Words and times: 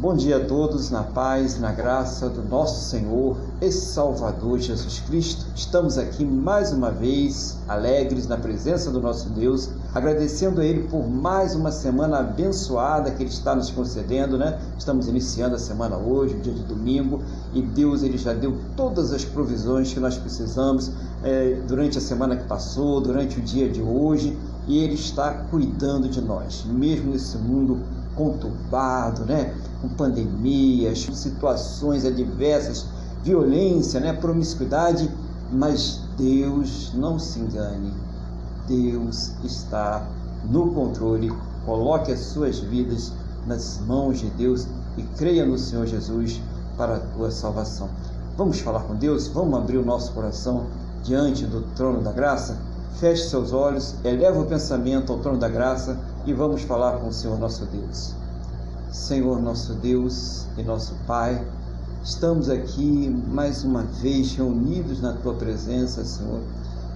Bom 0.00 0.14
dia 0.14 0.36
a 0.36 0.44
todos, 0.44 0.90
na 0.90 1.02
paz, 1.02 1.58
na 1.58 1.72
graça 1.72 2.28
do 2.28 2.40
nosso 2.40 2.88
Senhor 2.88 3.36
e 3.60 3.72
Salvador 3.72 4.60
Jesus 4.60 5.00
Cristo. 5.00 5.44
Estamos 5.56 5.98
aqui 5.98 6.24
mais 6.24 6.72
uma 6.72 6.92
vez, 6.92 7.58
alegres 7.66 8.28
na 8.28 8.36
presença 8.36 8.92
do 8.92 9.00
nosso 9.00 9.28
Deus, 9.30 9.70
agradecendo 9.92 10.60
a 10.60 10.64
Ele 10.64 10.86
por 10.86 11.04
mais 11.04 11.56
uma 11.56 11.72
semana 11.72 12.20
abençoada 12.20 13.10
que 13.10 13.24
Ele 13.24 13.30
está 13.30 13.56
nos 13.56 13.70
concedendo, 13.70 14.38
né? 14.38 14.60
Estamos 14.78 15.08
iniciando 15.08 15.56
a 15.56 15.58
semana 15.58 15.96
hoje, 15.96 16.36
o 16.36 16.40
dia 16.40 16.54
de 16.54 16.62
domingo, 16.62 17.20
e 17.52 17.60
Deus 17.60 18.04
Ele 18.04 18.16
já 18.16 18.32
deu 18.32 18.56
todas 18.76 19.12
as 19.12 19.24
provisões 19.24 19.92
que 19.92 19.98
nós 19.98 20.16
precisamos 20.16 20.92
é, 21.24 21.60
durante 21.66 21.98
a 21.98 22.00
semana 22.00 22.36
que 22.36 22.44
passou, 22.44 23.00
durante 23.00 23.40
o 23.40 23.42
dia 23.42 23.68
de 23.68 23.82
hoje, 23.82 24.38
e 24.68 24.78
Ele 24.78 24.94
está 24.94 25.32
cuidando 25.50 26.08
de 26.08 26.20
nós, 26.20 26.64
mesmo 26.64 27.10
nesse 27.10 27.36
mundo 27.36 27.80
conturbado, 28.18 29.24
né? 29.24 29.54
com 29.80 29.88
pandemias, 29.88 31.08
situações 31.14 32.04
adversas, 32.04 32.86
violência, 33.22 34.00
né? 34.00 34.12
promiscuidade, 34.12 35.08
mas 35.52 36.00
Deus 36.18 36.92
não 36.94 37.16
se 37.16 37.38
engane. 37.38 37.94
Deus 38.66 39.32
está 39.44 40.04
no 40.50 40.72
controle. 40.72 41.32
Coloque 41.64 42.10
as 42.10 42.18
suas 42.18 42.58
vidas 42.58 43.12
nas 43.46 43.78
mãos 43.86 44.18
de 44.18 44.28
Deus 44.30 44.66
e 44.96 45.02
creia 45.16 45.46
no 45.46 45.56
Senhor 45.56 45.86
Jesus 45.86 46.40
para 46.76 46.96
a 46.96 47.00
tua 47.00 47.30
salvação. 47.30 47.88
Vamos 48.36 48.58
falar 48.60 48.80
com 48.80 48.96
Deus? 48.96 49.28
Vamos 49.28 49.58
abrir 49.58 49.78
o 49.78 49.84
nosso 49.84 50.12
coração 50.12 50.66
diante 51.04 51.46
do 51.46 51.62
trono 51.74 52.02
da 52.02 52.12
graça? 52.12 52.58
Feche 52.98 53.28
seus 53.28 53.52
olhos, 53.52 53.94
eleva 54.04 54.40
o 54.40 54.46
pensamento 54.46 55.12
ao 55.12 55.20
trono 55.20 55.38
da 55.38 55.48
graça 55.48 55.96
e 56.28 56.32
vamos 56.34 56.60
falar 56.60 56.98
com 56.98 57.08
o 57.08 57.12
Senhor 57.12 57.38
nosso 57.38 57.64
Deus. 57.64 58.12
Senhor 58.92 59.40
nosso 59.40 59.72
Deus 59.72 60.44
e 60.58 60.62
nosso 60.62 60.94
Pai, 61.06 61.42
estamos 62.04 62.50
aqui 62.50 63.08
mais 63.28 63.64
uma 63.64 63.82
vez 63.82 64.34
reunidos 64.34 65.00
na 65.00 65.14
tua 65.14 65.32
presença, 65.32 66.04
Senhor. 66.04 66.42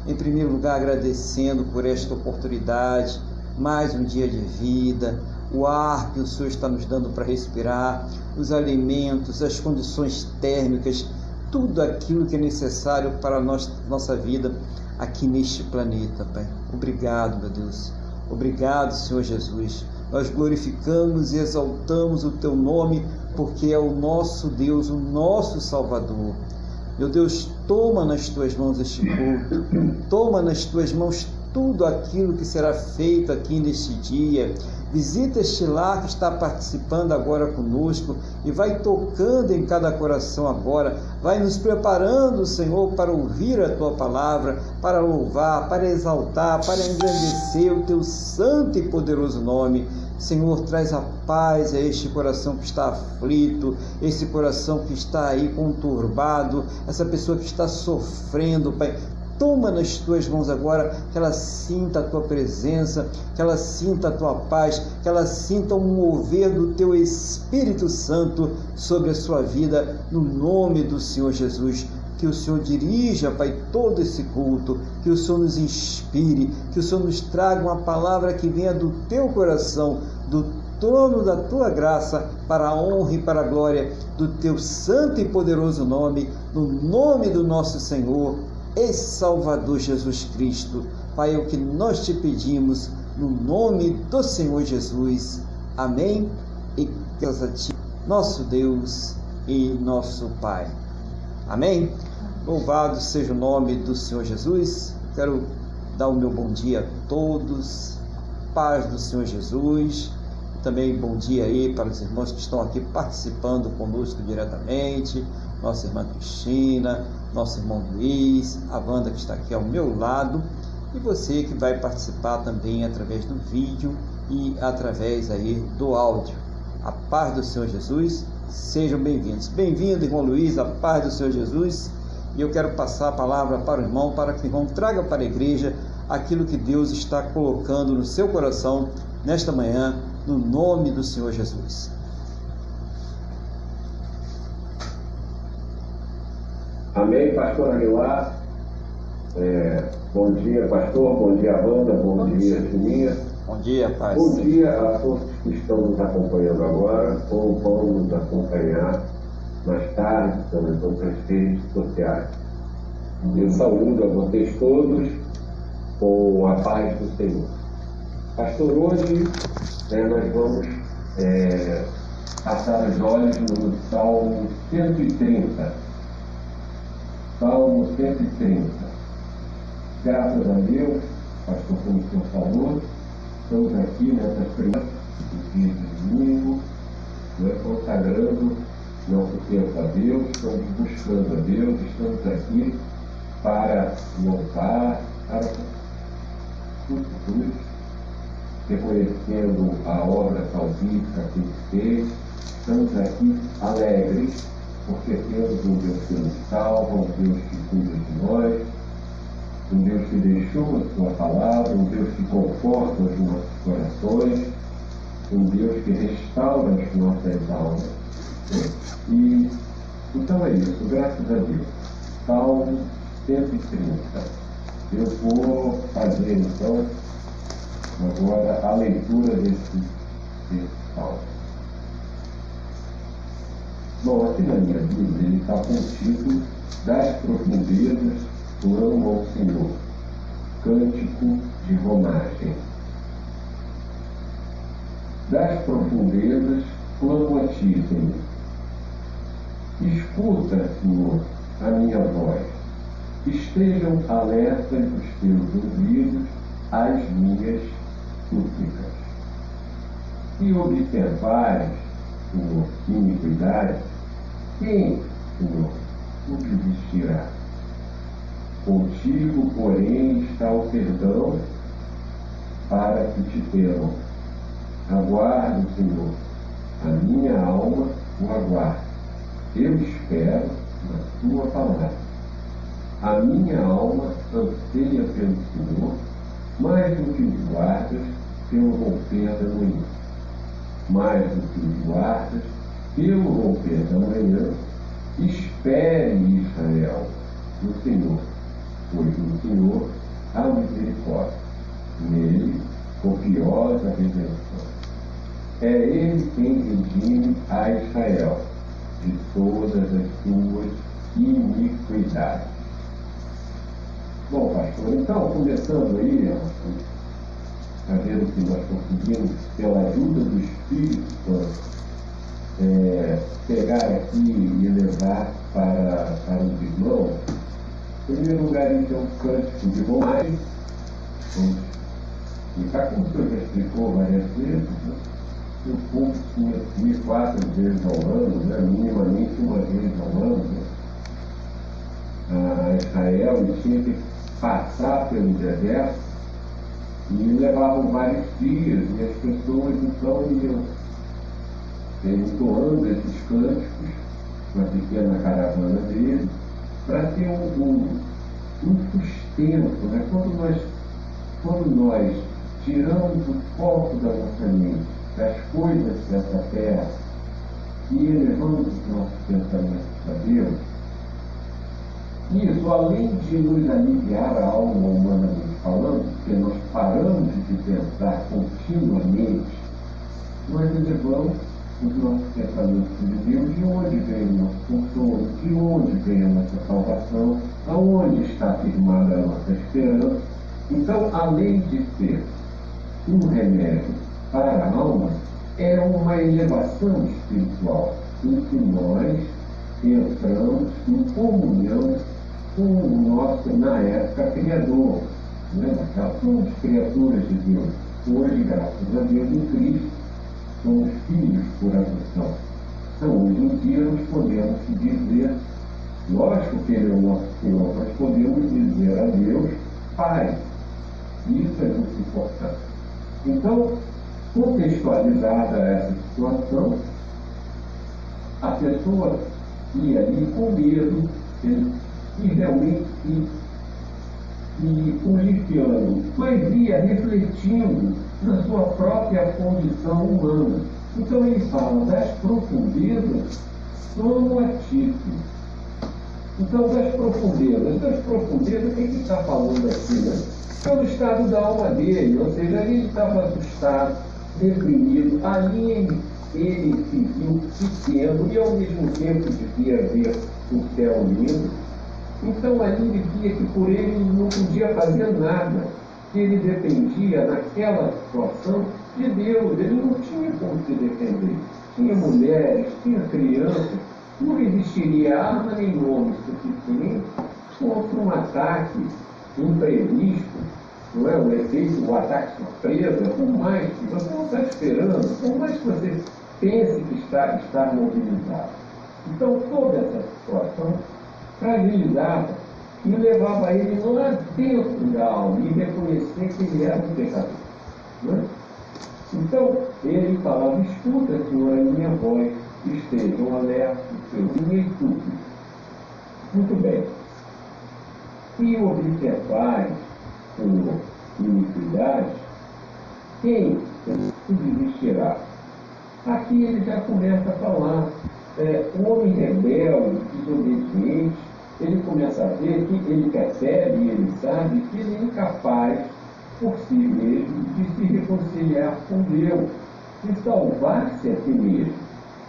Em 0.06 0.14
primeiro 0.14 0.52
lugar, 0.52 0.76
agradecendo 0.76 1.64
por 1.64 1.86
esta 1.86 2.12
oportunidade, 2.12 3.18
mais 3.56 3.94
um 3.94 4.04
dia 4.04 4.28
de 4.28 4.36
vida, 4.36 5.18
o 5.50 5.66
ar 5.66 6.12
que 6.12 6.20
o 6.20 6.26
Senhor 6.26 6.50
está 6.50 6.68
nos 6.68 6.84
dando 6.84 7.08
para 7.08 7.24
respirar, 7.24 8.06
os 8.36 8.52
alimentos, 8.52 9.42
as 9.42 9.58
condições 9.58 10.28
térmicas, 10.42 11.06
tudo 11.50 11.80
aquilo 11.80 12.26
que 12.26 12.36
é 12.36 12.38
necessário 12.38 13.12
para 13.12 13.38
a 13.38 13.58
nossa 13.88 14.14
vida 14.14 14.52
aqui 14.98 15.26
neste 15.26 15.62
planeta, 15.62 16.26
Pai. 16.34 16.46
Obrigado, 16.70 17.40
meu 17.40 17.48
Deus. 17.48 18.01
Obrigado, 18.30 18.92
Senhor 18.92 19.22
Jesus. 19.22 19.84
Nós 20.10 20.28
glorificamos 20.28 21.32
e 21.32 21.38
exaltamos 21.38 22.24
o 22.24 22.32
Teu 22.32 22.54
nome, 22.54 23.06
porque 23.34 23.72
é 23.72 23.78
o 23.78 23.94
nosso 23.94 24.48
Deus, 24.48 24.90
o 24.90 24.96
nosso 24.96 25.60
Salvador. 25.60 26.34
Meu 26.98 27.08
Deus, 27.08 27.48
toma 27.66 28.04
nas 28.04 28.28
tuas 28.28 28.54
mãos 28.54 28.78
este 28.78 29.00
culto, 29.06 29.64
toma 30.10 30.42
nas 30.42 30.66
tuas 30.66 30.92
mãos 30.92 31.26
tudo 31.52 31.84
aquilo 31.84 32.34
que 32.34 32.44
será 32.44 32.74
feito 32.74 33.32
aqui 33.32 33.58
neste 33.60 33.94
dia. 33.94 34.54
Visita 34.92 35.40
este 35.40 35.64
lar 35.64 36.02
que 36.02 36.08
está 36.08 36.30
participando 36.30 37.12
agora 37.12 37.50
conosco 37.52 38.14
e 38.44 38.50
vai 38.50 38.80
tocando 38.80 39.50
em 39.50 39.64
cada 39.64 39.90
coração 39.90 40.46
agora, 40.46 40.98
vai 41.22 41.42
nos 41.42 41.56
preparando, 41.56 42.44
Senhor, 42.44 42.92
para 42.92 43.10
ouvir 43.10 43.58
a 43.62 43.74
tua 43.74 43.92
palavra, 43.92 44.60
para 44.82 45.00
louvar, 45.00 45.66
para 45.66 45.88
exaltar, 45.88 46.60
para 46.66 46.76
engrandecer 46.76 47.72
o 47.72 47.84
teu 47.84 48.04
santo 48.04 48.78
e 48.78 48.82
poderoso 48.82 49.40
nome. 49.40 49.88
Senhor, 50.18 50.60
traz 50.60 50.92
a 50.92 51.02
paz 51.26 51.72
a 51.72 51.80
este 51.80 52.10
coração 52.10 52.58
que 52.58 52.66
está 52.66 52.90
aflito, 52.90 53.74
esse 54.02 54.26
coração 54.26 54.80
que 54.80 54.92
está 54.92 55.28
aí 55.28 55.48
conturbado, 55.54 56.66
essa 56.86 57.06
pessoa 57.06 57.38
que 57.38 57.46
está 57.46 57.66
sofrendo, 57.66 58.72
Pai. 58.72 58.94
Toma 59.42 59.72
nas 59.72 59.96
tuas 59.96 60.28
mãos 60.28 60.48
agora, 60.48 60.96
que 61.10 61.18
ela 61.18 61.32
sinta 61.32 61.98
a 61.98 62.02
tua 62.04 62.20
presença, 62.20 63.08
que 63.34 63.42
ela 63.42 63.56
sinta 63.56 64.06
a 64.06 64.12
tua 64.12 64.36
paz, 64.36 64.80
que 65.02 65.08
ela 65.08 65.26
sinta 65.26 65.74
o 65.74 65.80
mover 65.80 66.54
do 66.54 66.74
teu 66.74 66.94
Espírito 66.94 67.88
Santo 67.88 68.52
sobre 68.76 69.10
a 69.10 69.14
sua 69.16 69.42
vida, 69.42 69.96
no 70.12 70.20
nome 70.20 70.84
do 70.84 71.00
Senhor 71.00 71.32
Jesus. 71.32 71.88
Que 72.18 72.26
o 72.28 72.32
Senhor 72.32 72.60
dirija, 72.60 73.32
Pai, 73.32 73.60
todo 73.72 74.00
esse 74.00 74.22
culto, 74.22 74.78
que 75.02 75.10
o 75.10 75.16
Senhor 75.16 75.38
nos 75.38 75.58
inspire, 75.58 76.48
que 76.72 76.78
o 76.78 76.82
Senhor 76.82 77.02
nos 77.02 77.20
traga 77.20 77.62
uma 77.62 77.78
palavra 77.78 78.34
que 78.34 78.48
venha 78.48 78.72
do 78.72 78.92
teu 79.08 79.26
coração, 79.30 80.02
do 80.28 80.46
trono 80.78 81.24
da 81.24 81.36
tua 81.36 81.68
graça, 81.68 82.30
para 82.46 82.68
a 82.68 82.80
honra 82.80 83.14
e 83.14 83.18
para 83.18 83.40
a 83.40 83.48
glória 83.48 83.92
do 84.16 84.28
teu 84.28 84.56
santo 84.56 85.20
e 85.20 85.28
poderoso 85.28 85.84
nome, 85.84 86.30
no 86.54 86.64
nome 86.64 87.28
do 87.28 87.42
nosso 87.42 87.80
Senhor 87.80 88.51
e 88.76 88.92
Salvador 88.92 89.78
Jesus 89.78 90.24
Cristo. 90.34 90.86
Pai, 91.14 91.34
é 91.34 91.38
o 91.38 91.46
que 91.46 91.56
nós 91.56 92.04
te 92.04 92.14
pedimos 92.14 92.90
no 93.16 93.28
nome 93.28 93.90
do 94.10 94.22
Senhor 94.22 94.64
Jesus. 94.64 95.42
Amém. 95.76 96.30
E 96.76 96.88
graças 97.20 97.42
a 97.42 97.48
ti, 97.48 97.72
nosso 98.06 98.44
Deus 98.44 99.14
e 99.46 99.68
nosso 99.80 100.30
Pai. 100.40 100.70
Amém. 101.48 101.92
Louvado 102.46 103.00
seja 103.00 103.32
o 103.32 103.36
nome 103.36 103.76
do 103.76 103.94
Senhor 103.94 104.24
Jesus. 104.24 104.94
Quero 105.14 105.42
dar 105.98 106.08
o 106.08 106.14
meu 106.14 106.30
bom 106.30 106.50
dia 106.50 106.80
a 106.80 107.08
todos. 107.08 107.98
Paz 108.54 108.86
do 108.86 108.98
Senhor 108.98 109.26
Jesus. 109.26 110.10
Também 110.62 110.96
bom 110.96 111.16
dia 111.16 111.44
aí 111.44 111.74
para 111.74 111.88
os 111.88 112.00
irmãos 112.00 112.32
que 112.32 112.40
estão 112.40 112.62
aqui 112.62 112.80
participando 112.80 113.68
conosco 113.76 114.22
diretamente. 114.22 115.24
Nossa 115.62 115.86
irmã 115.86 116.04
Cristina, 116.04 117.06
nosso 117.32 117.60
irmão 117.60 117.84
Luiz, 117.92 118.58
a 118.70 118.78
Wanda 118.78 119.10
que 119.10 119.18
está 119.18 119.34
aqui 119.34 119.54
ao 119.54 119.62
meu 119.62 119.96
lado 119.96 120.42
e 120.92 120.98
você 120.98 121.44
que 121.44 121.54
vai 121.54 121.78
participar 121.78 122.38
também 122.38 122.84
através 122.84 123.24
do 123.24 123.36
vídeo 123.50 123.96
e 124.28 124.56
através 124.60 125.30
aí 125.30 125.54
do 125.78 125.94
áudio. 125.94 126.34
A 126.84 126.90
paz 126.90 127.34
do 127.34 127.44
Senhor 127.44 127.68
Jesus, 127.68 128.24
sejam 128.50 128.98
bem-vindos. 129.00 129.46
Bem-vindo, 129.46 130.04
irmão 130.04 130.22
Luiz, 130.22 130.58
a 130.58 130.64
paz 130.64 131.04
do 131.04 131.10
Senhor 131.12 131.30
Jesus. 131.30 131.90
E 132.36 132.40
eu 132.40 132.50
quero 132.50 132.74
passar 132.74 133.08
a 133.08 133.12
palavra 133.12 133.58
para 133.58 133.80
o 133.80 133.84
irmão, 133.84 134.12
para 134.12 134.32
que 134.32 134.42
o 134.42 134.46
irmão 134.46 134.66
traga 134.66 135.02
para 135.04 135.22
a 135.22 135.24
igreja 135.24 135.76
aquilo 136.08 136.44
que 136.44 136.56
Deus 136.56 136.90
está 136.90 137.22
colocando 137.22 137.94
no 137.94 138.04
seu 138.04 138.28
coração 138.28 138.88
nesta 139.24 139.52
manhã, 139.52 139.96
no 140.26 140.36
nome 140.36 140.90
do 140.90 141.04
Senhor 141.04 141.30
Jesus. 141.32 142.01
Amém, 146.94 147.34
pastor 147.34 147.74
Aguilar. 147.74 148.36
É, 149.38 149.82
bom 150.12 150.32
dia, 150.32 150.66
pastor. 150.68 151.16
Bom 151.16 151.36
dia, 151.36 151.56
Wanda. 151.56 151.94
Bom, 151.94 152.18
bom 152.18 152.36
dia, 152.36 152.60
Sininha. 152.70 153.16
Bom 153.46 153.56
dia, 153.60 153.88
Pai. 153.98 154.14
Bom 154.14 154.34
dia 154.34 154.70
a 154.72 154.98
todos 154.98 155.22
que 155.42 155.54
estão 155.54 155.78
nos 155.78 155.98
acompanhando 155.98 156.62
agora 156.62 157.18
ou 157.30 157.58
vão 157.60 157.84
nos 157.94 158.12
acompanhar 158.12 159.02
mais 159.64 159.94
tarde 159.94 160.38
pelas 160.50 160.82
outras 160.82 161.14
redes 161.28 161.62
sociais. 161.72 162.28
Eu 163.36 163.50
saúdo 163.52 164.04
a 164.04 164.06
vocês 164.08 164.54
todos 164.58 165.08
com 165.98 166.46
a 166.46 166.56
paz 166.56 166.98
do 166.98 167.16
Senhor. 167.16 167.48
Pastor, 168.36 168.70
hoje 168.70 169.24
né, 169.90 170.04
nós 170.04 170.30
vamos 170.34 170.68
é, 171.18 171.84
passar 172.44 172.86
os 172.86 173.00
olhos 173.00 173.38
no 173.38 173.72
Salmo 173.88 174.46
130 174.70 175.81
Salmo 177.42 177.88
130. 177.96 178.70
Graças 180.04 180.48
a 180.48 180.52
Deus, 180.60 181.02
pastor 181.44 181.76
como 181.84 181.98
o 181.98 182.08
senhor 182.08 182.24
falou, 182.32 182.82
estamos 183.42 183.80
aqui 183.80 184.12
nessa 184.12 184.42
experiência 184.42 184.80
do 185.32 185.52
dia 185.52 185.74
de 185.74 186.08
domingo, 186.08 186.60
né, 187.40 187.50
consagrando 187.64 188.56
nosso 189.08 189.36
tempo 189.50 189.76
a 189.76 189.82
Deus, 189.88 190.22
estamos 190.30 190.66
buscando 190.78 191.36
a 191.36 191.40
Deus, 191.40 191.80
estamos 191.80 192.26
aqui 192.28 192.78
para 193.42 193.92
louvar, 194.22 195.02
para 195.26 195.40
tudo, 196.86 197.52
reconhecendo 198.68 199.72
a 199.84 200.04
obra 200.04 200.46
salvífica 200.52 201.24
que 201.34 201.40
ele 201.40 201.52
fez, 201.72 202.08
estamos 202.60 202.96
aqui 202.96 203.36
alegres 203.60 204.51
porque 204.86 205.14
temos 205.14 205.64
um 205.64 205.74
Deus 205.76 205.98
que 206.08 206.14
nos 206.14 206.32
salva, 206.50 206.94
um 206.94 207.06
Deus 207.18 207.38
que 207.50 207.56
cuida 207.70 207.92
de 207.92 208.22
nós, 208.22 208.62
um 209.72 209.82
Deus 209.84 210.08
que 210.08 210.16
deixou 210.16 210.76
a 210.76 210.94
sua 210.94 211.10
palavra, 211.12 211.72
um 211.72 211.84
Deus 211.84 212.08
que 212.14 212.22
conforta 212.24 213.02
os 213.02 213.18
nossos 213.18 213.50
corações, 213.64 214.48
um 215.32 215.44
Deus 215.44 215.84
que 215.84 215.92
restaura 215.92 216.74
as 216.74 216.96
nossas 216.96 217.50
almas. 217.50 217.84
E 219.08 219.50
então 220.14 220.44
é 220.44 220.50
isso, 220.50 220.84
graças 220.90 221.30
a 221.30 221.34
Deus. 221.34 221.66
Salmo 222.26 222.78
130. 223.26 224.42
Eu 224.92 225.06
vou 225.22 225.80
fazer 225.94 226.32
então 226.32 226.84
agora 228.00 228.60
a 228.66 228.74
leitura 228.74 229.34
desse, 229.36 229.76
desse 230.50 230.68
salmo. 230.94 231.31
Bom, 234.04 234.28
aqui 234.28 234.42
na 234.42 234.54
minha 234.54 234.80
Bíblia 234.80 235.28
ele 235.28 235.36
está 235.36 235.52
com 235.52 235.74
o 235.74 235.82
título 235.96 236.42
Das 236.84 237.16
Profundezas 237.18 238.20
Clamo 238.60 239.08
ao 239.08 239.26
Senhor, 239.32 239.70
Cântico 240.64 241.38
de 241.68 241.74
Romagem. 241.76 242.56
Das 245.30 245.62
profundezas 245.62 246.64
clamo 246.98 247.44
a 247.44 247.46
ti, 247.46 247.80
Senhor. 247.88 248.14
Escuta, 249.82 250.68
Senhor, 250.82 251.20
a 251.60 251.70
minha 251.70 252.00
voz. 252.00 252.42
Estejam 253.24 254.02
alertas 254.08 254.84
os 254.84 255.20
teus 255.20 255.64
ouvidos 255.64 256.26
às 256.72 257.08
minhas 257.10 257.62
súplicas. 258.28 258.92
Se 260.38 260.52
observares, 260.52 261.70
Senhor, 262.32 262.66
iniquidade, 262.88 263.91
quem, 264.62 265.02
Senhor, 265.38 265.70
o 266.28 266.36
desistirá? 266.36 267.26
Contigo, 268.64 269.50
porém, 269.56 270.22
está 270.22 270.50
o 270.50 270.68
perdão 270.70 271.38
para 272.68 273.04
que 273.06 273.22
te 273.24 273.40
temam. 273.50 273.90
Aguardo, 274.88 275.68
Senhor, 275.76 276.10
a 276.84 276.88
minha 276.88 277.40
alma 277.40 277.88
o 278.20 278.30
aguarda. 278.30 278.80
Eu 279.56 279.74
espero 279.76 280.50
na 280.90 280.98
tua 281.20 281.46
palavra. 281.50 281.92
A 283.02 283.18
minha 283.18 283.60
alma 283.64 284.14
anseia 284.32 285.02
pelo 285.02 285.36
Senhor, 285.52 285.94
mais 286.60 286.96
do 286.96 287.14
que 287.14 287.22
os 287.22 287.48
guardas 287.50 288.02
pelo 288.48 288.70
romper 288.76 289.28
da 289.28 289.54
manhã. 289.54 289.82
Mais 290.88 291.24
do 291.30 291.48
que 291.52 291.66
os 291.66 291.86
guardas 291.86 292.42
pelo 292.96 293.22
romper 293.22 293.78
da 293.90 293.98
manhã, 293.98 294.50
espere 295.18 296.14
Israel 296.14 297.06
no 297.62 297.74
Senhor, 297.82 298.18
pois 298.94 299.18
no 299.18 299.40
Senhor 299.40 299.88
há 300.34 300.42
misericórdia, 300.48 301.38
nele 302.00 302.60
copiosa 303.02 303.94
redenção. 303.98 304.72
É 305.60 305.70
ele 305.70 306.30
quem 306.34 306.62
redime 306.62 307.36
a 307.48 307.70
Israel 307.70 308.40
de 309.04 309.14
todas 309.34 309.74
as 309.74 310.08
suas 310.22 310.70
iniquidades. 311.16 312.48
Bom, 314.30 314.54
pastor, 314.54 314.94
então, 314.94 315.30
começando 315.30 315.98
aí, 315.98 316.34
a 317.90 317.94
ver 317.94 318.22
o 318.22 318.26
que 318.26 318.40
nós 318.40 318.64
conseguimos, 318.66 319.30
pela 319.56 319.80
ajuda 319.80 320.20
do 320.24 320.40
Espírito 320.40 321.02
Santo, 321.26 321.72
é, 322.60 323.18
pegar 323.46 323.76
aqui 323.76 324.18
e 324.18 324.68
levar 324.68 325.32
para, 325.52 326.18
para 326.26 326.42
os 326.42 326.62
irmãos, 326.62 327.12
em 328.08 328.14
primeiro 328.14 328.44
lugar, 328.44 328.72
então, 328.74 328.98
o 328.98 329.08
cântico 329.22 329.68
de 329.68 329.82
romagem, 329.82 330.38
vamos 331.36 331.56
explicar 332.48 332.86
como 332.90 333.06
o 333.06 333.12
senhor 333.12 333.30
já 333.30 333.36
explicou 333.36 333.92
várias 333.94 334.24
vezes, 334.36 334.68
né? 334.84 334.94
o 335.64 335.76
culto 335.92 336.18
tinha 336.34 336.52
que 336.52 336.82
ir 336.82 336.98
quatro 337.06 337.48
vezes 337.50 337.80
ao 337.86 338.10
ano, 338.10 338.44
né? 338.46 338.58
minimamente 338.58 339.32
uma 339.38 339.58
vez 339.58 339.92
ao 340.00 340.22
ano, 340.22 340.44
né? 340.44 340.62
a 342.30 342.76
Israel 342.76 343.44
e 343.48 343.62
tinha 343.62 343.82
que 343.82 343.96
passar 344.40 345.08
pelo 345.08 345.32
deserto 345.34 345.94
e 347.10 347.36
levavam 347.38 347.88
vários 347.88 348.24
dias 348.40 348.84
e 348.98 349.04
as 349.04 349.16
pessoas 349.18 349.74
então 349.82 350.26
iam 350.30 350.62
entoando 352.04 352.86
esses 352.88 353.22
cânticos, 353.28 353.90
uma 354.54 354.64
pequena 354.66 355.18
caravana 355.22 355.80
deles, 355.88 356.28
para 356.86 357.02
ter 357.12 357.28
um, 357.28 357.62
um, 357.62 358.00
um 358.66 358.76
sustento. 358.90 359.86
Né? 359.86 360.06
Quando, 360.10 360.36
nós, 360.36 360.56
quando 361.42 361.76
nós 361.76 362.16
tiramos 362.64 363.28
o 363.28 363.34
foco 363.56 363.96
da 363.96 364.08
nossa 364.08 364.52
mente 364.52 364.86
das 365.16 365.36
coisas 365.52 365.98
dessa 366.10 366.44
terra 366.52 366.86
e 367.90 368.06
elevamos 368.06 368.66
os 368.66 368.96
nossos 368.96 369.18
pensamentos 369.28 369.86
a 370.08 370.12
Deus, 370.26 370.54
isso, 372.34 372.72
além 372.72 373.08
de 373.16 373.36
nos 373.36 373.70
aliviar 373.70 374.36
a 374.38 374.46
alma 374.46 374.88
humanamente 374.88 375.52
falando, 375.62 376.04
porque 376.16 376.32
nós 376.32 376.54
paramos 376.72 377.28
de 377.46 377.54
pensar 377.62 378.24
continuamente, 378.30 379.58
nós 380.48 380.70
elevamos 380.70 381.36
os 381.84 381.96
nossos 381.96 382.26
pensamentos 382.34 382.98
de 383.00 383.30
Deus, 383.30 383.54
de 383.54 383.64
onde 383.64 383.96
vem 383.96 384.22
o 384.22 384.32
nosso 384.32 384.56
consolo, 384.68 385.28
de 385.42 385.54
onde 385.54 385.92
vem 386.02 386.22
a 386.22 386.28
nossa 386.28 386.66
salvação, 386.66 387.38
aonde 387.68 388.22
está 388.32 388.54
firmada 388.54 389.14
a 389.14 389.18
nossa 389.18 389.52
esperança. 389.52 390.20
Então, 390.70 391.10
além 391.12 391.60
de 391.60 391.84
ser 391.98 392.24
um 393.08 393.26
remédio 393.28 393.94
para 394.30 394.64
a 394.64 394.72
alma, 394.72 395.10
é 395.58 395.80
uma 395.80 396.16
elevação 396.22 397.08
espiritual 397.08 397.94
em 398.24 398.40
que 398.42 398.56
nós 398.56 399.18
entramos 399.84 400.68
em 400.88 401.02
comunhão 401.14 401.96
com 402.56 402.62
o 402.62 403.02
nosso, 403.08 403.52
na 403.56 403.78
época, 403.78 404.30
Criador. 404.30 405.00
Né? 405.54 405.76
Somos 406.20 406.48
criaturas 406.60 407.28
de 407.28 407.34
Deus. 407.34 407.68
Hoje, 408.08 408.44
graças 408.44 408.96
a 408.96 409.00
Deus, 409.00 409.28
em 409.30 409.46
Cristo, 409.46 410.01
somos 410.62 410.90
filhos 411.06 411.44
por 411.60 411.70
adoção. 411.70 412.36
Então, 412.96 413.24
hoje 413.24 413.40
em 413.40 413.56
dia, 413.58 413.80
nós 413.80 414.00
podemos 414.10 414.60
dizer, 414.68 415.34
lógico 416.10 416.58
que 416.64 416.72
Ele 416.72 416.92
é 416.92 416.94
o 416.94 417.02
nosso 417.02 417.26
Senhor, 417.40 417.74
mas 417.76 417.88
podemos 417.96 418.50
dizer 418.50 418.98
a 418.98 419.06
Deus, 419.06 419.50
Pai. 419.96 420.38
Isso 421.28 421.54
é 421.60 421.64
muito 421.66 422.00
importante. 422.00 422.58
Então, 423.26 423.78
contextualizada 424.34 425.58
essa 425.58 425.92
situação, 425.92 426.78
a 428.40 428.50
pessoa 428.52 429.20
ia 429.74 430.00
ali 430.00 430.32
com 430.34 430.52
medo 430.52 431.08
e 431.44 432.26
realmente 432.26 432.86
e, 433.04 433.28
e 434.62 435.00
policiando, 435.02 436.02
mas 436.16 436.54
ia 436.54 436.80
refletindo 436.80 437.96
na 438.24 438.42
sua 438.44 438.62
própria 438.76 439.32
condição 439.32 440.04
humana. 440.04 440.60
Então 440.96 441.26
ele 441.26 441.40
fala 441.50 441.84
das 441.86 442.10
profundezas 442.18 443.38
a 444.00 444.58
ti. 444.68 444.94
Então, 446.40 446.68
das 446.74 446.94
profundezas, 446.94 447.80
das 447.80 448.04
profundezas, 448.04 448.72
o 448.72 448.74
que 448.74 448.80
ele 448.80 449.02
está 449.02 449.16
falando 449.18 449.68
aqui, 449.68 449.94
né? 449.94 450.22
Pelo 450.62 450.84
estado 450.84 451.28
da 451.28 451.40
alma 451.40 451.70
dele, 451.70 452.18
ou 452.18 452.32
seja, 452.32 452.62
ele 452.62 452.86
estava 452.86 453.24
assustado, 453.24 453.96
deprimido, 454.40 455.20
ali 455.26 455.70
ele, 455.72 455.98
ele 456.34 456.84
se 456.90 456.96
viu 456.96 457.40
pequeno 457.58 458.32
e 458.32 458.38
ao 458.38 458.52
mesmo 458.52 458.88
tempo 458.92 459.28
devia 459.30 459.88
ver 459.88 460.16
o 460.52 460.64
céu 460.74 461.04
lindo. 461.04 461.50
Então 462.22 462.62
ali 462.62 462.88
ele 462.88 463.04
via 463.20 463.34
que 463.34 463.44
por 463.46 463.68
ele 463.68 463.98
não 463.98 464.28
podia 464.28 464.68
fazer 464.74 465.12
nada, 465.18 465.66
que 466.12 466.20
ele 466.20 466.36
dependia 466.36 467.26
naquela 467.26 467.92
situação 467.92 468.66
de 468.96 469.08
Deus, 469.10 469.58
ele 469.58 469.82
não 469.82 469.94
tinha 469.94 470.30
como 470.32 470.64
se 470.66 470.74
defender. 470.74 471.36
Tinha 471.74 471.94
mulheres, 471.94 472.66
tinha 472.82 473.00
crianças, 473.08 473.78
não 474.20 474.38
existiria 474.38 475.18
arma 475.18 475.52
nem 475.52 475.74
nome 475.74 476.14
suficiente 476.26 477.06
contra 477.58 478.00
um 478.00 478.10
ataque 478.10 478.86
imprevisto 479.38 480.62
não 480.94 481.10
é? 481.10 481.16
O 481.16 481.32
efeito, 481.32 481.84
o 481.90 481.96
ataque 481.96 482.36
surpresa, 482.36 483.10
por 483.10 483.26
mais 483.26 483.68
que 483.68 483.86
você 483.86 484.10
não 484.14 484.24
está 484.24 484.40
esperando, 484.40 485.20
por 485.20 485.38
mais 485.38 485.58
que 485.58 485.66
você 485.66 486.04
pense 486.40 486.80
que 486.82 486.98
está, 486.98 487.36
está 487.36 487.72
mobilizado. 487.72 488.50
Então, 489.08 489.40
toda 489.50 489.78
essa 489.78 490.02
situação 490.02 490.74
fragilizava 491.38 492.28
e 492.84 492.88
levava 492.88 493.52
ele 493.52 493.80
lá 493.80 494.18
dentro 494.36 494.86
da 494.92 495.06
alma 495.06 495.38
e 495.40 495.52
reconhecer 495.52 496.28
que 496.28 496.42
ele 496.42 496.64
era 496.64 496.76
um 496.76 496.94
pecador. 496.94 497.30
É? 498.08 498.24
Então, 499.14 499.58
ele 499.84 500.18
falava, 500.22 500.60
escuta, 500.60 501.24
Senhor, 501.28 501.52
a 501.52 501.62
minha 501.62 501.90
voz, 501.90 502.32
estejam 502.66 503.36
alerta, 503.36 503.82
seus 504.10 504.30
virtudes. 504.48 505.02
Muito 506.34 506.62
bem. 506.62 506.84
Se 508.36 508.56
observares 508.56 509.76
por 510.36 511.24
iniquidade, 511.24 512.12
quem 513.20 513.58
subsistirá? 514.26 515.18
Aqui 516.06 516.44
ele 516.44 516.64
já 516.64 516.80
começa 516.80 517.28
a 517.28 517.32
falar, 517.34 517.88
é, 518.38 518.70
homem 518.84 519.12
rebelde, 519.12 520.00
desobediente, 520.14 521.16
ele 521.64 521.82
começa 521.82 522.24
a 522.24 522.28
ver 522.28 522.66
que 522.66 522.74
ele 522.90 523.10
percebe 523.10 523.78
e 523.78 523.90
ele 523.90 524.12
sabe 524.20 524.60
que 524.70 524.78
ele 524.78 524.96
é 524.96 525.02
incapaz 525.04 525.78
por 526.40 526.54
si 526.68 526.74
mesmo 526.74 527.44
de 527.56 527.64
se 527.74 527.84
reconciliar 527.84 528.76
com 528.88 529.02
Deus, 529.02 529.50
de 530.04 530.20
salvar-se 530.22 531.10
a 531.10 531.16
si 531.16 531.30
mesmo. 531.30 531.74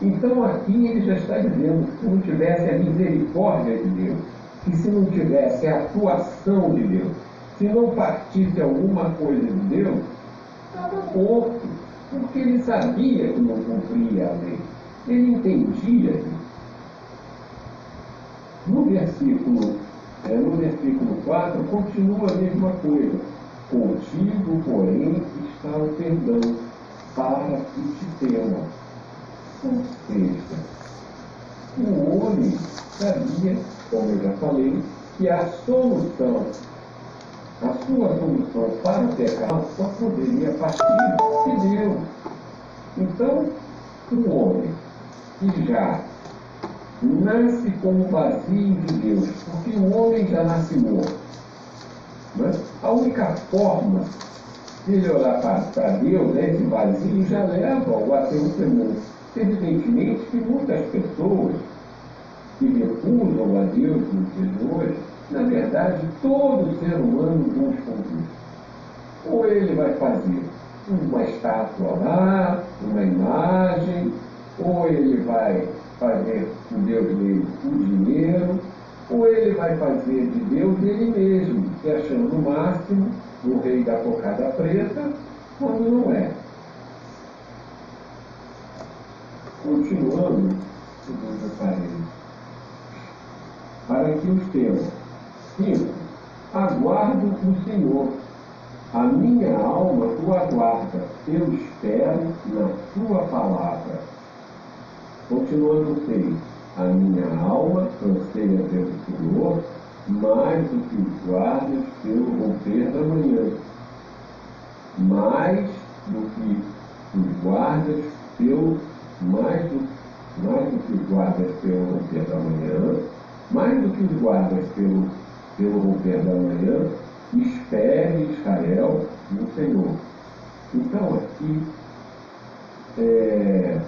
Então 0.01 0.43
aqui 0.43 0.87
ele 0.87 1.05
já 1.05 1.13
está 1.13 1.37
dizendo 1.39 1.85
que 1.85 1.97
se 1.99 2.05
não 2.05 2.21
tivesse 2.21 2.69
a 2.69 2.77
misericórdia 2.77 3.77
de 3.77 3.89
Deus, 3.89 4.17
que 4.65 4.75
se 4.77 4.89
não 4.89 5.05
tivesse 5.05 5.67
a 5.67 5.79
atuação 5.79 6.73
de 6.75 6.83
Deus, 6.83 7.11
se 7.57 7.65
não 7.65 7.89
partisse 7.91 8.61
alguma 8.61 9.11
coisa 9.11 9.45
de 9.45 9.59
Deus, 9.75 9.99
estava 10.67 11.01
morto, 11.15 11.61
porque 12.09 12.39
ele 12.39 12.61
sabia 12.63 13.29
que 13.29 13.41
não 13.41 13.55
cumpria 13.55 14.27
a 14.27 14.31
lei. 14.43 14.59
Ele 15.07 15.33
entendia 15.33 16.11
isso. 16.11 16.42
No 18.67 18.85
versículo, 18.85 19.75
é, 20.29 20.35
no 20.35 20.51
versículo 20.55 21.15
4, 21.25 21.63
continua 21.65 22.31
a 22.31 22.35
mesma 22.35 22.71
coisa. 22.81 23.19
Contigo, 23.69 24.61
porém, 24.65 25.21
está 25.49 25.77
o 25.77 25.89
perdão, 25.97 26.39
para 27.15 27.57
que 27.57 27.81
te 27.81 28.25
tema. 28.25 28.59
Ou 29.65 29.71
seja, 30.07 30.73
o 31.77 32.25
homem 32.25 32.51
sabia, 32.99 33.57
como 33.91 34.09
eu 34.11 34.23
já 34.23 34.31
falei, 34.37 34.81
que 35.17 35.29
a 35.29 35.45
solução, 35.65 36.45
a 37.61 37.73
sua 37.85 38.07
solução 38.17 38.69
para 38.81 39.03
o 39.03 39.15
pecado 39.15 39.65
só 39.75 39.83
poderia 39.99 40.51
partir 40.53 41.59
de 41.59 41.75
Deus. 41.75 41.97
Então, 42.97 43.45
o 44.11 44.29
homem 44.29 44.71
que 45.39 45.65
já 45.65 46.12
nasce 47.05 47.71
como 47.81 48.05
vazio 48.05 48.73
de 48.73 48.93
Deus, 48.93 49.29
porque 49.51 49.77
o 49.77 49.95
homem 49.95 50.27
já 50.27 50.43
nasce 50.43 50.77
morto. 50.77 51.15
Né? 52.35 52.51
A 52.81 52.91
única 52.91 53.25
forma 53.51 54.03
de 54.85 54.93
ele 54.93 55.09
olhar 55.09 55.39
para 55.73 55.89
Deus, 55.97 56.33
né, 56.33 56.49
esse 56.49 56.63
vazio, 56.63 57.25
já 57.27 57.43
leva-o 57.43 58.13
a 58.13 58.21
ter 58.23 58.37
um 58.37 58.49
temor. 58.49 58.95
Evidentemente 59.35 60.25
que 60.29 60.37
muitas 60.37 60.85
pessoas 60.87 61.55
que 62.59 62.67
recusam 62.67 63.61
a 63.61 63.63
Deus 63.73 64.01
nos 64.13 64.33
dias 64.35 64.57
de 64.57 64.75
hoje, 64.75 64.97
na 65.31 65.43
verdade, 65.43 66.07
todo 66.21 66.79
ser 66.79 66.95
humano 66.95 67.43
busca 67.45 67.91
Deus. 67.91 68.25
Ou 69.25 69.47
ele 69.47 69.73
vai 69.75 69.93
fazer 69.93 70.43
uma 70.87 71.23
estátua 71.23 71.97
lá, 72.03 72.63
uma 72.81 73.01
imagem, 73.01 74.13
ou 74.59 74.87
ele 74.87 75.23
vai 75.23 75.67
fazer 76.03 76.51
o 76.69 76.75
Deus 76.79 77.07
dele 77.07 77.47
o 77.63 77.69
dinheiro, 77.69 78.59
ou 79.09 79.27
ele 79.27 79.55
vai 79.55 79.77
fazer 79.77 80.27
de 80.27 80.39
Deus 80.45 80.77
ele 80.83 81.11
mesmo, 81.11 81.65
se 81.81 81.91
achando 81.91 82.35
o 82.35 82.41
máximo, 82.41 83.09
o 83.45 83.59
rei 83.61 83.83
da 83.83 83.95
cocada 83.97 84.49
preta, 84.57 85.09
quando 85.57 85.89
não 85.89 86.11
é. 86.11 86.31
Continuando, 89.63 90.49
segundo 91.05 91.57
falei, 91.57 91.89
para 93.87 94.13
que 94.17 94.27
os 94.27 94.47
teus. 94.51 94.87
Cinco, 95.55 95.93
aguardo 96.53 97.27
o 97.27 97.63
Senhor. 97.63 98.09
A 98.93 99.03
minha 99.03 99.57
alma 99.57 100.07
tu 100.17 100.33
aguarda, 100.33 101.05
eu 101.27 101.51
espero 101.53 102.33
na 102.47 102.69
tua 102.93 103.23
palavra. 103.27 103.99
Continuando 105.29 106.01
seis, 106.05 106.35
a 106.77 106.83
minha 106.83 107.27
alma 107.39 107.89
anseia 108.05 108.63
pelo 108.69 108.91
Senhor, 109.05 109.63
mais 110.07 110.67
do 110.69 110.89
que 110.89 111.01
os 111.01 111.25
guardas 111.25 111.85
pelo 112.03 112.25
romper 112.25 112.91
da 112.91 112.99
manhã. 113.01 113.51
Mais 114.97 115.69
do 116.07 116.29
que 116.35 116.63
os 117.17 117.43
guardas 117.43 118.03
pelo 118.37 118.77
mais 119.21 119.63
do, 119.69 119.87
mais 120.43 120.71
do 120.71 120.79
que 120.79 120.93
os 120.93 121.09
guardas 121.09 121.51
pelo 121.61 121.85
romper 121.85 122.25
da 122.25 122.35
manhã, 122.35 122.99
mais 123.51 123.81
do 123.81 123.89
que 123.89 124.03
os 124.03 124.21
guardas 124.21 124.67
pelo, 124.75 125.09
pelo 125.57 125.79
romper 125.79 126.17
da 126.17 126.33
manhã, 126.33 126.89
espere 127.33 128.23
Israel 128.31 129.05
no 129.31 129.47
Senhor. 129.55 129.95
Então 130.73 131.15
aqui 131.15 131.63
é, 132.97 133.79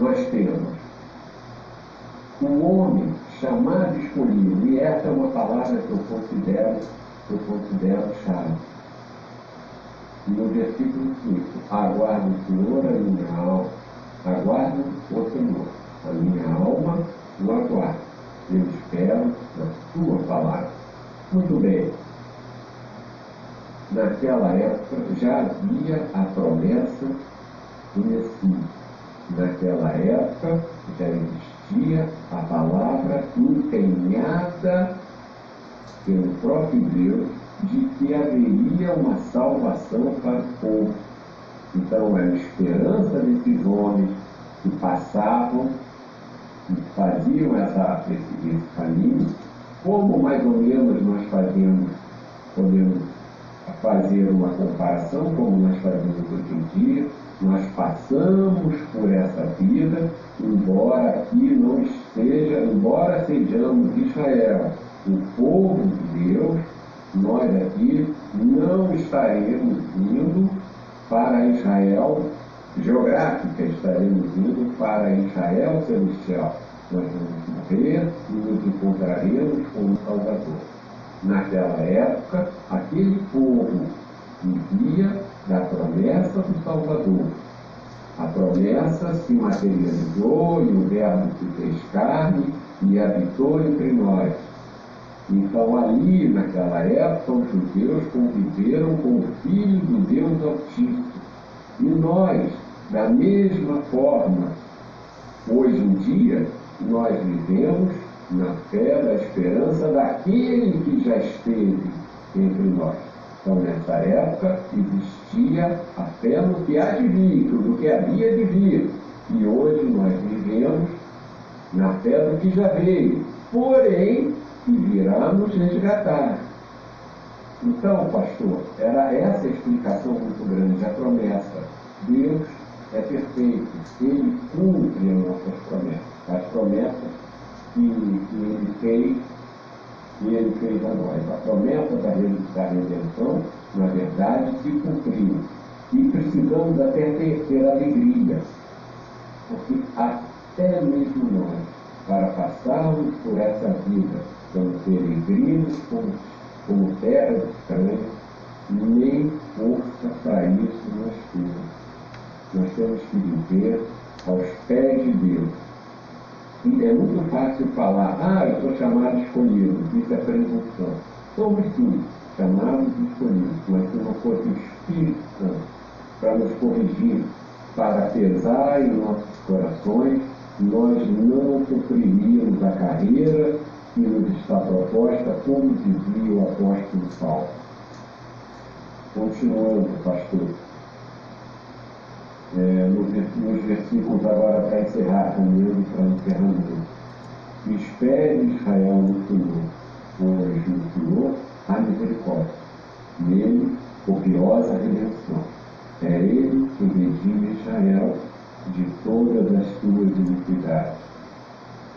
nós 0.00 0.28
temos 0.30 0.76
o 2.42 2.66
homem 2.66 3.14
chamado 3.40 3.98
escolhido, 3.98 4.66
e 4.66 4.78
essa 4.78 5.08
é 5.08 5.10
uma 5.10 5.28
palavra 5.28 5.78
que 5.78 5.90
eu 5.90 5.98
considero, 6.10 6.80
que 7.26 7.32
eu 7.32 7.38
considero 7.48 8.14
chave. 8.24 8.54
No 10.28 10.48
versículo 10.48 11.14
5, 11.22 11.74
aguardo 11.74 12.28
o 12.28 12.46
Senhor 12.46 12.84
a 12.84 12.90
minha 12.90 13.38
alma, 13.38 13.70
aguardo 14.24 14.84
o 15.10 15.30
Senhor, 15.30 15.66
a 16.04 16.12
minha 16.12 16.46
alma 16.46 16.98
o 17.40 17.52
aguarda. 17.52 18.06
Eu 18.50 18.62
espero 18.62 19.32
na 19.56 19.66
sua 19.92 20.18
palavra. 20.26 20.70
Muito 21.32 21.60
bem. 21.60 21.90
Naquela 23.92 24.48
época 24.52 24.96
já 25.20 25.40
havia 25.40 26.06
a 26.14 26.22
promessa 26.34 27.06
do 27.94 28.04
Messias. 28.04 28.75
Naquela 29.30 29.90
época 29.90 30.64
já 30.98 31.08
existia 31.08 32.08
a 32.30 32.36
palavra 32.42 33.24
empenhada 33.36 34.96
pelo 36.04 36.28
próprio 36.40 36.80
Deus 36.80 37.28
de 37.64 37.88
que 37.98 38.14
haveria 38.14 38.92
uma 38.92 39.16
salvação 39.32 40.14
para 40.22 40.38
o 40.38 40.44
povo. 40.60 40.94
Então, 41.74 42.16
a 42.16 42.24
esperança 42.26 43.18
desses 43.18 43.66
homens 43.66 44.10
que 44.62 44.70
passavam, 44.76 45.70
que 46.68 46.76
faziam 46.94 47.56
essa, 47.56 48.04
esse, 48.10 48.48
esse 48.48 48.64
caminho, 48.76 49.26
como 49.82 50.22
mais 50.22 50.44
ou 50.44 50.58
menos 50.58 51.02
nós 51.04 51.28
fazemos, 51.28 51.90
podemos 52.54 53.02
fazer 53.82 54.28
uma 54.30 54.48
comparação, 54.50 55.34
como 55.34 55.68
nós 55.68 55.82
fazemos 55.82 56.16
hoje 56.32 56.54
em 56.54 56.78
dia, 56.78 57.08
nós 57.40 57.66
passamos 57.74 58.74
por 58.92 59.12
essa 59.12 59.44
vida, 59.60 60.10
embora 60.40 61.10
aqui 61.10 61.54
não 61.54 61.82
esteja, 61.82 62.60
embora 62.60 63.24
sejamos 63.26 63.96
Israel, 63.96 64.72
o 65.06 65.18
povo 65.36 65.82
de 65.82 66.32
Deus, 66.32 66.60
nós 67.14 67.44
aqui 67.62 68.14
não 68.34 68.94
estaremos 68.94 69.78
indo 69.96 70.50
para 71.10 71.46
Israel 71.46 72.22
geográfica, 72.82 73.62
estaremos 73.62 74.36
indo 74.36 74.76
para 74.78 75.10
Israel 75.12 75.82
celestial. 75.86 76.56
Nós 76.90 77.04
vamos 77.04 77.70
morrer 77.70 78.08
e 78.30 78.32
nos 78.32 78.66
encontraremos 78.66 79.66
com 79.74 79.80
o 79.80 79.98
Salvador. 80.06 80.56
Naquela 81.22 81.80
época, 81.80 82.48
aquele 82.70 83.20
povo 83.32 83.86
vivia 84.42 85.25
da 85.48 85.60
promessa 85.60 86.40
do 86.40 86.64
Salvador. 86.64 87.26
A 88.18 88.26
promessa 88.28 89.14
se 89.14 89.32
materializou 89.32 90.64
e 90.64 90.68
o 90.68 90.88
Verbo 90.88 91.30
se 91.38 91.44
fez 91.60 91.76
carne 91.92 92.46
e 92.82 92.98
habitou 92.98 93.60
entre 93.60 93.92
nós. 93.92 94.32
Então, 95.28 95.76
ali, 95.76 96.28
naquela 96.28 96.80
época, 96.80 97.32
os 97.32 97.50
judeus 97.50 98.04
conviveram 98.12 98.96
com 98.98 99.18
o 99.18 99.28
Filho 99.42 99.80
do 99.80 100.06
Deus 100.06 100.42
Altíssimo. 100.42 101.04
E 101.80 101.84
nós, 101.84 102.50
da 102.90 103.08
mesma 103.08 103.82
forma, 103.90 104.48
hoje 105.48 105.76
em 105.76 105.94
dia, 105.94 106.46
nós 106.88 107.14
vivemos 107.22 107.92
na 108.30 108.54
fé, 108.70 109.02
na 109.02 109.14
esperança 109.14 109.88
daquele 109.88 110.78
que 110.84 111.04
já 111.04 111.16
esteve 111.16 111.78
entre 112.36 112.62
nós. 112.62 113.05
Então, 113.46 113.62
nessa 113.62 113.92
época, 113.92 114.58
existia 114.76 115.80
a 115.96 116.02
fé 116.20 116.40
no 116.40 116.64
que 116.64 116.76
há 116.78 116.90
de 116.96 117.06
vir, 117.06 117.52
no 117.52 117.78
que 117.78 117.88
havia 117.88 118.36
de 118.36 118.42
vir. 118.42 118.90
E 119.30 119.46
hoje 119.46 119.84
nós 119.84 120.12
vivemos 120.22 120.90
na 121.72 121.92
fé 122.00 122.28
do 122.28 122.40
que 122.40 122.50
já 122.50 122.66
veio. 122.66 123.24
Porém, 123.52 124.34
que 124.64 124.72
virá 124.72 125.32
nos 125.32 125.54
resgatar. 125.54 126.38
Então, 127.62 128.06
pastor, 128.06 128.62
era 128.80 129.14
essa 129.14 129.46
a 129.46 129.50
explicação 129.50 130.14
muito 130.14 130.44
grande, 130.48 130.84
a 130.84 130.88
promessa. 130.88 131.62
Deus 132.08 132.42
é 132.94 133.00
perfeito, 133.00 133.68
Ele 134.00 134.36
cumpre 134.56 135.08
as 135.08 135.24
nossas 135.24 135.54
promessas, 135.68 136.34
as 136.34 136.44
promessas 136.46 137.10
que, 137.74 138.26
que 138.28 138.36
Ele 138.36 138.74
fez, 138.80 139.16
que 140.18 140.26
Ele 140.26 140.54
fez 140.60 140.84
a 140.84 140.94
nós. 140.94 141.22
A 141.30 141.36
promessa 141.42 141.96
da, 141.96 142.68
redenção, 142.68 143.42
na 143.74 143.86
verdade, 143.86 144.52
se 144.62 144.70
cumpriu. 144.70 145.36
E 145.92 146.08
precisamos 146.08 146.80
até 146.80 147.12
ter, 147.12 147.46
ter 147.48 147.68
alegria, 147.68 148.40
porque 149.48 149.80
até 149.96 150.80
mesmo 150.80 151.30
nós, 151.30 151.60
para 152.08 152.26
passarmos 152.28 153.14
por 153.22 153.38
essa 153.38 153.68
vida, 153.86 154.18
como 154.52 154.72
peregrinos, 154.80 155.78
como, 155.88 156.12
como 156.66 156.92
terra 156.96 157.36
estranha, 157.36 157.98
nem 158.70 159.30
força 159.56 160.14
para 160.24 160.46
isso 160.46 160.82
nós 160.96 161.14
temos. 161.32 161.52
Nós 162.54 162.72
temos 162.74 163.00
que 163.02 163.16
viver 163.16 163.80
aos 164.26 164.46
pés 164.66 165.04
de 165.04 165.12
Deus. 165.12 165.65
É 166.66 166.92
muito 166.92 167.30
fácil 167.30 167.64
falar, 167.76 168.18
ah, 168.20 168.44
eu 168.44 168.60
sou 168.60 168.76
chamado 168.76 169.20
escolhido, 169.20 169.78
isso 169.96 170.12
é 170.12 170.16
presunção. 170.16 170.94
Somos 171.36 171.64
sim 171.76 172.00
chamados 172.36 172.88
escolhidos, 173.08 173.56
mas 173.68 173.90
se 173.90 173.96
não 173.98 174.14
fosse 174.14 174.48
o 174.48 174.52
Espírito 174.52 175.18
Santo 175.38 175.60
para 176.20 176.34
nos 176.34 176.52
corrigir, 176.58 177.24
para 177.76 178.06
pesar 178.06 178.82
em 178.82 178.96
nossos 178.96 179.24
corações, 179.46 180.20
nós 180.58 181.08
não 181.18 181.64
cumpriríamos 181.66 182.62
a 182.64 182.70
carreira 182.72 183.58
que 183.94 184.00
nos 184.00 184.36
está 184.40 184.58
proposta, 184.58 185.36
como 185.44 185.72
dizia 185.74 186.32
o 186.32 186.42
apóstolo 186.42 187.08
Paulo. 187.20 187.48
Continuando, 189.14 189.88
pastor. 190.02 190.65
É, 192.54 192.88
nos, 192.88 193.64
versículos 193.64 194.24
agora 194.24 194.62
para 194.62 194.82
encerrar, 194.82 195.34
caminhando 195.34 195.84
para 195.92 196.04
o 196.04 196.12
encerramento. 196.12 196.96
Espere 197.68 198.44
Israel 198.44 199.02
no 199.02 199.26
Senhor, 199.26 199.62
pois 200.16 200.68
no 200.68 200.92
Senhor 200.92 201.34
há 201.68 201.80
misericórdia. 201.80 202.54
Nele, 203.18 203.76
copiosa 204.04 204.74
redenção. 204.74 205.42
É 206.02 206.06
Ele 206.06 206.70
que 206.78 206.84
redime 206.84 207.58
Israel 207.60 208.16
de 208.74 208.84
todas 209.02 209.46
as 209.46 209.66
tuas 209.80 210.10
iniquidades. 210.16 210.98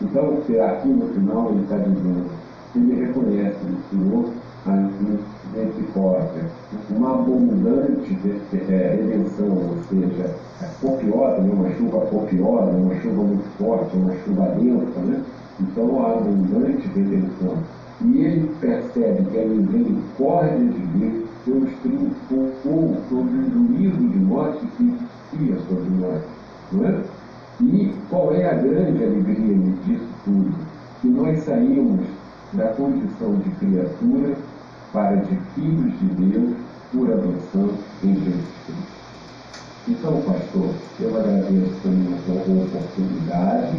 Então, 0.02 0.38
aqui 0.66 0.88
no 0.88 1.08
final 1.14 1.50
ele 1.50 1.62
está 1.62 1.76
dizendo, 1.76 2.30
ele 2.74 3.04
reconhece 3.04 3.58
no 3.64 3.78
Senhor 3.90 4.32
a 4.66 4.72
misericórdia, 4.72 6.44
uma 6.90 7.14
abundante 7.14 8.18
é, 8.52 8.96
redenção, 8.96 9.48
ou 9.48 9.76
seja, 9.88 10.34
é 10.62 10.68
copiosa, 10.80 11.40
né? 11.40 11.52
uma 11.52 11.70
chuva 11.76 12.06
copiosa, 12.06 12.70
uma 12.70 12.94
chuva 13.00 13.22
muito 13.22 13.58
forte, 13.58 13.96
uma 13.96 14.14
chuva 14.24 14.46
densa, 14.58 15.00
né? 15.00 15.24
então 15.60 16.04
a 16.04 16.12
abundante 16.12 16.88
redenção. 16.88 17.56
E 18.02 18.18
ele 18.18 18.54
percebe 18.60 19.24
que 19.30 19.38
a 19.38 19.44
misericórdia 19.44 20.58
de 20.58 20.86
Deus, 20.98 21.24
Deus 21.46 21.70
triunfou 21.82 22.96
sobre 23.08 23.38
o 23.38 23.50
juízo 23.50 24.08
de 24.08 24.18
morte 24.18 24.66
que 24.76 24.82
existia 24.82 25.56
sobre 25.68 25.90
nós. 26.00 26.22
Não 26.72 26.86
é? 26.86 27.00
E 27.60 27.94
qual 28.08 28.32
é 28.32 28.50
a 28.50 28.54
grande 28.54 29.04
alegria 29.04 29.56
disso 29.84 30.08
tudo? 30.24 30.54
Que 31.00 31.08
nós 31.08 31.42
saímos 31.44 32.06
da 32.54 32.68
condição 32.68 33.34
de 33.36 33.50
criatura 33.50 34.34
para 34.92 35.16
de 35.16 35.36
filhos 35.54 35.98
de 35.98 36.06
Deus 36.06 36.56
por 36.92 37.10
adoção 37.12 37.78
em 38.02 38.14
Jesus 38.14 38.48
Cristo. 38.66 39.00
Então, 39.88 40.22
pastor, 40.22 40.74
eu 41.00 41.16
agradeço 41.16 41.80
também 41.82 42.12
a 42.12 42.64
oportunidade 42.64 43.76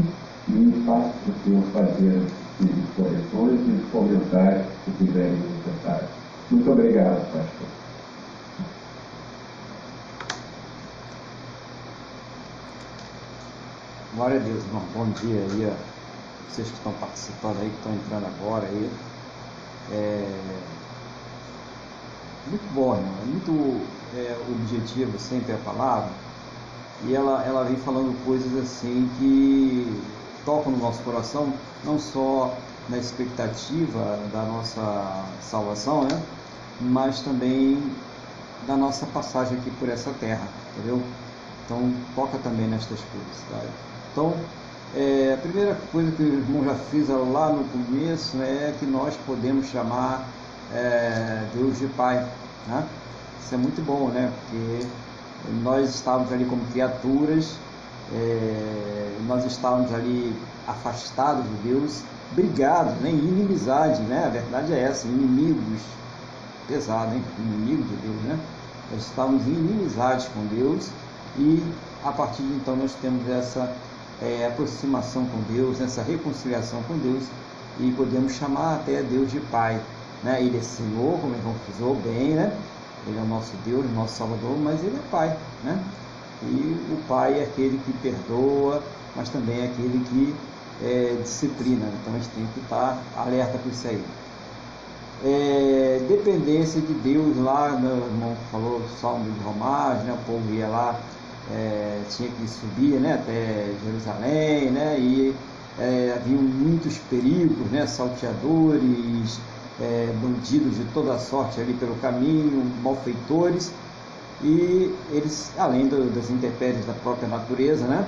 e 0.48 0.84
faço 0.86 1.14
para 1.20 1.32
o 1.32 1.44
senhor 1.44 1.64
fazer 1.74 2.22
as 2.60 2.96
correções 2.96 3.60
e 3.68 3.72
os 3.72 3.92
comentários 3.92 4.68
que 4.86 4.92
tiverem 4.92 5.38
necessários. 5.38 6.10
Muito 6.50 6.72
obrigado, 6.72 7.32
pastor. 7.32 7.68
Glória 14.14 14.38
a 14.38 14.44
Deus, 14.44 14.64
irmão. 14.66 14.84
Bom 14.94 15.10
dia 15.12 15.40
aí, 15.40 15.74
vocês 16.50 16.68
que 16.68 16.74
estão 16.74 16.94
participando 16.94 17.62
aí, 17.62 17.70
que 17.70 17.76
estão 17.78 17.94
entrando 17.94 18.26
agora 18.26 18.68
aí. 18.68 18.90
É... 19.94 20.71
Muito 22.48 22.74
bom, 22.74 22.96
irmão. 22.96 23.14
É 23.22 23.26
muito 23.26 23.88
é, 24.16 24.38
objetivo 24.50 25.20
sempre 25.20 25.54
a 25.54 25.58
palavra. 25.58 26.10
E 27.06 27.16
ela, 27.16 27.44
ela 27.46 27.64
vem 27.64 27.76
falando 27.78 28.16
coisas 28.26 28.56
assim 28.58 29.10
que 29.18 30.02
tocam 30.46 30.72
no 30.72 30.78
nosso 30.80 31.02
coração, 31.04 31.52
não 31.84 32.00
só 32.00 32.56
na 32.90 32.98
expectativa 32.98 34.20
da 34.32 34.44
nossa 34.44 35.26
salvação, 35.42 36.04
né? 36.04 36.22
mas 36.80 37.22
também 37.22 37.82
da 38.68 38.76
nossa 38.76 39.06
passagem 39.08 39.58
aqui 39.58 39.72
por 39.72 39.90
essa 39.90 40.12
terra, 40.20 40.48
entendeu? 40.74 41.02
Então, 41.66 41.92
toca 42.16 42.38
também 42.40 42.68
nestas 42.68 43.00
coisas. 43.00 43.44
Tá? 43.50 43.60
Então, 44.12 44.34
é, 44.96 45.34
a 45.34 45.42
primeira 45.42 45.78
coisa 45.92 46.12
que 46.12 46.22
o 46.22 46.26
irmão 46.26 46.66
já 46.66 46.76
fez 46.76 47.08
lá 47.10 47.50
no 47.50 47.64
começo 47.66 48.42
é 48.42 48.74
que 48.78 48.86
nós 48.86 49.16
podemos 49.26 49.68
chamar 49.68 50.28
é, 50.74 51.44
Deus 51.54 51.80
de 51.80 51.88
Pai. 51.88 52.26
Né? 52.68 52.86
Isso 53.44 53.56
é 53.56 53.58
muito 53.58 53.82
bom, 53.86 54.10
né? 54.10 54.32
Porque 54.50 54.88
nós 55.64 55.90
estávamos 55.90 56.32
ali 56.32 56.46
como 56.46 56.64
criaturas, 56.68 57.58
é, 58.14 59.18
nós 59.28 59.46
estávamos 59.46 59.94
ali 59.94 60.36
afastados 60.68 61.44
de 61.44 61.70
Deus, 61.70 62.02
brigados, 62.34 62.94
né? 62.96 63.10
inimizade, 63.10 64.02
né? 64.04 64.26
A 64.26 64.30
verdade 64.30 64.74
é 64.74 64.80
essa, 64.80 65.08
inimigos, 65.08 65.82
pesado, 66.68 67.14
hein? 67.16 67.24
Inimigos 67.40 67.88
de 67.90 67.96
Deus, 67.96 68.22
né? 68.24 68.40
Nós 68.92 69.02
estávamos 69.04 69.46
em 69.48 69.52
inimizade 69.52 70.30
com 70.34 70.46
Deus 70.48 70.90
e 71.38 71.64
a 72.04 72.12
partir 72.12 72.42
de 72.44 72.54
então 72.56 72.76
nós 72.76 72.94
temos 73.02 73.28
essa 73.30 73.74
é, 74.22 74.48
aproximação 74.48 75.26
com 75.26 75.54
Deus, 75.54 75.80
essa 75.82 76.02
reconciliação 76.04 76.82
com 76.84 76.98
Deus 76.98 77.24
e 77.80 77.92
podemos 77.92 78.34
chamar 78.34 78.76
até 78.76 79.02
Deus 79.02 79.32
de 79.32 79.40
Pai. 79.40 79.80
Né? 80.24 80.42
Ele 80.42 80.58
é 80.58 80.62
Senhor, 80.62 81.20
como 81.20 81.36
irmão 81.36 81.56
frisou 81.66 81.96
bem, 81.96 82.36
né? 82.36 82.56
Ele 83.08 83.18
é 83.18 83.22
o 83.22 83.26
nosso 83.26 83.52
Deus, 83.66 83.86
o 83.86 83.90
nosso 83.90 84.16
Salvador, 84.16 84.58
mas 84.58 84.80
ele 84.84 84.96
é 84.96 85.12
Pai. 85.12 85.36
Né? 85.64 85.84
E 86.44 86.94
o 86.94 87.04
Pai 87.08 87.40
é 87.40 87.44
aquele 87.44 87.80
que 87.86 87.94
perdoa, 87.94 88.84
mas 89.16 89.30
também 89.30 89.62
é 89.62 89.66
aquele 89.66 90.04
que 90.10 90.36
é, 90.84 91.18
disciplina. 91.22 91.88
Então 92.02 92.14
a 92.14 92.18
gente 92.18 92.30
tem 92.30 92.46
que 92.54 92.60
estar 92.60 92.98
alerta 93.18 93.58
com 93.58 93.70
isso 93.70 93.88
aí. 93.88 94.04
É, 95.24 96.02
dependência 96.08 96.82
de 96.82 96.94
Deus 96.94 97.38
lá, 97.38 97.70
meu 97.72 97.96
irmão 97.98 98.36
falou 98.52 98.82
Salmo 99.00 99.32
de 99.32 99.44
Romagem, 99.44 100.06
né? 100.06 100.14
o 100.14 100.32
povo 100.32 100.54
ia 100.54 100.68
lá 100.68 101.00
é, 101.54 102.02
tinha 102.10 102.30
que 102.30 102.48
subir 102.48 103.00
né, 103.00 103.14
até 103.14 103.74
Jerusalém, 103.84 104.72
né, 104.72 104.98
e 105.00 105.34
é, 105.80 106.16
haviam 106.16 106.42
muitos 106.42 106.98
perigos, 107.10 107.70
né, 107.72 107.86
salteadores, 107.88 109.40
é, 109.82 110.14
bandidos 110.22 110.78
de 110.78 110.86
toda 110.94 111.18
sorte 111.18 111.60
ali 111.60 111.74
pelo 111.74 111.96
caminho, 111.96 112.64
malfeitores, 112.84 113.72
e 114.44 114.96
eles, 115.12 115.52
além 115.58 115.88
do, 115.88 116.14
das 116.14 116.30
intempéries 116.30 116.86
da 116.86 116.94
própria 116.94 117.28
natureza, 117.28 117.86
né, 117.86 118.08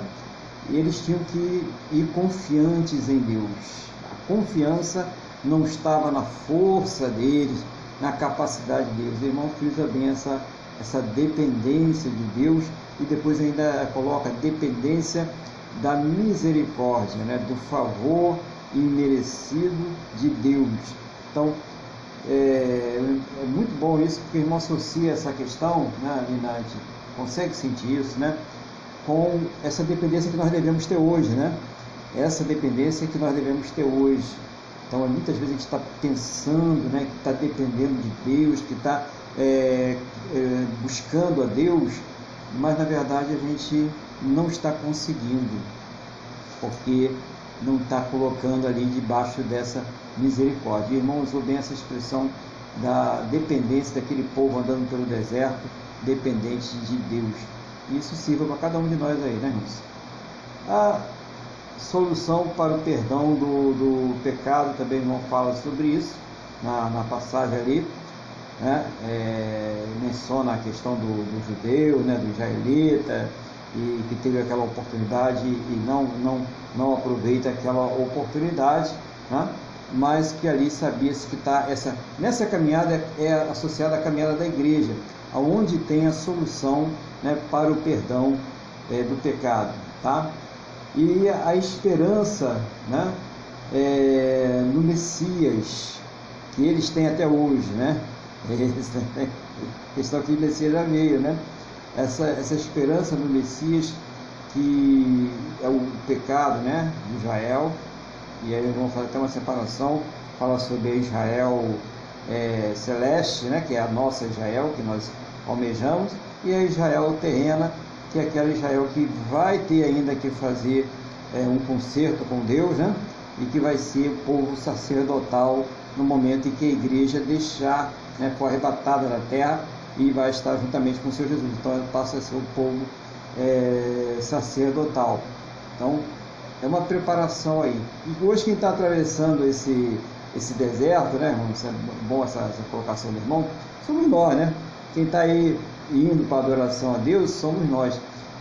eles 0.70 1.04
tinham 1.04 1.20
que 1.32 1.64
ir 1.92 2.08
confiantes 2.14 3.10
em 3.10 3.20
Deus. 3.20 3.88
A 4.12 4.28
confiança 4.28 5.08
não 5.44 5.64
estava 5.64 6.12
na 6.12 6.22
força 6.22 7.08
deles, 7.08 7.60
na 8.00 8.12
capacidade 8.12 8.90
deles. 8.92 9.22
O 9.22 9.26
irmão 9.26 9.50
frisa 9.60 9.86
bem 9.88 10.10
essa, 10.10 10.42
essa 10.80 11.02
dependência 11.02 12.10
de 12.10 12.24
Deus 12.42 12.64
e 13.00 13.04
depois 13.04 13.40
ainda 13.40 13.90
coloca 13.94 14.30
dependência 14.42 15.28
da 15.82 15.96
misericórdia, 15.96 17.24
né, 17.26 17.38
do 17.48 17.56
favor 17.70 18.40
imerecido 18.74 19.92
de 20.16 20.30
Deus. 20.30 21.03
Então, 21.34 21.52
é, 22.30 23.00
é 23.00 23.46
muito 23.48 23.76
bom 23.80 24.00
isso, 24.00 24.20
porque 24.22 24.38
o 24.38 24.42
irmão 24.42 24.60
associa 24.60 25.12
essa 25.12 25.32
questão, 25.34 25.88
né, 26.04 26.24
Linate, 26.30 26.76
consegue 27.18 27.56
sentir 27.56 28.00
isso, 28.00 28.20
né, 28.20 28.38
com 29.08 29.42
essa 29.64 29.84
dependência 29.84 30.30
que 30.30 30.38
nós 30.38 30.52
devemos 30.52 30.86
ter 30.86 30.96
hoje, 30.96 31.30
né? 31.30 31.58
Essa 32.16 32.44
dependência 32.44 33.08
que 33.08 33.18
nós 33.18 33.34
devemos 33.34 33.72
ter 33.72 33.84
hoje. 33.84 34.24
Então, 34.88 35.08
muitas 35.08 35.36
vezes 35.36 35.50
a 35.50 35.52
gente 35.54 35.66
está 35.66 35.80
pensando 36.00 36.94
né, 36.94 37.08
que 37.10 37.18
está 37.18 37.32
dependendo 37.32 37.96
de 38.00 38.12
Deus, 38.24 38.62
que 38.62 38.76
está 38.76 39.08
é, 39.36 39.98
é, 40.36 40.66
buscando 40.84 41.42
a 41.42 41.48
Deus, 41.48 41.92
mas 42.60 42.78
na 42.78 42.86
verdade 42.86 43.34
a 43.34 43.48
gente 43.48 43.90
não 44.22 44.46
está 44.48 44.72
conseguindo, 44.72 45.60
porque 46.62 47.10
não 47.62 47.78
está 47.78 48.02
colocando 48.02 48.68
ali 48.68 48.86
debaixo 48.86 49.42
dessa 49.44 49.84
misericórdia. 50.18 50.90
O 50.92 50.96
irmão 50.96 51.22
usou 51.22 51.42
bem 51.42 51.58
essa 51.58 51.74
expressão 51.74 52.30
da 52.82 53.26
dependência 53.32 54.02
daquele 54.02 54.24
povo 54.36 54.60
andando 54.60 54.90
pelo 54.90 55.06
deserto, 55.06 55.62
dependente 56.02 56.76
de 56.78 56.98
Deus. 57.10 57.36
Isso 57.92 58.16
sirva 58.16 58.46
para 58.46 58.58
cada 58.58 58.80
um 58.80 58.88
de 58.88 58.96
nós 58.96 59.22
aí, 59.24 59.34
né, 59.34 59.48
irmãos? 59.48 59.82
A 60.68 61.02
solução 61.78 62.48
para 62.56 62.74
o 62.74 62.80
perdão 62.80 63.34
do, 63.36 63.74
do 63.74 64.24
pecado, 64.24 64.76
também 64.78 65.00
o 65.00 65.02
irmão 65.02 65.20
fala 65.30 65.56
sobre 65.56 65.88
isso, 65.88 66.16
na, 66.64 66.90
na 66.90 67.04
passagem 67.04 67.60
ali 67.60 67.88
né? 68.60 68.86
É, 69.06 69.86
menciona 70.02 70.54
a 70.54 70.58
questão 70.58 70.96
do, 70.96 71.02
do 71.02 71.48
judeu, 71.48 72.00
né? 72.00 72.16
do 72.16 72.32
israelita, 72.32 73.30
e 73.76 74.04
que 74.08 74.16
teve 74.22 74.40
aquela 74.40 74.64
oportunidade 74.64 75.46
e 75.46 75.84
não, 75.86 76.04
não, 76.24 76.42
não 76.76 76.94
aproveita 76.94 77.50
aquela 77.50 77.86
oportunidade, 77.86 78.92
né? 79.30 79.48
mas 79.94 80.32
que 80.32 80.48
ali 80.48 80.72
sabia-se 80.72 81.28
que 81.28 81.36
está 81.36 81.70
essa 81.70 81.96
nessa 82.18 82.46
caminhada 82.46 83.04
é 83.20 83.34
associada 83.52 83.96
à 83.96 84.02
caminhada 84.02 84.34
da 84.34 84.46
igreja, 84.46 84.92
aonde 85.34 85.78
tem 85.80 86.08
a 86.08 86.12
solução 86.12 86.90
né, 87.22 87.38
para 87.52 87.72
o 87.72 87.76
perdão 87.76 88.38
é, 88.92 89.04
do 89.04 89.22
pecado, 89.22 89.74
tá? 90.02 90.30
E 90.96 91.28
a 91.30 91.56
esperança, 91.56 92.62
né? 92.90 93.12
É, 93.74 94.64
no 94.72 94.82
Messias, 94.82 96.00
que 96.52 96.64
eles 96.64 96.90
têm 96.90 97.08
até 97.08 97.26
hoje, 97.26 97.68
né? 97.72 98.00
Eles, 98.50 98.92
estão 99.98 100.20
aqui, 100.20 100.34
Messias 100.34 100.74
já 100.74 100.84
veio, 100.84 101.20
né? 101.20 101.36
Essa, 101.98 102.26
essa 102.26 102.54
esperança 102.54 103.16
no 103.16 103.26
Messias, 103.26 103.94
que 104.54 105.32
é 105.64 105.68
o 105.68 105.82
pecado, 106.08 106.60
né? 106.60 106.92
De 107.10 107.18
Israel, 107.18 107.72
e 108.46 108.54
aí 108.54 108.74
vamos 108.76 108.94
fazer 108.94 109.08
até 109.08 109.20
uma 109.20 109.28
separação, 109.28 110.02
fala 110.38 110.60
sobre 110.60 110.96
Israel 110.96 111.76
é, 112.30 112.74
celeste, 112.76 113.46
né? 113.46 113.64
Que 113.66 113.76
é 113.76 113.82
a 113.82 113.88
nossa 113.88 114.26
Israel, 114.26 114.74
que 114.76 114.84
nós 114.84 115.10
almejamos, 115.48 116.12
e 116.44 116.54
a 116.54 116.64
Israel 116.64 117.18
terrena, 117.20 117.72
que 118.12 118.20
é 118.20 118.24
aquela 118.24 118.50
Israel 118.50 118.88
que 118.94 119.10
vai 119.32 119.58
ter 119.60 119.84
ainda 119.84 120.14
que 120.16 120.30
fazer 120.30 120.88
é, 121.34 121.40
um 121.40 121.58
concerto 121.60 122.24
com 122.26 122.40
Deus, 122.42 122.78
né? 122.78 122.94
E 123.42 123.46
que 123.46 123.60
vai 123.60 123.78
ser 123.78 124.10
o 124.10 124.18
povo 124.26 124.56
sacerdotal 124.56 125.66
no 125.98 126.04
momento 126.04 126.48
em 126.48 126.52
que 126.52 126.66
a 126.66 126.72
igreja 126.72 127.20
deixar, 127.20 127.92
né, 128.20 128.34
for 128.38 128.48
arrebatada 128.48 129.08
da 129.08 129.20
terra 129.30 129.60
e 129.98 130.12
vai 130.12 130.30
estar 130.30 130.56
juntamente 130.58 131.00
com 131.00 131.10
o 131.10 131.12
Senhor 131.12 131.30
Jesus. 131.30 131.52
Então 131.60 131.82
passa 131.92 132.18
a 132.18 132.22
ser 132.22 132.36
o 132.36 132.42
povo 132.56 132.80
é, 133.38 134.18
sacerdotal. 134.22 135.20
Então 135.76 136.00
é 136.62 136.68
uma 136.68 136.82
preparação 136.82 137.62
aí. 137.62 137.80
E 138.08 138.26
hoje 138.26 138.46
quem 138.46 138.54
está 138.54 138.70
atravessando 138.70 139.46
esse, 139.48 140.00
esse 140.36 140.54
deserto, 140.54 141.18
né, 141.18 141.30
irmão? 141.30 141.48
Isso 141.54 141.68
é 141.68 141.72
bom 142.08 142.24
essa, 142.24 142.40
essa 142.40 142.62
colocação 142.72 143.12
do 143.12 143.18
irmão, 143.18 143.46
somos 143.86 144.08
nós, 144.08 144.36
né? 144.36 144.54
Quem 144.94 145.04
está 145.04 145.22
aí 145.22 145.60
indo 145.92 146.28
para 146.28 146.38
a 146.38 146.42
adoração 146.42 146.96
a 146.96 146.98
Deus 146.98 147.32
somos 147.32 147.70
nós. 147.70 148.00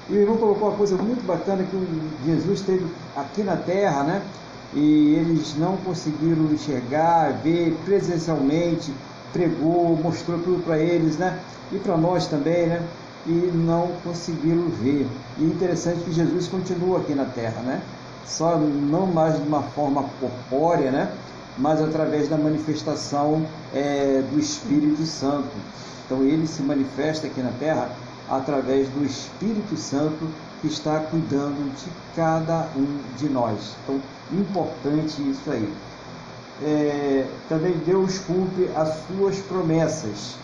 E 0.09 0.15
o 0.15 0.21
irmão 0.21 0.37
colocou 0.37 0.69
uma 0.69 0.77
coisa 0.77 0.97
muito 0.97 1.25
bacana 1.27 1.65
que 1.65 2.03
Jesus 2.27 2.61
esteve 2.61 2.87
aqui 3.17 3.43
na 3.43 3.57
terra, 3.57 4.03
né? 4.03 4.23
E 4.75 5.15
eles 5.17 5.57
não 5.57 5.77
conseguiram 5.79 6.45
enxergar, 6.53 7.33
ver 7.43 7.77
presencialmente, 7.85 8.93
pregou, 9.33 9.97
mostrou 9.97 10.39
tudo 10.39 10.63
para 10.65 10.79
eles, 10.79 11.17
né? 11.17 11.39
E 11.71 11.79
para 11.79 11.97
nós 11.97 12.27
também, 12.27 12.67
né? 12.67 12.83
E 13.27 13.31
não 13.31 13.89
conseguiram 14.03 14.69
ver. 14.69 15.07
E 15.39 15.45
interessante 15.45 16.01
que 16.05 16.13
Jesus 16.13 16.49
continua 16.49 16.99
aqui 16.99 17.15
na 17.15 17.25
terra, 17.25 17.61
né? 17.63 17.83
Só 18.27 18.57
não 18.57 19.07
mais 19.07 19.37
de 19.37 19.47
uma 19.47 19.63
forma 19.63 20.05
corpórea, 20.21 20.91
né? 20.91 21.13
Mas 21.59 21.81
através 21.81 22.29
da 22.29 22.37
manifestação 22.37 23.47
é, 23.75 24.23
do 24.31 24.39
Espírito 24.39 25.05
Santo. 25.05 25.51
Então 26.05 26.23
ele 26.23 26.47
se 26.47 26.63
manifesta 26.63 27.27
aqui 27.27 27.41
na 27.41 27.53
terra 27.53 27.91
através 28.29 28.89
do 28.89 29.05
Espírito 29.05 29.77
Santo 29.77 30.27
que 30.61 30.69
está 30.69 31.01
cuidando 31.01 31.75
de 31.77 31.91
cada 32.15 32.69
um 32.77 33.01
de 33.19 33.29
nós. 33.29 33.75
Então, 33.83 34.01
importante 34.33 35.21
isso 35.29 35.51
aí. 35.51 35.73
É, 36.63 37.27
também 37.49 37.73
Deus 37.85 38.21
cumpre 38.21 38.71
as 38.77 39.01
suas 39.07 39.39
promessas. 39.41 40.37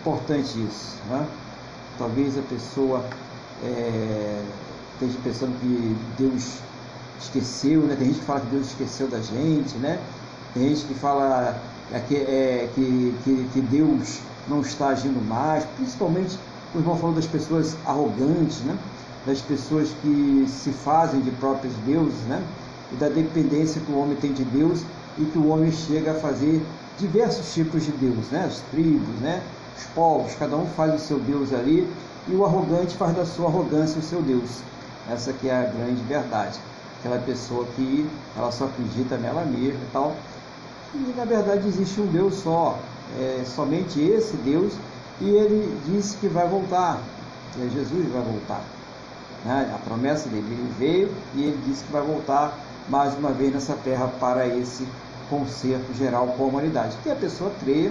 Importante 0.00 0.58
isso. 0.64 0.96
Né? 1.10 1.26
Talvez 1.98 2.38
a 2.38 2.42
pessoa 2.42 3.04
é, 3.62 4.42
esteja 4.94 5.18
pensando 5.22 5.58
que 5.60 5.96
Deus 6.18 6.58
esqueceu, 7.20 7.82
né? 7.82 7.96
tem 7.96 8.08
gente 8.08 8.20
que 8.20 8.26
fala 8.26 8.40
que 8.40 8.46
Deus 8.46 8.66
esqueceu 8.68 9.08
da 9.08 9.20
gente, 9.20 9.76
né? 9.76 9.98
tem 10.54 10.68
gente 10.68 10.84
que 10.86 10.94
fala 10.94 11.56
é, 11.92 12.00
que, 12.00 12.16
é, 12.16 12.68
que, 12.74 13.14
que, 13.24 13.48
que 13.52 13.60
Deus 13.60 14.18
não 14.48 14.60
está 14.60 14.88
agindo 14.88 15.22
mais, 15.26 15.64
principalmente 15.76 16.38
o 16.74 16.78
irmão 16.78 16.96
falou 16.96 17.14
das 17.14 17.26
pessoas 17.26 17.76
arrogantes, 17.86 18.60
né? 18.60 18.76
das 19.26 19.40
pessoas 19.40 19.90
que 20.02 20.46
se 20.48 20.70
fazem 20.70 21.20
de 21.20 21.30
próprios 21.32 21.74
deuses, 21.86 22.20
né? 22.28 22.42
e 22.92 22.96
da 22.96 23.08
dependência 23.08 23.80
que 23.80 23.92
o 23.92 23.98
homem 23.98 24.16
tem 24.16 24.32
de 24.32 24.44
Deus 24.44 24.82
e 25.18 25.24
que 25.24 25.38
o 25.38 25.48
homem 25.48 25.70
chega 25.70 26.12
a 26.12 26.14
fazer 26.14 26.62
diversos 26.98 27.52
tipos 27.54 27.84
de 27.84 27.92
Deus, 27.92 28.26
né? 28.30 28.44
as 28.46 28.60
tribos, 28.70 29.14
né? 29.20 29.42
Os 29.76 29.84
povos, 29.94 30.34
cada 30.34 30.56
um 30.56 30.66
faz 30.66 30.94
o 30.94 30.98
seu 30.98 31.18
Deus 31.18 31.52
ali 31.52 31.88
e 32.28 32.34
o 32.34 32.44
arrogante 32.44 32.96
faz 32.96 33.16
da 33.16 33.26
sua 33.26 33.48
arrogância 33.48 33.98
o 33.98 34.02
seu 34.02 34.22
Deus. 34.22 34.60
Essa 35.10 35.32
que 35.32 35.48
é 35.48 35.54
a 35.54 35.64
grande 35.64 36.02
verdade. 36.02 36.58
Aquela 37.00 37.18
pessoa 37.18 37.66
que 37.74 38.08
ela 38.36 38.52
só 38.52 38.66
acredita 38.66 39.16
nela 39.16 39.44
mesma 39.44 39.80
e 39.80 39.88
tal. 39.92 40.14
E 40.94 41.14
na 41.16 41.24
verdade 41.24 41.66
existe 41.66 42.00
um 42.00 42.06
Deus 42.06 42.34
só, 42.34 42.78
é 43.18 43.44
somente 43.44 44.00
esse 44.00 44.36
Deus, 44.36 44.74
e 45.20 45.28
ele 45.28 45.80
disse 45.86 46.16
que 46.18 46.28
vai 46.28 46.46
voltar. 46.46 47.00
É 47.58 47.68
Jesus 47.68 48.12
vai 48.12 48.22
voltar. 48.22 48.60
Né? 49.44 49.72
A 49.74 49.78
promessa 49.78 50.28
dele, 50.28 50.46
ele 50.50 50.74
veio 50.78 51.10
e 51.34 51.44
ele 51.44 51.60
disse 51.66 51.82
que 51.84 51.92
vai 51.92 52.02
voltar 52.02 52.56
mais 52.88 53.16
uma 53.16 53.30
vez 53.30 53.52
nessa 53.52 53.74
terra 53.74 54.08
para 54.20 54.46
esse 54.46 54.86
conserto 55.28 55.94
geral 55.96 56.26
com 56.36 56.44
a 56.44 56.46
humanidade. 56.46 56.96
Que 57.02 57.10
a 57.10 57.16
pessoa 57.16 57.50
crê, 57.60 57.90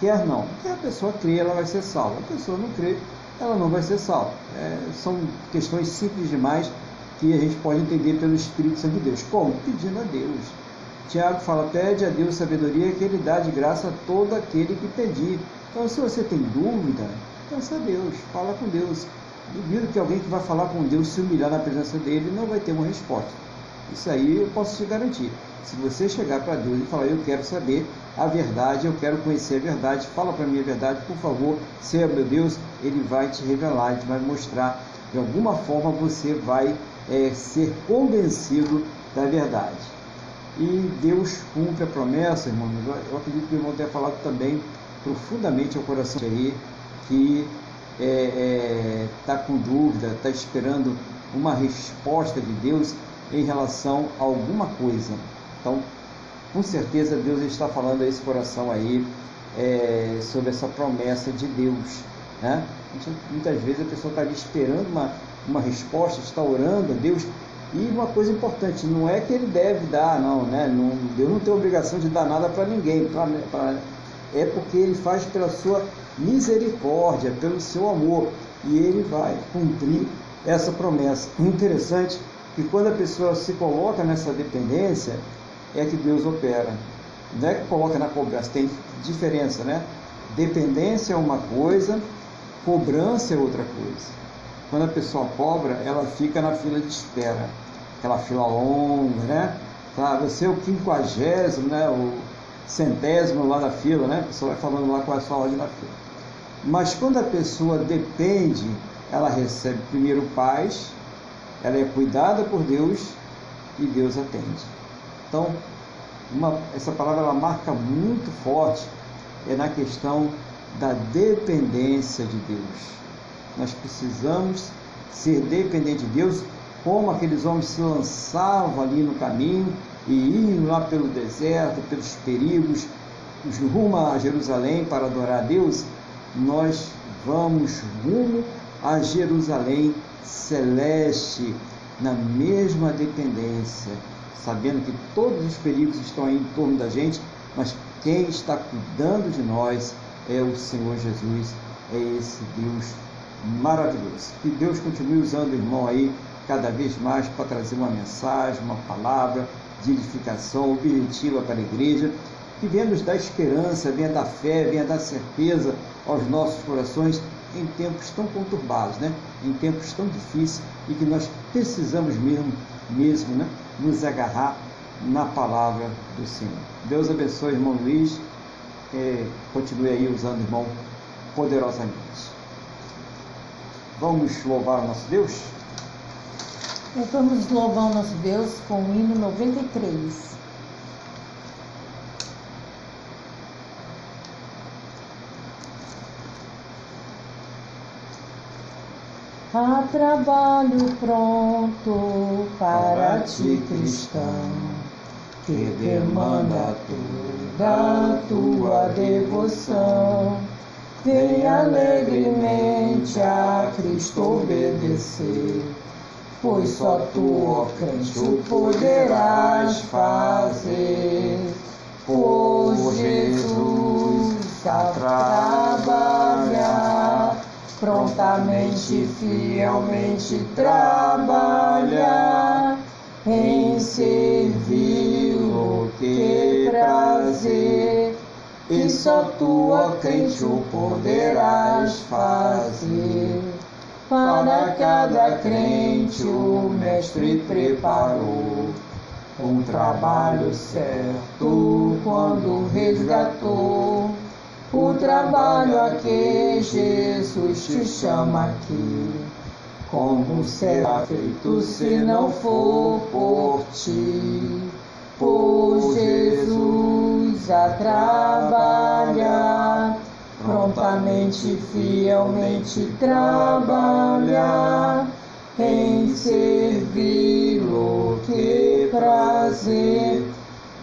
quer 0.00 0.26
não. 0.26 0.46
Que 0.62 0.68
a 0.68 0.76
pessoa 0.76 1.12
crê, 1.12 1.38
ela 1.38 1.54
vai 1.54 1.66
ser 1.66 1.82
salva. 1.82 2.16
A 2.18 2.32
pessoa 2.32 2.58
não 2.58 2.68
crê, 2.70 2.96
ela 3.40 3.54
não 3.56 3.68
vai 3.68 3.82
ser 3.82 3.98
salva. 3.98 4.32
É, 4.56 4.78
são 4.94 5.18
questões 5.52 5.88
simples 5.88 6.28
demais 6.30 6.70
que 7.20 7.34
a 7.34 7.38
gente 7.38 7.54
pode 7.56 7.80
entender 7.80 8.14
pelo 8.14 8.34
Espírito 8.34 8.80
Santo 8.80 8.94
de 8.94 9.00
Deus. 9.00 9.22
Como? 9.30 9.54
Pedindo 9.64 10.00
a 10.00 10.04
Deus. 10.04 10.40
Tiago 11.10 11.40
fala, 11.40 11.68
pede 11.72 12.04
a 12.04 12.08
Deus 12.08 12.36
sabedoria 12.36 12.92
que 12.92 13.04
Ele 13.04 13.18
dá 13.18 13.40
de 13.40 13.50
graça 13.50 13.88
a 13.88 13.92
todo 14.06 14.34
aquele 14.34 14.74
que 14.74 14.88
pedir. 14.96 15.38
Então, 15.70 15.88
se 15.88 16.00
você 16.00 16.22
tem 16.22 16.38
dúvida, 16.38 17.06
peça 17.50 17.74
a 17.74 17.78
Deus, 17.78 18.14
fala 18.32 18.54
com 18.54 18.68
Deus. 18.68 19.06
Duvido 19.52 19.88
que 19.92 19.98
alguém 19.98 20.20
que 20.20 20.28
vai 20.28 20.40
falar 20.40 20.66
com 20.66 20.84
Deus 20.84 21.08
se 21.08 21.20
humilhar 21.20 21.50
na 21.50 21.58
presença 21.58 21.98
dele 21.98 22.32
não 22.34 22.46
vai 22.46 22.60
ter 22.60 22.70
uma 22.72 22.86
resposta. 22.86 23.30
Isso 23.92 24.08
aí 24.08 24.36
eu 24.36 24.48
posso 24.54 24.76
te 24.76 24.88
garantir. 24.88 25.30
Se 25.64 25.74
você 25.76 26.08
chegar 26.08 26.40
para 26.40 26.54
Deus 26.54 26.78
e 26.80 26.86
falar, 26.86 27.06
eu 27.06 27.18
quero 27.24 27.44
saber 27.44 27.84
a 28.20 28.26
verdade, 28.26 28.86
eu 28.86 28.92
quero 29.00 29.16
conhecer 29.16 29.56
a 29.56 29.60
verdade, 29.60 30.06
fala 30.08 30.34
para 30.34 30.46
mim 30.46 30.60
a 30.60 30.62
verdade, 30.62 31.00
por 31.06 31.16
favor, 31.16 31.56
seja 31.80 32.06
meu 32.06 32.22
Deus, 32.22 32.58
ele 32.82 33.02
vai 33.08 33.30
te 33.30 33.42
revelar, 33.42 33.92
ele 33.92 34.02
vai 34.06 34.18
mostrar. 34.18 34.78
De 35.10 35.16
alguma 35.16 35.56
forma 35.56 35.90
você 35.90 36.34
vai 36.34 36.76
é, 37.10 37.30
ser 37.30 37.72
convencido 37.88 38.84
da 39.16 39.24
verdade. 39.24 39.78
E 40.58 40.90
Deus 41.00 41.38
cumpre 41.54 41.84
a 41.84 41.86
promessa, 41.86 42.50
irmão. 42.50 42.68
Eu 43.10 43.16
acredito 43.16 43.48
que 43.48 43.54
o 43.54 43.58
irmão 43.58 43.72
tenha 43.72 43.88
falado 43.88 44.22
também 44.22 44.60
profundamente 45.02 45.78
ao 45.78 45.84
coração 45.84 46.20
aí, 46.22 46.54
que 47.08 47.48
está 47.98 48.04
é, 48.04 48.06
é, 48.06 49.08
tá 49.24 49.38
com 49.38 49.56
dúvida, 49.56 50.08
está 50.08 50.28
esperando 50.28 50.94
uma 51.34 51.54
resposta 51.54 52.38
de 52.38 52.52
Deus 52.52 52.94
em 53.32 53.44
relação 53.44 54.08
a 54.20 54.24
alguma 54.24 54.66
coisa. 54.66 55.14
Então, 55.58 55.82
com 56.52 56.62
certeza 56.62 57.16
Deus 57.16 57.40
está 57.42 57.68
falando 57.68 58.02
a 58.02 58.06
esse 58.06 58.20
coração 58.22 58.70
aí 58.70 59.04
é, 59.58 60.18
sobre 60.22 60.50
essa 60.50 60.66
promessa 60.68 61.30
de 61.32 61.46
Deus. 61.46 62.00
Né? 62.42 62.64
Muitas 63.30 63.60
vezes 63.62 63.82
a 63.82 63.90
pessoa 63.90 64.10
está 64.10 64.24
esperando 64.24 64.88
uma, 64.90 65.12
uma 65.46 65.60
resposta, 65.60 66.20
está 66.20 66.42
orando 66.42 66.92
a 66.92 66.96
Deus. 66.96 67.24
E 67.72 67.88
uma 67.92 68.06
coisa 68.06 68.32
importante, 68.32 68.84
não 68.84 69.08
é 69.08 69.20
que 69.20 69.32
ele 69.32 69.46
deve 69.46 69.86
dar, 69.86 70.20
não, 70.20 70.42
né? 70.42 70.66
Não, 70.66 70.90
Deus 71.16 71.30
não 71.30 71.38
tem 71.38 71.54
obrigação 71.54 72.00
de 72.00 72.08
dar 72.08 72.24
nada 72.24 72.48
para 72.48 72.64
ninguém, 72.64 73.04
pra, 73.04 73.28
pra, 73.48 73.76
é 74.34 74.44
porque 74.44 74.76
ele 74.76 74.96
faz 74.96 75.24
pela 75.26 75.48
sua 75.48 75.84
misericórdia, 76.18 77.32
pelo 77.40 77.60
seu 77.60 77.88
amor, 77.88 78.28
e 78.64 78.76
ele 78.76 79.06
vai 79.08 79.36
cumprir 79.52 80.04
essa 80.44 80.72
promessa. 80.72 81.28
Interessante 81.38 82.18
que 82.56 82.64
quando 82.64 82.88
a 82.88 82.92
pessoa 82.92 83.36
se 83.36 83.52
coloca 83.52 84.02
nessa 84.02 84.32
dependência, 84.32 85.14
é 85.74 85.84
que 85.84 85.96
Deus 85.96 86.24
opera. 86.26 86.72
Não 87.40 87.48
é 87.48 87.54
que 87.54 87.66
coloca 87.66 87.98
na 87.98 88.08
cobrança, 88.08 88.50
tem 88.52 88.68
diferença, 89.04 89.62
né? 89.62 89.82
Dependência 90.36 91.14
é 91.14 91.16
uma 91.16 91.38
coisa, 91.38 92.00
cobrança 92.64 93.34
é 93.34 93.36
outra 93.36 93.62
coisa. 93.62 94.20
Quando 94.68 94.84
a 94.84 94.88
pessoa 94.88 95.26
cobra, 95.36 95.74
ela 95.84 96.04
fica 96.06 96.40
na 96.40 96.52
fila 96.52 96.80
de 96.80 96.88
espera, 96.88 97.48
aquela 97.98 98.18
fila 98.18 98.46
longa, 98.46 99.22
né? 99.24 99.56
Tá, 99.96 100.16
você 100.16 100.44
é 100.44 100.48
o 100.48 100.56
quinquagésimo, 100.56 101.68
né? 101.68 101.88
O 101.88 102.12
centésimo 102.66 103.46
lá 103.48 103.58
da 103.58 103.70
fila, 103.70 104.06
né? 104.06 104.20
A 104.20 104.26
pessoa 104.26 104.52
vai 104.52 104.60
falando 104.60 104.90
lá 104.90 105.00
qual 105.00 105.16
é 105.16 105.20
a 105.20 105.22
sua 105.22 105.36
ordem 105.38 105.56
na 105.56 105.66
fila. 105.66 105.92
Mas 106.64 106.94
quando 106.94 107.18
a 107.18 107.22
pessoa 107.22 107.78
depende, 107.78 108.68
ela 109.10 109.28
recebe 109.28 109.78
primeiro 109.90 110.22
paz, 110.34 110.92
ela 111.64 111.76
é 111.76 111.84
cuidada 111.84 112.44
por 112.44 112.60
Deus 112.60 113.08
e 113.78 113.86
Deus 113.86 114.16
atende. 114.16 114.79
Então, 115.30 115.46
uma, 116.32 116.58
essa 116.74 116.90
palavra 116.90 117.22
ela 117.22 117.32
marca 117.32 117.70
muito 117.72 118.30
forte 118.42 118.84
é 119.48 119.54
na 119.54 119.68
questão 119.68 120.28
da 120.80 120.92
dependência 121.12 122.24
de 122.24 122.36
Deus. 122.48 122.90
Nós 123.56 123.72
precisamos 123.72 124.70
ser 125.12 125.40
dependentes 125.42 126.02
de 126.02 126.08
Deus, 126.08 126.42
como 126.82 127.12
aqueles 127.12 127.44
homens 127.44 127.66
se 127.66 127.80
lançavam 127.80 128.82
ali 128.82 129.02
no 129.02 129.14
caminho 129.14 129.72
e 130.08 130.12
iam 130.12 130.66
lá 130.66 130.80
pelo 130.80 131.06
deserto, 131.08 131.80
pelos 131.88 132.16
perigos, 132.24 132.86
rumo 133.72 133.96
a 133.96 134.18
Jerusalém 134.18 134.84
para 134.84 135.06
adorar 135.06 135.40
a 135.40 135.42
Deus, 135.42 135.84
nós 136.34 136.88
vamos 137.24 137.82
rumo 138.04 138.42
a 138.82 138.98
Jerusalém 139.00 139.94
celeste, 140.24 141.54
na 142.00 142.12
mesma 142.12 142.92
dependência, 142.92 143.92
sabendo 144.44 144.84
que 144.84 144.92
todos 145.14 145.44
os 145.44 145.54
perigos 145.56 145.96
estão 146.00 146.26
aí 146.26 146.36
em 146.36 146.44
torno 146.54 146.78
da 146.78 146.88
gente, 146.88 147.20
mas 147.56 147.74
quem 148.02 148.22
está 148.22 148.56
cuidando 148.56 149.30
de 149.30 149.42
nós 149.42 149.94
é 150.28 150.40
o 150.40 150.56
Senhor 150.56 150.96
Jesus, 150.98 151.54
é 151.92 152.16
esse 152.18 152.38
Deus 152.56 152.92
maravilhoso. 153.60 154.32
Que 154.42 154.48
Deus 154.50 154.78
continue 154.80 155.18
usando 155.18 155.52
o 155.52 155.54
irmão 155.54 155.86
aí 155.86 156.12
cada 156.46 156.70
vez 156.70 157.00
mais 157.00 157.26
para 157.28 157.44
trazer 157.44 157.76
uma 157.76 157.90
mensagem, 157.90 158.62
uma 158.62 158.76
palavra 158.88 159.48
de 159.84 159.92
edificação 159.92 160.72
objetiva 160.72 161.42
para 161.42 161.56
a 161.56 161.60
igreja, 161.60 162.10
que 162.60 162.66
venha 162.66 162.84
nos 162.84 163.02
dar 163.02 163.16
esperança, 163.16 163.90
venha 163.90 164.10
dar 164.10 164.24
fé, 164.24 164.64
venha 164.64 164.84
dar 164.84 164.98
certeza 164.98 165.74
aos 166.06 166.28
nossos 166.28 166.62
corações 166.64 167.20
em 167.54 167.66
tempos 167.76 168.10
tão 168.10 168.26
conturbados, 168.28 168.96
né? 168.98 169.12
em 169.44 169.52
tempos 169.54 169.92
tão 169.92 170.06
difíceis 170.08 170.62
e 170.88 170.94
que 170.94 171.04
nós 171.04 171.28
precisamos 171.52 172.16
mesmo, 172.16 172.52
mesmo 172.90 173.34
né? 173.34 173.48
nos 173.78 174.04
agarrar 174.04 174.56
na 175.06 175.24
palavra 175.24 175.88
do 176.18 176.26
Senhor. 176.26 176.52
Deus 176.84 177.10
abençoe, 177.10 177.52
irmão 177.52 177.76
Luiz. 177.82 178.20
É, 178.92 179.24
continue 179.52 179.88
aí 179.88 180.12
usando 180.12 180.40
irmão 180.40 180.66
poderosamente. 181.34 181.94
Vamos 184.00 184.44
louvar 184.44 184.80
o 184.80 184.88
nosso 184.88 185.06
Deus? 185.08 185.42
Então 186.96 187.28
vamos 187.28 187.48
louvar 187.50 187.84
o 187.84 187.94
nosso 187.94 188.14
Deus 188.16 188.58
com 188.66 188.82
o 188.82 188.94
hino 188.94 189.14
93. 189.14 190.39
Há 199.52 199.82
trabalho 199.90 200.94
pronto 201.00 202.46
para 202.56 203.18
ti, 203.26 203.60
cristão, 203.66 204.22
que 205.44 205.74
demanda 205.80 206.76
toda 206.86 207.66
a 207.66 208.16
tua 208.28 208.92
devoção. 208.94 210.36
Vem 211.04 211.44
alegremente 211.44 213.20
a 213.20 213.72
Cristo 213.74 214.22
obedecer, 214.22 215.64
pois 216.40 216.68
só 216.68 217.08
tu, 217.12 217.44
ó 217.44 217.66
crente, 217.76 218.20
o 218.20 218.40
poderás 218.48 219.80
fazer. 219.80 221.40
Por 222.06 222.76
Jesus 222.94 224.64
a 224.64 224.92
trabalhar 224.94 225.80
prontamente, 227.80 229.08
fielmente 229.18 230.38
trabalhar 230.54 231.98
em 233.26 233.80
servi-lo, 233.80 234.70
que 235.98 236.68
prazer, 236.70 238.14
e 238.68 238.88
só 238.88 239.32
tu, 239.38 239.70
ó 239.70 239.92
crente, 240.00 240.44
o 240.44 240.62
poderás 240.70 242.00
fazer. 242.00 243.42
Para 244.08 244.74
cada 244.78 245.38
crente 245.38 246.22
o 246.24 246.70
Mestre 246.78 247.42
preparou 247.48 248.70
um 249.38 249.62
trabalho 249.62 250.52
certo 250.52 251.96
quando 252.02 252.68
resgatou 252.72 254.10
o 254.72 254.94
trabalho 254.94 255.80
a 255.80 255.90
que 255.96 256.62
Jesus 256.62 257.66
te 257.66 257.84
chama 257.84 258.50
aqui. 258.50 259.10
Como 259.90 260.44
será 260.44 261.04
feito 261.06 261.60
se 261.60 261.98
não 261.98 262.30
for 262.30 263.00
por 263.10 263.64
ti? 263.72 264.70
Por 265.18 265.92
Jesus 265.94 267.50
a 267.50 267.70
trabalhar, 267.70 269.98
prontamente, 270.44 271.56
fielmente 271.72 272.86
trabalhar, 273.00 275.08
em 275.58 276.14
servi-lo, 276.14 278.20
que 278.24 278.88
prazer 278.92 280.22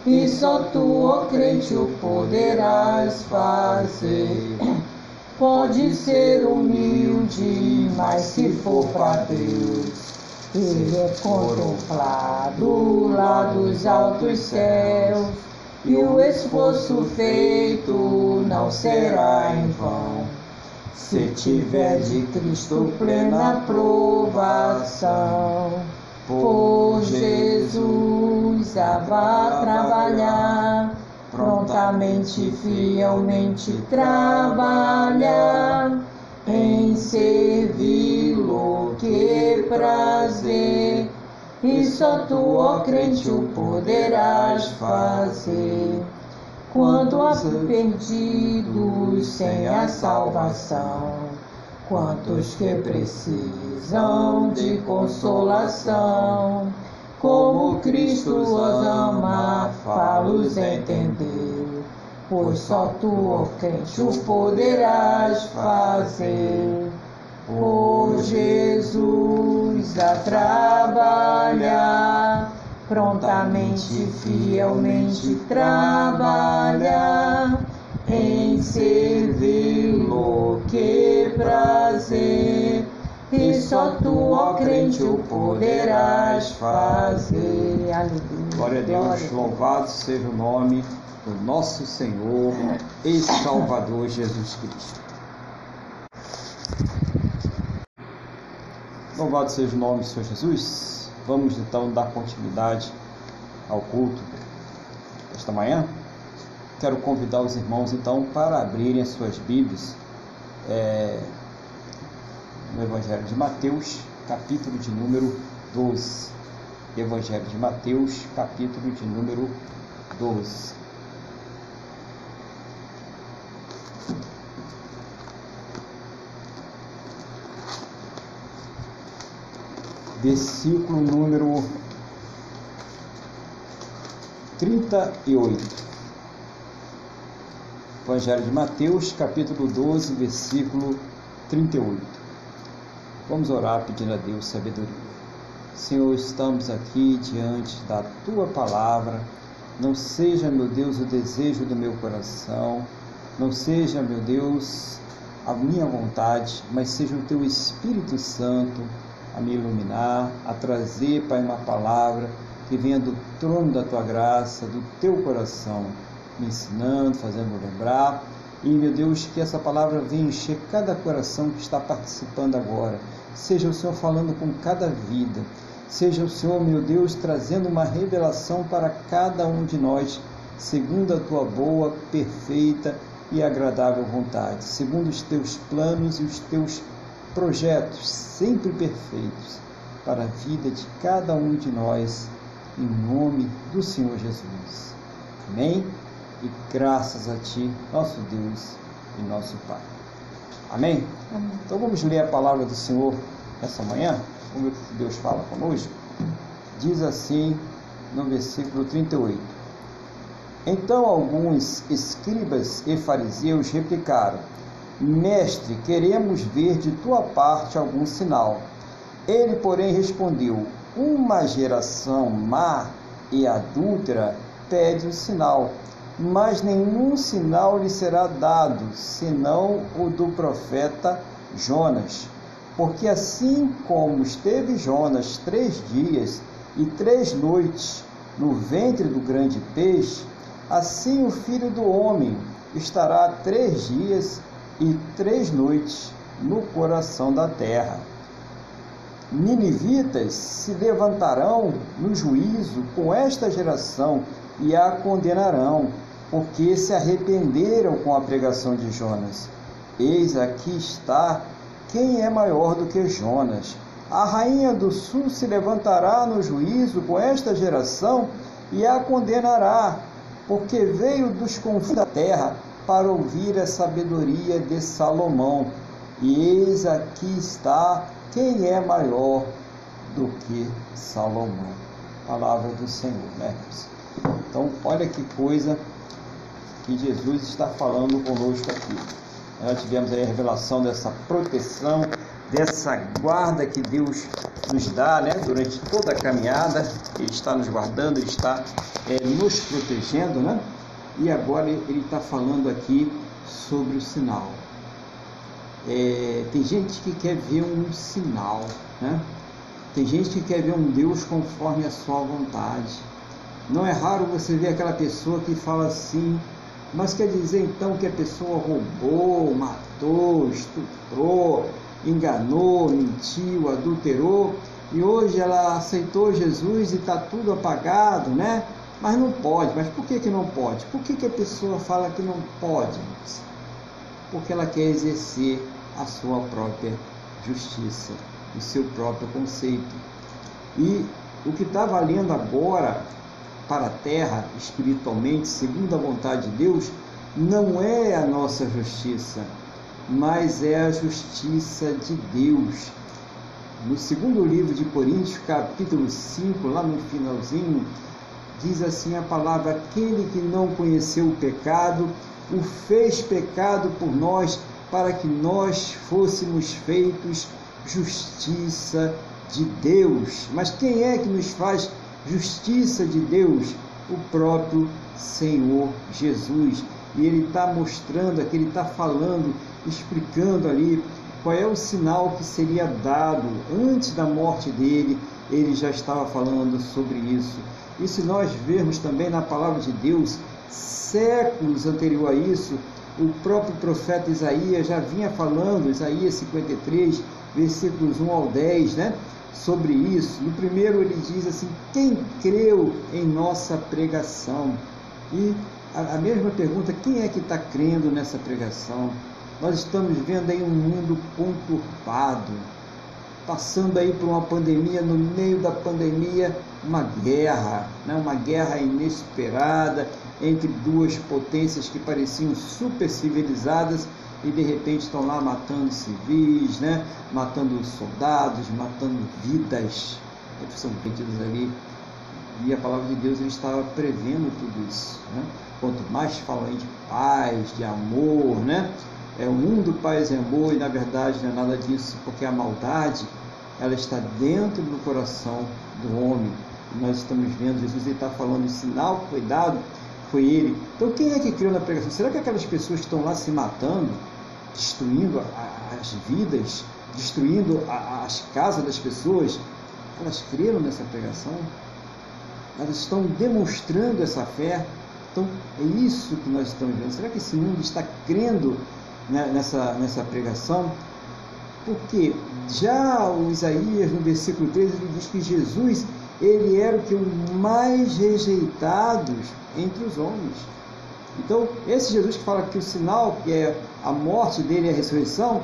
e 0.08 0.26
só 0.26 0.60
tu, 0.72 1.04
ó 1.04 1.26
crente, 1.26 1.74
o 1.74 1.86
poderás 2.00 3.24
fazer. 3.24 4.56
Pode 5.38 5.94
ser 5.94 6.46
humilde, 6.46 7.90
mas 7.94 8.22
se 8.22 8.48
for 8.48 8.86
para 8.86 9.24
Deus, 9.24 9.90
Ele 10.54 10.96
é 10.96 11.14
contemplado 11.22 13.08
lá 13.08 13.52
dos 13.54 13.84
altos 13.84 14.38
céus, 14.38 15.28
e 15.84 15.94
o 15.94 16.18
esforço 16.18 17.04
feito 17.14 18.42
não 18.48 18.70
será 18.70 19.54
em 19.54 19.70
vão. 19.72 20.26
Se 20.94 21.26
tiver 21.36 22.00
de 22.00 22.22
Cristo 22.32 22.90
plena 22.98 23.62
provação, 23.66 24.58
por 26.28 27.02
Jesus 27.02 28.76
a 28.76 28.98
vá 28.98 29.60
trabalhar, 29.62 30.94
prontamente, 31.32 32.52
fielmente 32.62 33.72
trabalhar, 33.88 35.22
em 36.46 36.94
servi-lo, 36.94 38.94
que 38.98 39.64
prazer, 39.70 41.10
e 41.62 41.86
só 41.86 42.18
tu, 42.26 42.56
ó 42.56 42.80
crente, 42.80 43.30
o 43.30 43.48
poderás 43.54 44.66
fazer. 44.72 46.02
Quanto 46.74 47.22
a 47.22 47.34
perdidos 47.66 49.26
sem 49.26 49.66
a 49.66 49.88
salvação, 49.88 51.37
quantos 51.88 52.54
que 52.56 52.74
precisam 52.76 54.50
de 54.50 54.78
consolação, 54.78 56.72
como 57.20 57.80
Cristo 57.80 58.36
os 58.36 58.86
ama, 58.86 59.70
fá-los 59.84 60.56
entender, 60.56 61.82
pois 62.28 62.58
só 62.60 62.94
tu, 63.00 63.30
ó 63.30 63.46
crente, 63.58 64.00
o 64.00 64.12
poderás 64.24 65.44
fazer. 65.46 66.92
Por 67.46 68.22
Jesus 68.24 69.98
a 69.98 70.16
trabalhar, 70.16 71.72
prontamente, 72.88 74.06
fielmente 74.22 75.34
trabalhar, 75.48 76.78
em 78.08 78.62
servi-lo, 78.62 80.62
que 80.68 81.32
prazer, 81.36 82.86
e 83.30 83.54
só 83.60 83.96
tu, 84.02 84.32
ó 84.32 84.54
crente, 84.54 85.02
o 85.02 85.18
poderás 85.24 86.52
fazer. 86.52 87.92
Aleluia. 87.92 88.56
Glória 88.56 88.80
a 88.80 88.82
Deus, 88.82 89.30
louvado 89.30 89.88
seja 89.88 90.28
o 90.28 90.36
nome 90.36 90.82
do 91.24 91.34
nosso 91.44 91.84
Senhor 91.84 92.54
e 93.04 93.20
Salvador 93.20 94.08
Jesus 94.08 94.56
Cristo. 94.56 95.00
Louvado 99.18 99.50
seja 99.50 99.76
o 99.76 99.78
nome 99.78 100.00
do 100.00 100.06
Senhor 100.06 100.24
Jesus. 100.24 101.10
Vamos 101.26 101.58
então 101.58 101.92
dar 101.92 102.10
continuidade 102.12 102.90
ao 103.68 103.80
culto 103.80 104.18
esta 105.34 105.52
manhã. 105.52 105.86
Quero 106.80 106.98
convidar 106.98 107.40
os 107.40 107.56
irmãos 107.56 107.92
então 107.92 108.24
para 108.32 108.62
abrirem 108.62 109.02
as 109.02 109.08
suas 109.08 109.36
Bíblias 109.36 109.96
é, 110.68 111.20
no 112.76 112.84
Evangelho 112.84 113.24
de 113.24 113.34
Mateus, 113.34 113.98
capítulo 114.28 114.78
de 114.78 114.88
número 114.88 115.36
12. 115.74 116.28
Evangelho 116.96 117.44
de 117.46 117.56
Mateus, 117.56 118.22
capítulo 118.36 118.92
de 118.92 119.04
número 119.04 119.50
12. 120.20 120.72
Versículo 130.22 131.00
número 131.00 131.64
38. 134.60 135.88
Evangelho 138.08 138.42
de 138.42 138.50
Mateus, 138.50 139.12
capítulo 139.12 139.68
12, 139.68 140.14
versículo 140.14 140.98
38. 141.50 142.00
Vamos 143.28 143.50
orar 143.50 143.84
pedindo 143.84 144.14
a 144.14 144.16
Deus 144.16 144.46
sabedoria. 144.46 144.88
Senhor, 145.74 146.14
estamos 146.14 146.70
aqui 146.70 147.18
diante 147.18 147.76
da 147.82 148.02
tua 148.24 148.46
palavra. 148.46 149.20
Não 149.78 149.94
seja, 149.94 150.50
meu 150.50 150.66
Deus, 150.68 150.98
o 150.98 151.04
desejo 151.04 151.66
do 151.66 151.76
meu 151.76 151.92
coração, 151.98 152.82
não 153.38 153.52
seja, 153.52 154.00
meu 154.00 154.20
Deus, 154.20 154.98
a 155.46 155.52
minha 155.52 155.84
vontade, 155.84 156.64
mas 156.72 156.88
seja 156.88 157.14
o 157.14 157.22
teu 157.28 157.44
Espírito 157.44 158.16
Santo 158.16 158.80
a 159.36 159.40
me 159.42 159.52
iluminar, 159.52 160.30
a 160.46 160.54
trazer, 160.54 161.26
Pai, 161.28 161.42
uma 161.42 161.58
palavra 161.58 162.30
que 162.70 162.76
venha 162.78 162.98
do 162.98 163.14
trono 163.38 163.70
da 163.70 163.82
tua 163.82 164.00
graça, 164.02 164.64
do 164.64 164.82
teu 164.98 165.22
coração, 165.22 165.84
me 166.38 166.46
ensinando, 166.48 167.16
fazendo 167.16 167.60
lembrar. 167.62 168.22
E, 168.62 168.68
meu 168.68 168.92
Deus, 168.92 169.28
que 169.32 169.40
essa 169.40 169.58
palavra 169.58 170.00
venha 170.00 170.28
encher 170.28 170.58
cada 170.70 170.94
coração 170.94 171.50
que 171.50 171.60
está 171.60 171.78
participando 171.78 172.56
agora. 172.56 172.98
Seja 173.34 173.68
o 173.68 173.72
Senhor 173.72 173.94
falando 173.94 174.38
com 174.38 174.52
cada 174.62 174.88
vida. 174.88 175.40
Seja 175.88 176.24
o 176.24 176.28
Senhor, 176.28 176.60
meu 176.60 176.82
Deus, 176.82 177.14
trazendo 177.14 177.68
uma 177.68 177.84
revelação 177.84 178.64
para 178.64 178.90
cada 179.08 179.46
um 179.46 179.64
de 179.64 179.78
nós, 179.78 180.20
segundo 180.58 181.14
a 181.14 181.20
tua 181.20 181.44
boa, 181.44 181.94
perfeita 182.10 182.96
e 183.30 183.42
agradável 183.42 184.04
vontade, 184.04 184.64
segundo 184.64 185.08
os 185.08 185.22
teus 185.22 185.56
planos 185.70 186.18
e 186.18 186.24
os 186.24 186.40
teus 186.40 186.82
projetos 187.34 188.08
sempre 188.08 188.72
perfeitos 188.72 189.58
para 190.04 190.24
a 190.24 190.26
vida 190.26 190.70
de 190.70 190.86
cada 191.02 191.34
um 191.34 191.54
de 191.54 191.70
nós, 191.70 192.26
em 192.78 192.86
nome 192.86 193.48
do 193.72 193.82
Senhor 193.82 194.16
Jesus. 194.18 194.94
Amém? 195.48 195.84
E 196.42 196.50
graças 196.72 197.28
a 197.28 197.36
Ti, 197.36 197.70
nosso 197.92 198.20
Deus 198.30 198.74
e 199.18 199.22
nosso 199.22 199.56
Pai. 199.66 199.80
Amém? 200.70 201.04
Amém? 201.34 201.50
Então 201.64 201.78
vamos 201.78 202.02
ler 202.04 202.20
a 202.20 202.26
palavra 202.28 202.64
do 202.64 202.74
Senhor 202.74 203.14
essa 203.62 203.82
manhã? 203.82 204.20
Vamos 204.54 204.72
ver 204.72 204.78
o 204.78 204.86
que 204.86 204.94
Deus 204.94 205.16
fala 205.16 205.44
conosco? 205.50 205.90
Diz 206.80 207.02
assim 207.02 207.58
no 208.14 208.24
versículo 208.24 208.84
38. 208.84 209.38
Então 210.66 211.04
alguns 211.06 211.82
escribas 211.90 212.82
e 212.86 212.96
fariseus 212.96 213.70
replicaram: 213.70 214.38
Mestre, 215.00 215.76
queremos 215.86 216.42
ver 216.42 216.76
de 216.76 216.90
tua 216.90 217.22
parte 217.22 217.78
algum 217.78 218.04
sinal. 218.06 218.60
Ele, 219.26 219.56
porém, 219.56 219.92
respondeu: 219.92 220.66
Uma 220.96 221.46
geração 221.46 222.30
má 222.30 222.86
e 223.30 223.46
adúltera 223.46 224.36
pede 224.68 225.06
um 225.06 225.12
sinal, 225.12 225.70
mas 226.18 226.62
nenhum 226.62 227.16
sinal 227.16 227.78
lhe 227.78 227.88
será 227.88 228.26
dado, 228.26 228.84
senão 228.94 229.82
o 229.96 230.10
do 230.10 230.28
profeta 230.28 231.20
Jonas. 231.56 232.26
Porque 232.76 233.06
assim 233.06 233.72
como 233.86 234.22
esteve 234.22 234.76
Jonas 234.76 235.38
três 235.44 235.82
dias 235.92 236.40
e 236.76 236.84
três 236.84 237.32
noites 237.32 238.04
no 238.38 238.52
ventre 238.54 239.04
do 239.04 239.20
grande 239.20 239.60
peixe, 239.74 240.24
assim 240.68 241.24
o 241.24 241.30
filho 241.30 241.70
do 241.70 241.84
homem 241.84 242.36
estará 242.74 243.28
três 243.42 243.88
dias 243.88 244.40
e 244.80 244.96
três 245.16 245.50
noites 245.50 246.12
no 246.42 246.62
coração 246.62 247.32
da 247.32 247.48
terra. 247.48 247.98
Ninivitas 249.30 250.32
se 250.32 250.72
levantarão 250.72 251.74
no 251.98 252.14
juízo 252.14 252.82
com 252.94 253.12
esta 253.12 253.50
geração 253.50 254.22
e 254.60 254.74
a 254.74 254.92
condenarão, 254.92 255.88
porque 256.30 256.76
se 256.76 256.92
arrependeram 256.92 257.96
com 257.98 258.14
a 258.14 258.20
pregação 258.20 258.76
de 258.76 258.90
Jonas. 258.90 259.48
Eis 259.98 260.36
aqui 260.36 260.76
está 260.76 261.40
quem 261.88 262.20
é 262.20 262.28
maior 262.28 262.74
do 262.74 262.86
que 262.86 263.08
Jonas. 263.08 263.76
A 264.10 264.24
rainha 264.24 264.72
do 264.72 264.90
sul 264.90 265.28
se 265.28 265.46
levantará 265.46 266.26
no 266.26 266.42
juízo 266.42 267.00
com 267.02 267.18
esta 267.18 267.54
geração 267.54 268.28
e 268.72 268.86
a 268.86 269.00
condenará, 269.00 269.98
porque 270.46 270.84
veio 270.84 271.28
dos 271.28 271.58
confins 271.58 271.94
da 271.94 272.06
terra 272.06 272.54
para 272.86 273.10
ouvir 273.10 273.58
a 273.58 273.66
sabedoria 273.66 274.58
de 274.58 274.80
Salomão. 274.80 275.66
E 276.20 276.64
eis 276.64 276.86
aqui 276.86 277.38
está 277.38 278.06
quem 278.32 278.66
é 278.66 278.80
maior 278.80 279.44
do 280.14 280.28
que 280.40 280.68
Salomão. 280.94 281.78
Palavra 282.26 282.70
do 282.72 282.88
Senhor, 282.88 283.14
né? 283.38 283.54
Então, 284.50 284.70
olha 284.84 285.06
que 285.06 285.22
coisa 285.36 285.78
que 286.88 286.96
Jesus 286.96 287.42
está 287.42 287.66
falando 287.66 288.24
conosco 288.24 288.70
aqui. 288.70 288.96
Nós 289.62 289.82
tivemos 289.82 290.10
a 290.10 290.16
revelação 290.16 290.82
dessa 290.82 291.12
proteção, 291.28 292.02
dessa 292.50 292.96
guarda 293.20 293.66
que 293.66 293.82
Deus 293.82 294.24
nos 294.72 294.86
dá 294.92 295.20
né? 295.20 295.32
durante 295.44 295.78
toda 295.90 296.12
a 296.12 296.14
caminhada. 296.14 296.90
Ele 297.18 297.30
está 297.30 297.54
nos 297.54 297.68
guardando, 297.68 298.16
Ele 298.16 298.26
está 298.26 298.64
é, 299.06 299.22
nos 299.22 299.60
protegendo, 299.60 300.40
né? 300.40 300.58
E 301.18 301.30
agora 301.30 301.68
ele 301.68 302.00
está 302.00 302.20
falando 302.20 302.70
aqui 302.70 303.12
sobre 303.46 303.96
o 303.96 304.00
sinal. 304.00 304.48
É, 305.86 306.44
tem 306.52 306.62
gente 306.62 307.00
que 307.00 307.12
quer 307.12 307.36
ver 307.36 307.62
um 307.62 307.92
sinal, 307.92 308.64
né? 309.02 309.20
Tem 309.94 310.06
gente 310.06 310.30
que 310.30 310.40
quer 310.40 310.62
ver 310.62 310.74
um 310.74 310.90
Deus 310.92 311.24
conforme 311.24 311.84
a 311.84 311.90
sua 311.90 312.20
vontade. 312.20 313.00
Não 313.68 313.84
é 313.84 313.90
raro 313.90 314.24
você 314.26 314.54
ver 314.56 314.68
aquela 314.68 314.92
pessoa 314.92 315.40
que 315.40 315.54
fala 315.56 315.88
assim, 315.88 316.38
mas 316.94 317.14
quer 317.14 317.28
dizer 317.28 317.62
então 317.62 317.96
que 317.96 318.06
a 318.06 318.10
pessoa 318.10 318.58
roubou, 318.58 319.54
matou, 319.54 320.48
estuprou, 320.48 321.68
enganou, 322.04 322.88
mentiu, 322.88 323.68
adulterou 323.70 324.54
e 324.92 325.02
hoje 325.02 325.38
ela 325.38 325.76
aceitou 325.76 326.32
Jesus 326.32 326.92
e 326.92 326.96
está 326.96 327.18
tudo 327.18 327.52
apagado, 327.52 328.30
né? 328.30 328.64
Mas 329.02 329.16
não 329.16 329.30
pode. 329.30 329.72
Mas 329.76 329.86
por 329.88 330.04
que, 330.06 330.18
que 330.18 330.30
não 330.30 330.46
pode? 330.46 330.84
Por 330.86 331.00
que, 331.02 331.14
que 331.14 331.26
a 331.26 331.30
pessoa 331.30 331.78
fala 331.78 332.10
que 332.10 332.22
não 332.22 332.36
pode? 332.58 332.98
Porque 334.30 334.52
ela 334.52 334.66
quer 334.66 334.88
exercer 334.88 335.62
a 335.98 336.06
sua 336.06 336.40
própria 336.40 336.92
justiça, 337.46 338.12
o 338.56 338.60
seu 338.60 338.84
próprio 338.94 339.28
conceito. 339.28 339.94
E 340.78 341.04
o 341.44 341.52
que 341.52 341.64
está 341.64 341.84
valendo 341.84 342.32
agora 342.32 343.02
para 343.68 343.86
a 343.86 343.90
terra, 343.90 344.46
espiritualmente, 344.58 345.46
segundo 345.46 345.94
a 345.94 345.98
vontade 345.98 346.48
de 346.50 346.56
Deus, 346.56 346.90
não 347.36 347.82
é 347.82 348.16
a 348.16 348.26
nossa 348.26 348.66
justiça, 348.68 349.40
mas 350.08 350.62
é 350.62 350.80
a 350.80 350.90
justiça 350.90 351.92
de 351.92 352.14
Deus. 352.32 352.90
No 353.86 353.96
segundo 353.96 354.44
livro 354.44 354.74
de 354.74 354.84
Coríntios, 354.86 355.38
capítulo 355.46 356.10
5, 356.10 356.66
lá 356.66 356.82
no 356.82 356.98
finalzinho, 357.10 357.86
diz 358.62 358.82
assim 358.82 359.16
a 359.16 359.22
palavra: 359.22 359.72
aquele 359.72 360.28
que 360.32 360.38
não 360.38 360.68
conheceu 360.68 361.26
o 361.26 361.36
pecado, 361.36 362.08
o 362.50 362.62
fez 362.62 363.20
pecado 363.20 363.90
por 364.00 364.10
nós, 364.10 364.58
para 364.90 365.12
que 365.12 365.28
nós 365.28 365.92
fôssemos 366.08 366.72
feitos 366.72 367.46
justiça 367.86 369.14
de 369.52 369.64
Deus. 369.64 370.48
Mas 370.52 370.70
quem 370.70 371.04
é 371.04 371.18
que 371.18 371.28
nos 371.28 371.50
faz 371.52 371.90
justiça 372.26 373.04
de 373.04 373.18
Deus? 373.20 373.74
O 374.10 374.16
próprio 374.30 374.88
Senhor 375.16 375.88
Jesus. 376.12 376.82
E 377.16 377.26
ele 377.26 377.46
está 377.46 377.66
mostrando 377.66 378.40
aqui, 378.40 378.56
ele 378.56 378.68
está 378.68 378.84
falando, 378.84 379.54
explicando 379.86 380.68
ali 380.68 381.02
qual 381.42 381.54
é 381.54 381.66
o 381.66 381.76
sinal 381.76 382.34
que 382.36 382.44
seria 382.44 382.86
dado 383.02 383.46
antes 383.72 384.12
da 384.12 384.24
morte 384.24 384.70
dele. 384.70 385.18
Ele 385.50 385.74
já 385.74 385.90
estava 385.90 386.26
falando 386.26 386.80
sobre 386.80 387.18
isso. 387.18 387.56
E 388.00 388.06
se 388.06 388.22
nós 388.22 388.50
vermos 388.66 388.98
também 388.98 389.30
na 389.30 389.42
palavra 389.42 389.80
de 389.80 389.92
Deus, 389.92 390.38
séculos 390.68 391.86
anterior 391.86 392.30
a 392.30 392.34
isso, 392.34 392.78
o 393.18 393.28
próprio 393.42 393.74
profeta 393.76 394.30
Isaías 394.30 394.86
já 394.86 395.00
vinha 395.00 395.28
falando, 395.30 395.90
Isaías 395.90 396.34
53, 396.34 397.20
versículos 397.56 398.20
1 398.20 398.30
ao 398.30 398.46
10, 398.48 398.94
né? 398.94 399.14
Sobre 399.52 399.92
isso. 399.92 400.42
No 400.42 400.52
primeiro 400.52 401.00
ele 401.00 401.14
diz 401.14 401.46
assim: 401.46 401.68
Quem 401.92 402.16
creu 402.40 402.94
em 403.12 403.24
nossa 403.24 403.76
pregação? 403.76 404.74
E 405.32 405.54
a, 405.94 406.14
a 406.14 406.18
mesma 406.18 406.50
pergunta: 406.50 406.92
quem 407.02 407.22
é 407.22 407.28
que 407.28 407.40
está 407.40 407.58
crendo 407.58 408.10
nessa 408.10 408.38
pregação? 408.38 409.10
Nós 409.60 409.80
estamos 409.80 410.16
vendo 410.18 410.50
aí 410.50 410.62
um 410.62 410.68
mundo 410.68 411.18
conturbado, 411.36 412.52
passando 413.46 413.98
aí 413.98 414.12
por 414.12 414.28
uma 414.28 414.42
pandemia, 414.42 415.02
no 415.02 415.18
meio 415.18 415.58
da 415.58 415.72
pandemia, 415.72 416.56
uma 416.84 417.02
guerra, 417.24 417.88
né? 418.06 418.14
uma 418.14 418.34
guerra 418.34 418.78
inesperada 418.78 420.06
entre 420.40 420.68
duas 420.84 421.16
potências 421.16 421.88
que 421.88 421.98
pareciam 421.98 422.54
super 422.54 423.10
civilizadas 423.10 424.06
e 424.44 424.50
de 424.50 424.62
repente 424.62 425.02
estão 425.02 425.26
lá 425.26 425.40
matando 425.40 425.92
civis, 425.92 426.78
né? 426.78 427.04
matando 427.32 427.84
soldados, 427.84 428.68
matando 428.76 429.18
vidas, 429.42 430.18
que 430.70 430.78
são 430.78 430.90
perdidas 431.02 431.40
ali. 431.40 431.70
E 432.64 432.72
a 432.72 432.76
palavra 432.76 433.06
de 433.06 433.14
Deus 433.16 433.40
estava 433.40 433.82
prevendo 433.94 434.52
tudo 434.58 434.88
isso. 434.88 435.20
Né? 435.34 435.44
Quanto 435.80 436.12
mais 436.12 436.38
falam 436.38 436.72
de 436.74 436.86
paz, 437.08 437.76
de 437.76 437.84
amor, 437.84 438.56
né? 438.64 438.92
É 439.38 439.46
o 439.46 439.52
mundo 439.52 439.96
paz 440.02 440.32
e 440.32 440.34
amor 440.34 440.72
e 440.72 440.76
na 440.76 440.88
verdade 440.88 441.38
não 441.44 441.50
é 441.50 441.54
nada 441.54 441.76
disso, 441.76 442.16
porque 442.24 442.44
a 442.44 442.50
maldade 442.50 443.24
ela 443.80 443.94
está 443.94 444.16
dentro 444.40 444.82
do 444.82 445.04
coração 445.04 445.64
do 446.02 446.18
homem. 446.20 446.50
Nós 447.00 447.18
estamos 447.18 447.46
vendo, 447.54 447.80
Jesus 447.80 448.06
está 448.08 448.28
falando, 448.30 448.68
sinal 448.68 449.20
que 449.20 449.30
foi 449.30 449.40
dado 449.42 449.78
foi 450.30 450.44
ele. 450.44 450.76
Então 450.96 451.10
quem 451.12 451.32
é 451.32 451.38
que 451.38 451.52
criou 451.52 451.72
na 451.72 451.80
pregação? 451.80 452.10
Será 452.10 452.30
que 452.30 452.38
aquelas 452.38 452.64
pessoas 452.64 453.00
que 453.00 453.06
estão 453.06 453.24
lá 453.24 453.34
se 453.34 453.50
matando, 453.50 454.10
destruindo 454.74 455.40
as 456.00 456.12
vidas 456.28 456.84
destruindo 457.18 457.82
as 458.24 458.44
casas 458.54 458.84
das 458.84 458.98
pessoas, 458.98 459.58
elas 460.20 460.42
creram 460.50 460.80
nessa 460.80 461.02
pregação, 461.10 461.52
elas 462.78 462.96
estão 462.96 463.22
demonstrando 463.38 464.22
essa 464.22 464.44
fé. 464.44 464.86
Então, 465.32 465.46
é 465.80 465.82
isso 466.00 466.36
que 466.36 466.48
nós 466.48 466.68
estamos 466.68 466.96
vendo. 466.96 467.12
Será 467.12 467.28
que 467.28 467.38
esse 467.38 467.56
mundo 467.56 467.80
está 467.80 468.04
crendo 468.26 468.76
né, 469.28 469.50
nessa, 469.52 469.92
nessa 469.94 470.22
pregação? 470.22 470.90
Porque 471.84 472.34
já 472.68 473.28
o 473.28 473.50
Isaías, 473.50 474.12
no 474.12 474.20
versículo 474.20 474.70
13, 474.70 474.94
ele 474.94 475.10
diz 475.16 475.26
que 475.26 475.40
Jesus, 475.40 476.04
ele 476.40 476.80
era 476.80 476.96
o 476.96 477.02
que 477.02 477.14
o 477.14 477.54
mais 477.54 478.16
rejeitado 478.16 479.34
entre 479.76 480.04
os 480.04 480.16
homens. 480.18 480.56
Então, 481.38 481.68
esse 481.86 482.12
Jesus 482.12 482.36
que 482.36 482.44
fala 482.44 482.62
que 482.62 482.78
o 482.78 482.82
sinal, 482.82 483.38
que 483.44 483.52
é 483.52 483.80
a 484.04 484.12
morte 484.12 484.62
dele 484.62 484.88
e 484.88 484.90
a 484.90 484.92
ressurreição, 484.92 485.62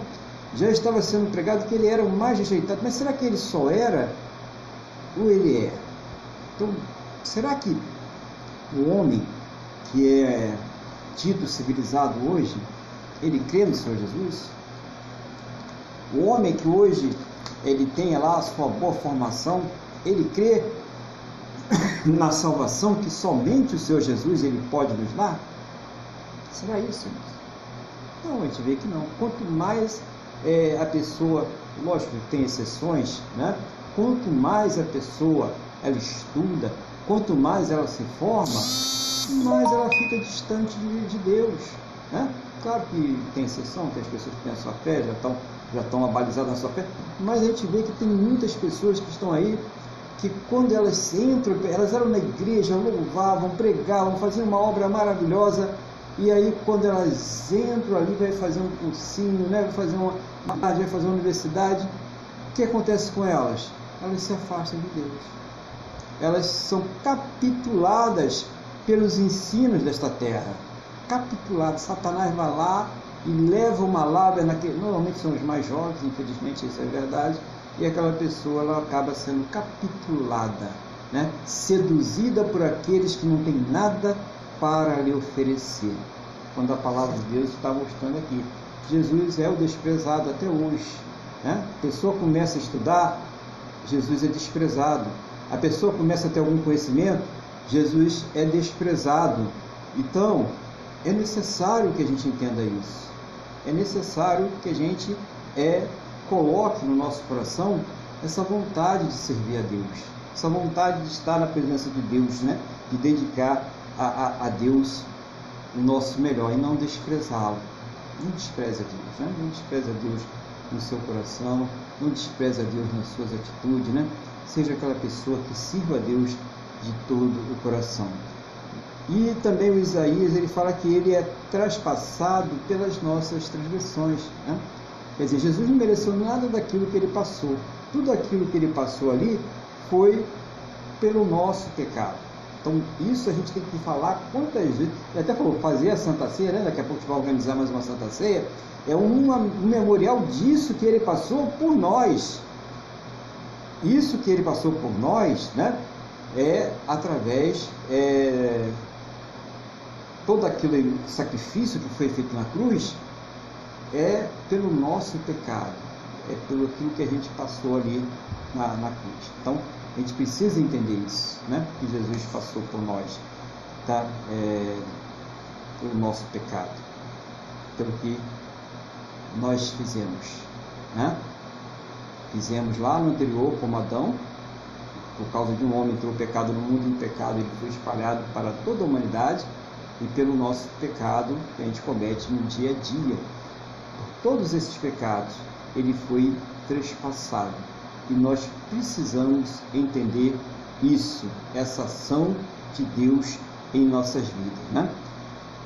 já 0.57 0.71
estava 0.71 1.03
sendo 1.03 1.31
pregado 1.31 1.67
que 1.67 1.75
ele 1.75 1.87
era 1.87 2.03
o 2.03 2.11
mais 2.11 2.39
rejeitado. 2.39 2.81
Mas 2.83 2.95
será 2.95 3.13
que 3.13 3.25
ele 3.25 3.37
só 3.37 3.71
era 3.71 4.13
ou 5.17 5.31
ele 5.31 5.67
é? 5.67 5.73
Então, 6.55 6.69
será 7.25 7.55
que 7.57 7.77
o 8.73 8.91
homem 8.91 9.23
que 9.91 10.23
é 10.23 10.55
dito 11.17 11.47
civilizado 11.47 12.15
hoje, 12.31 12.57
ele 13.23 13.41
crê 13.49 13.65
no 13.65 13.75
Senhor 13.75 13.97
Jesus? 13.99 14.45
O 16.15 16.25
homem 16.27 16.53
que 16.53 16.69
hoje 16.69 17.11
ele 17.65 17.87
tem 17.97 18.17
lá 18.17 18.39
a 18.39 18.43
sua 18.43 18.69
boa 18.69 18.93
formação, 18.93 19.63
ele 20.05 20.29
crê 20.35 20.63
na 22.05 22.31
salvação 22.31 22.95
que 22.97 23.11
somente 23.11 23.75
o 23.75 23.79
Senhor 23.79 24.01
Jesus 24.01 24.45
ele 24.45 24.63
pode 24.71 24.93
nos 24.95 25.11
dar? 25.13 25.39
Será 26.53 26.79
isso? 26.79 27.07
Não, 28.25 28.43
a 28.43 28.47
gente 28.47 28.63
vê 28.63 28.77
que 28.77 28.87
não. 28.89 29.05
Quanto 29.19 29.45
mais 29.51 30.01
é, 30.45 30.79
a 30.81 30.87
pessoa, 30.87 31.47
lógico 31.85 32.13
tem 32.31 32.43
exceções, 32.45 33.21
né? 33.37 33.57
Quanto 33.97 34.31
mais 34.31 34.79
a 34.79 34.83
pessoa 34.83 35.53
ela 35.83 35.97
estuda, 35.97 36.73
quanto 37.07 37.35
mais 37.35 37.71
ela 37.71 37.87
se 37.87 38.03
forma, 38.19 38.61
mais 39.45 39.71
ela 39.71 39.89
fica 39.89 40.19
distante 40.19 40.77
de, 40.79 41.07
de 41.09 41.19
Deus. 41.19 41.61
Né? 42.11 42.29
Claro 42.63 42.83
que 42.91 43.19
tem 43.35 43.45
exceção, 43.45 43.89
tem 43.91 44.03
as 44.03 44.09
pessoas 44.09 44.35
que 44.35 44.43
têm 44.43 44.53
a 44.53 44.57
sua 44.57 44.73
fé, 44.85 45.03
já 45.03 45.13
estão, 45.13 45.37
já 45.75 45.81
estão 45.81 46.05
abalizadas 46.05 46.51
na 46.51 46.57
sua 46.57 46.71
fé, 46.71 46.87
mas 47.21 47.43
a 47.43 47.45
gente 47.45 47.67
vê 47.67 47.83
que 47.83 47.93
tem 47.93 48.09
muitas 48.09 48.55
pessoas 48.55 48.99
que 48.99 49.11
estão 49.11 49.33
aí 49.33 49.59
que 50.19 50.31
quando 50.49 50.73
elas 50.73 51.13
entram, 51.15 51.57
elas 51.65 51.93
eram 51.93 52.09
na 52.09 52.19
igreja, 52.19 52.75
louvavam, 52.75 53.51
pregavam, 53.51 54.17
faziam 54.17 54.47
uma 54.47 54.59
obra 54.59 54.89
maravilhosa, 54.89 55.71
e 56.19 56.31
aí 56.31 56.57
quando 56.65 56.87
elas 56.87 57.53
entram 57.53 57.99
ali, 57.99 58.15
vai 58.19 58.33
fazer 58.33 58.61
um 58.61 58.71
cursinho, 58.77 59.49
né? 59.49 59.63
vai 59.63 59.73
fazer 59.73 59.97
uma, 59.97 60.13
vai 60.57 60.87
fazer 60.87 61.07
uma 61.07 61.15
universidade, 61.15 61.85
o 61.85 62.55
que 62.55 62.63
acontece 62.63 63.11
com 63.13 63.25
elas? 63.25 63.71
Elas 64.03 64.23
se 64.23 64.33
afastam 64.33 64.79
de 64.79 65.01
Deus. 65.01 65.21
Elas 66.21 66.47
são 66.47 66.83
capituladas 67.03 68.47
pelos 68.87 69.19
ensinos 69.19 69.83
desta 69.83 70.09
terra. 70.09 70.53
Capituladas. 71.09 71.81
Satanás 71.81 72.35
vai 72.35 72.49
lá 72.49 72.89
e 73.27 73.31
leva 73.31 73.83
uma 73.85 74.05
lábia 74.05 74.45
naquele. 74.45 74.79
Normalmente 74.79 75.19
são 75.19 75.33
os 75.33 75.43
mais 75.43 75.67
jovens, 75.67 75.97
infelizmente 76.05 76.67
isso 76.67 76.81
é 76.81 76.85
verdade. 76.85 77.39
E 77.79 77.87
aquela 77.87 78.13
pessoa 78.13 78.63
ela 78.63 78.79
acaba 78.79 79.15
sendo 79.15 79.49
capitulada, 79.51 80.71
né? 81.13 81.31
seduzida 81.45 82.45
por 82.45 82.63
aqueles 82.63 83.17
que 83.17 83.27
não 83.27 83.43
têm 83.43 83.65
nada 83.71 84.17
para 84.61 85.01
lhe 85.01 85.13
oferecer. 85.13 85.95
Quando 86.55 86.73
a 86.73 86.77
palavra 86.77 87.17
de 87.17 87.25
Deus 87.25 87.51
está 87.51 87.73
mostrando 87.73 88.19
aqui. 88.19 88.45
Jesus 88.89 89.39
é 89.39 89.49
o 89.49 89.57
desprezado 89.57 90.31
até 90.31 90.47
hoje. 90.47 90.87
Né? 91.43 91.65
A 91.79 91.83
pessoa 91.83 92.15
começa 92.17 92.59
a 92.59 92.61
estudar, 92.61 93.21
Jesus 93.89 94.23
é 94.23 94.29
desprezado. 94.29 95.07
A 95.51 95.57
pessoa 95.57 95.93
começa 95.93 96.29
a 96.29 96.31
ter 96.31 96.41
algum 96.41 96.59
conhecimento, 96.59 97.23
Jesus 97.69 98.25
é 98.35 98.45
desprezado. 98.45 99.47
Então, 99.97 100.47
é 101.05 101.13
necessário 101.13 101.93
que 101.93 102.03
a 102.03 102.07
gente 102.07 102.29
entenda 102.29 102.63
isso. 102.63 103.09
É 103.67 103.73
necessário 103.73 104.49
que 104.63 104.71
a 104.71 104.75
gente 104.75 105.17
é, 105.57 105.87
coloque 106.29 106.85
no 106.85 106.97
nosso 106.97 107.23
coração 107.25 107.81
essa 108.25 108.43
vontade 108.43 109.07
de 109.07 109.13
servir 109.13 109.59
a 109.59 109.63
Deus, 109.63 110.05
essa 110.35 110.49
vontade 110.49 111.01
de 111.03 111.09
estar 111.09 111.39
na 111.39 111.47
presença 111.47 111.91
de 111.91 112.01
Deus, 112.03 112.41
né? 112.41 112.59
de 112.91 112.97
dedicar 112.99 113.65
a, 113.99 114.05
a, 114.05 114.47
a 114.47 114.49
Deus 114.49 115.03
o 115.77 115.81
nosso 115.81 116.21
melhor 116.21 116.53
e 116.53 116.57
não 116.57 116.77
desprezá-lo. 116.77 117.59
Não 118.23 118.31
despreze 118.31 118.83
a 118.83 118.85
Deus, 118.85 119.19
né? 119.19 119.35
não 119.39 119.49
despreze 119.49 119.91
a 119.91 119.95
Deus 120.03 120.23
no 120.73 120.81
seu 120.81 120.99
coração, 120.99 121.69
não 122.01 122.09
despreze 122.09 122.61
a 122.61 122.65
Deus 122.65 122.87
nas 122.95 123.07
suas 123.09 123.29
atitudes, 123.33 123.93
né? 123.93 124.07
Seja 124.47 124.73
aquela 124.73 124.95
pessoa 124.95 125.39
que 125.49 125.57
sirva 125.57 125.97
a 125.97 125.99
Deus 125.99 126.31
de 126.83 126.93
todo 127.09 127.33
o 127.53 127.57
coração. 127.63 128.07
E 129.09 129.35
também 129.43 129.71
o 129.71 129.79
Isaías, 129.79 130.35
ele 130.35 130.49
fala 130.49 130.73
que 130.73 130.89
ele 130.89 131.15
é 131.15 131.29
traspassado 131.51 132.49
pelas 132.67 133.03
nossas 133.03 133.49
transgressões, 133.49 134.21
né? 134.47 134.59
Quer 135.17 135.25
dizer, 135.25 135.39
Jesus 135.39 135.69
não 135.69 135.77
mereceu 135.77 136.15
nada 136.15 136.49
daquilo 136.49 136.87
que 136.87 136.97
ele 136.97 137.07
passou. 137.07 137.57
Tudo 137.93 138.11
aquilo 138.11 138.47
que 138.47 138.57
ele 138.57 138.69
passou 138.69 139.11
ali 139.11 139.39
foi 139.89 140.25
pelo 141.01 141.25
nosso 141.25 141.69
pecado. 141.77 142.17
Então, 142.61 142.81
isso 143.13 143.29
a 143.29 143.33
gente 143.33 143.53
tem 143.53 143.63
que 143.63 143.79
falar 143.85 144.21
quantas 144.33 144.63
vezes. 144.63 144.89
Ele 145.13 145.21
até 145.21 145.35
falou, 145.35 145.59
fazer 145.61 145.91
a 145.91 145.97
Santa 145.97 146.29
Ceia, 146.29 146.51
né? 146.51 146.63
daqui 146.65 146.81
a 146.81 146.85
pouco 146.85 146.97
a 146.97 147.01
gente 147.01 147.09
vai 147.09 147.19
organizar 147.19 147.55
mais 147.55 147.71
uma 147.71 147.83
Santa 147.83 148.09
Ceia. 148.09 148.45
É 148.89 148.97
uma, 148.97 149.37
um 149.37 149.67
memorial 149.67 150.21
disso 150.21 150.75
que 150.75 150.85
ele 150.85 151.01
passou 151.01 151.47
por 151.59 151.77
nós. 151.77 152.41
Isso 153.83 154.19
que 154.19 154.31
ele 154.31 154.43
passou 154.43 154.73
por 154.73 154.91
nós, 154.99 155.51
né? 155.55 155.79
É 156.37 156.73
através. 156.89 157.69
É, 157.91 158.69
todo 160.27 160.47
aquele 160.47 160.99
sacrifício 161.07 161.79
que 161.79 161.89
foi 161.91 162.09
feito 162.09 162.35
na 162.35 162.45
cruz 162.45 162.95
é 163.95 164.29
pelo 164.49 164.73
nosso 164.73 165.17
pecado, 165.19 165.73
é 166.31 166.37
pelo 166.49 166.67
aquilo 166.67 166.91
que 166.91 167.03
a 167.03 167.07
gente 167.07 167.29
passou 167.31 167.77
ali 167.77 168.05
na, 168.55 168.69
na 168.69 168.89
cruz. 168.89 169.31
Então, 169.41 169.59
a 169.97 170.01
gente 170.01 170.13
precisa 170.15 170.61
entender 170.61 171.03
isso, 171.07 171.41
né? 171.49 171.67
Que 171.79 171.87
Jesus 171.87 172.23
passou 172.33 172.63
por 172.71 172.83
nós, 172.83 173.19
tá? 173.87 174.05
É, 174.31 174.77
pelo 175.81 175.95
nosso 175.95 176.25
pecado, 176.33 176.71
pelo 177.77 177.93
que 177.99 178.19
nós 179.41 179.71
fizemos, 179.71 180.39
né? 180.97 181.17
Fizemos 182.33 182.79
lá 182.79 182.99
no 182.99 183.11
anterior 183.11 183.57
como 183.61 183.77
Adão, 183.77 184.15
por 185.17 185.27
causa 185.33 185.53
de 185.53 185.65
um 185.65 185.79
homem 185.79 185.95
entrou 185.95 186.13
o 186.13 186.17
pecado 186.17 186.53
no 186.53 186.61
mundo 186.61 186.97
o 186.97 186.99
pecado 186.99 187.39
ele 187.39 187.51
foi 187.61 187.69
espalhado 187.69 188.21
para 188.35 188.53
toda 188.65 188.83
a 188.83 188.87
humanidade 188.87 189.45
e 190.01 190.07
pelo 190.09 190.35
nosso 190.35 190.67
pecado 190.81 191.39
que 191.57 191.63
a 191.63 191.67
gente 191.67 191.81
comete 191.83 192.33
no 192.33 192.43
dia 192.49 192.71
a 192.71 192.75
dia. 192.75 193.17
Por 193.99 194.31
todos 194.31 194.55
esses 194.55 194.77
pecados 194.77 195.35
ele 195.77 195.95
foi 196.09 196.33
trespassado 196.69 197.55
e 198.11 198.15
nós 198.15 198.49
precisamos 198.71 199.61
entender 199.73 200.37
isso, 200.83 201.27
essa 201.55 201.83
ação 201.85 202.35
de 202.75 202.85
Deus 202.97 203.39
em 203.73 203.85
nossas 203.87 204.25
vidas. 204.25 204.59
Né? 204.73 204.89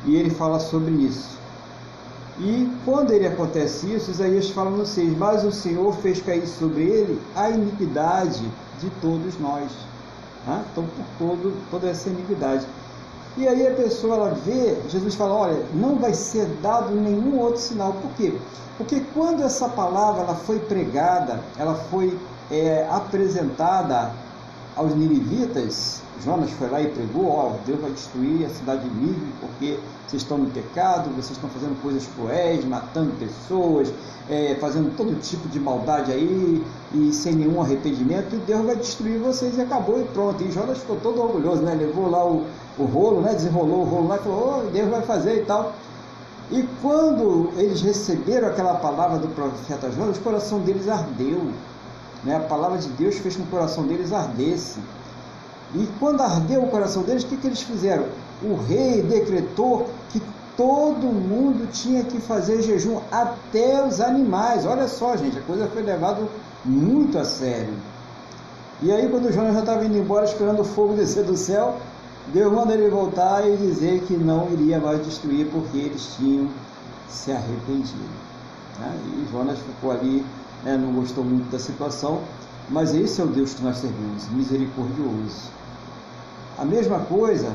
E 0.05 0.16
ele 0.16 0.31
fala 0.31 0.61
sobre 0.61 0.93
isso. 0.93 1.37
E 2.41 2.70
quando 2.85 3.11
ele 3.11 3.26
acontece 3.26 3.93
isso, 3.93 4.12
Isaías 4.12 4.51
fala 4.51 4.70
no 4.70 4.87
6: 4.87 5.16
Mas 5.18 5.45
o 5.45 5.51
Senhor 5.51 5.93
fez 5.97 6.22
cair 6.22 6.47
sobre 6.47 6.83
ele 6.85 7.20
a 7.35 7.51
iniquidade 7.51 8.45
de 8.81 8.89
todos 9.01 9.39
nós. 9.41 9.70
Né? 10.47 10.64
Então, 10.70 10.85
por 10.85 11.05
todo, 11.18 11.70
toda 11.70 11.89
essa 11.89 12.09
iniquidade. 12.09 12.64
E 13.39 13.47
aí 13.47 13.68
a 13.68 13.70
pessoa 13.70 14.16
ela 14.16 14.30
vê, 14.45 14.76
Jesus 14.89 15.14
fala: 15.14 15.32
Olha, 15.32 15.64
não 15.72 15.95
vai 15.95 16.12
ser 16.12 16.45
dado 16.61 16.93
nenhum 16.93 17.39
outro 17.39 17.61
sinal. 17.61 17.93
Por 17.93 18.11
quê? 18.16 18.36
Porque 18.76 19.01
quando 19.14 19.45
essa 19.45 19.68
palavra 19.68 20.22
ela 20.22 20.34
foi 20.34 20.59
pregada, 20.59 21.39
ela 21.57 21.76
foi 21.89 22.18
é, 22.51 22.84
apresentada 22.91 24.12
aos 24.74 24.93
ninivitas, 24.97 26.03
Jonas 26.25 26.51
foi 26.51 26.69
lá 26.69 26.81
e 26.81 26.89
pregou, 26.89 27.29
ó, 27.29 27.53
Deus 27.64 27.81
vai 27.81 27.91
destruir 27.91 28.45
a 28.45 28.49
cidade 28.49 28.89
de 28.89 28.95
Nínive 28.95 29.33
porque 29.41 29.79
vocês 30.07 30.23
estão 30.23 30.39
no 30.39 30.51
pecado, 30.51 31.11
vocês 31.11 31.33
estão 31.33 31.49
fazendo 31.51 31.81
coisas 31.81 32.07
cruéis, 32.16 32.64
matando 32.64 33.12
pessoas, 33.19 33.93
é, 34.29 34.57
fazendo 34.61 34.95
todo 34.97 35.14
tipo 35.21 35.49
de 35.49 35.61
maldade 35.61 36.11
aí 36.12 36.64
e 36.95 37.12
sem 37.12 37.35
nenhum 37.35 37.61
arrependimento, 37.61 38.35
e 38.35 38.39
Deus 38.39 38.64
vai 38.64 38.77
destruir 38.77 39.19
vocês 39.19 39.57
e 39.57 39.61
acabou 39.61 40.01
e 40.01 40.05
pronto. 40.05 40.43
E 40.43 40.51
Jonas 40.51 40.79
ficou 40.79 40.97
todo 40.97 41.21
orgulhoso, 41.23 41.62
né? 41.62 41.75
Levou 41.75 42.11
lá 42.11 42.27
o, 42.27 42.47
o 42.79 42.85
rolo, 42.85 43.21
né? 43.21 43.35
Desenrolou 43.35 43.83
o 43.83 43.85
rolo 43.85 44.09
lá 44.09 44.16
e 44.16 44.19
falou, 44.21 44.64
oh, 44.64 44.71
Deus 44.71 44.89
vai 44.89 45.03
fazer 45.03 45.43
e 45.43 45.45
tal. 45.45 45.73
E 46.51 46.66
quando 46.81 47.53
eles 47.57 47.83
receberam 47.83 48.49
aquela 48.49 48.75
palavra 48.75 49.19
do 49.19 49.29
profeta 49.29 49.91
Jonas, 49.91 50.16
o 50.16 50.21
coração 50.21 50.61
deles 50.61 50.89
ardeu. 50.89 51.51
Né? 52.25 52.37
A 52.37 52.41
palavra 52.41 52.79
de 52.79 52.89
Deus 52.89 53.16
fez 53.19 53.37
com 53.37 53.43
que 53.43 53.49
o 53.49 53.51
coração 53.51 53.87
deles 53.87 54.12
ardesse. 54.12 54.81
E 55.75 55.87
quando 55.99 56.23
ardeu 56.23 56.62
o 56.62 56.71
coração 56.71 57.03
deles, 57.03 57.25
o 57.25 57.27
que, 57.27 57.37
que 57.37 57.47
eles 57.47 57.61
fizeram? 57.61 58.07
O 58.43 58.57
rei 58.57 59.03
decretou 59.03 59.89
que 60.11 60.23
todo 60.57 61.07
mundo 61.07 61.71
tinha 61.71 62.03
que 62.03 62.19
fazer 62.21 62.62
jejum, 62.62 63.01
até 63.12 63.87
os 63.87 64.01
animais. 64.01 64.66
Olha 64.66 64.89
só, 64.89 65.16
gente, 65.16 65.39
a 65.39 65.43
coisa 65.43 65.69
foi 65.69 65.83
levada 65.83 66.23
muito 66.64 67.19
a 67.19 67.25
sério. 67.25 67.75
E 68.81 68.93
aí, 68.93 69.09
quando 69.09 69.33
Jonas 69.33 69.55
já 69.55 69.61
estava 69.61 69.85
indo 69.85 69.97
embora, 69.97 70.25
esperando 70.25 70.61
o 70.61 70.64
fogo 70.64 70.95
descer 70.95 71.25
do 71.25 71.37
céu, 71.37 71.77
Deus 72.33 72.53
manda 72.53 72.75
ele 72.75 72.89
voltar 72.89 73.49
e 73.49 73.57
dizer 73.57 74.03
que 74.03 74.14
não 74.14 74.49
iria 74.53 74.79
mais 74.79 75.05
destruir, 75.05 75.49
porque 75.51 75.79
eles 75.79 76.14
tinham 76.16 76.49
se 77.09 77.33
arrependido. 77.33 77.99
Né? 78.79 78.99
E 79.16 79.33
Jonas 79.33 79.59
ficou 79.59 79.91
ali, 79.91 80.25
né, 80.64 80.77
não 80.77 80.93
gostou 80.93 81.25
muito 81.25 81.51
da 81.51 81.59
situação, 81.59 82.21
mas 82.69 82.95
esse 82.95 83.21
é 83.21 83.25
o 83.25 83.29
Deus 83.29 83.55
que 83.55 83.62
nós 83.62 83.79
servimos, 83.79 84.29
misericordioso. 84.31 85.57
A 86.59 86.64
mesma 86.64 86.98
coisa 87.00 87.52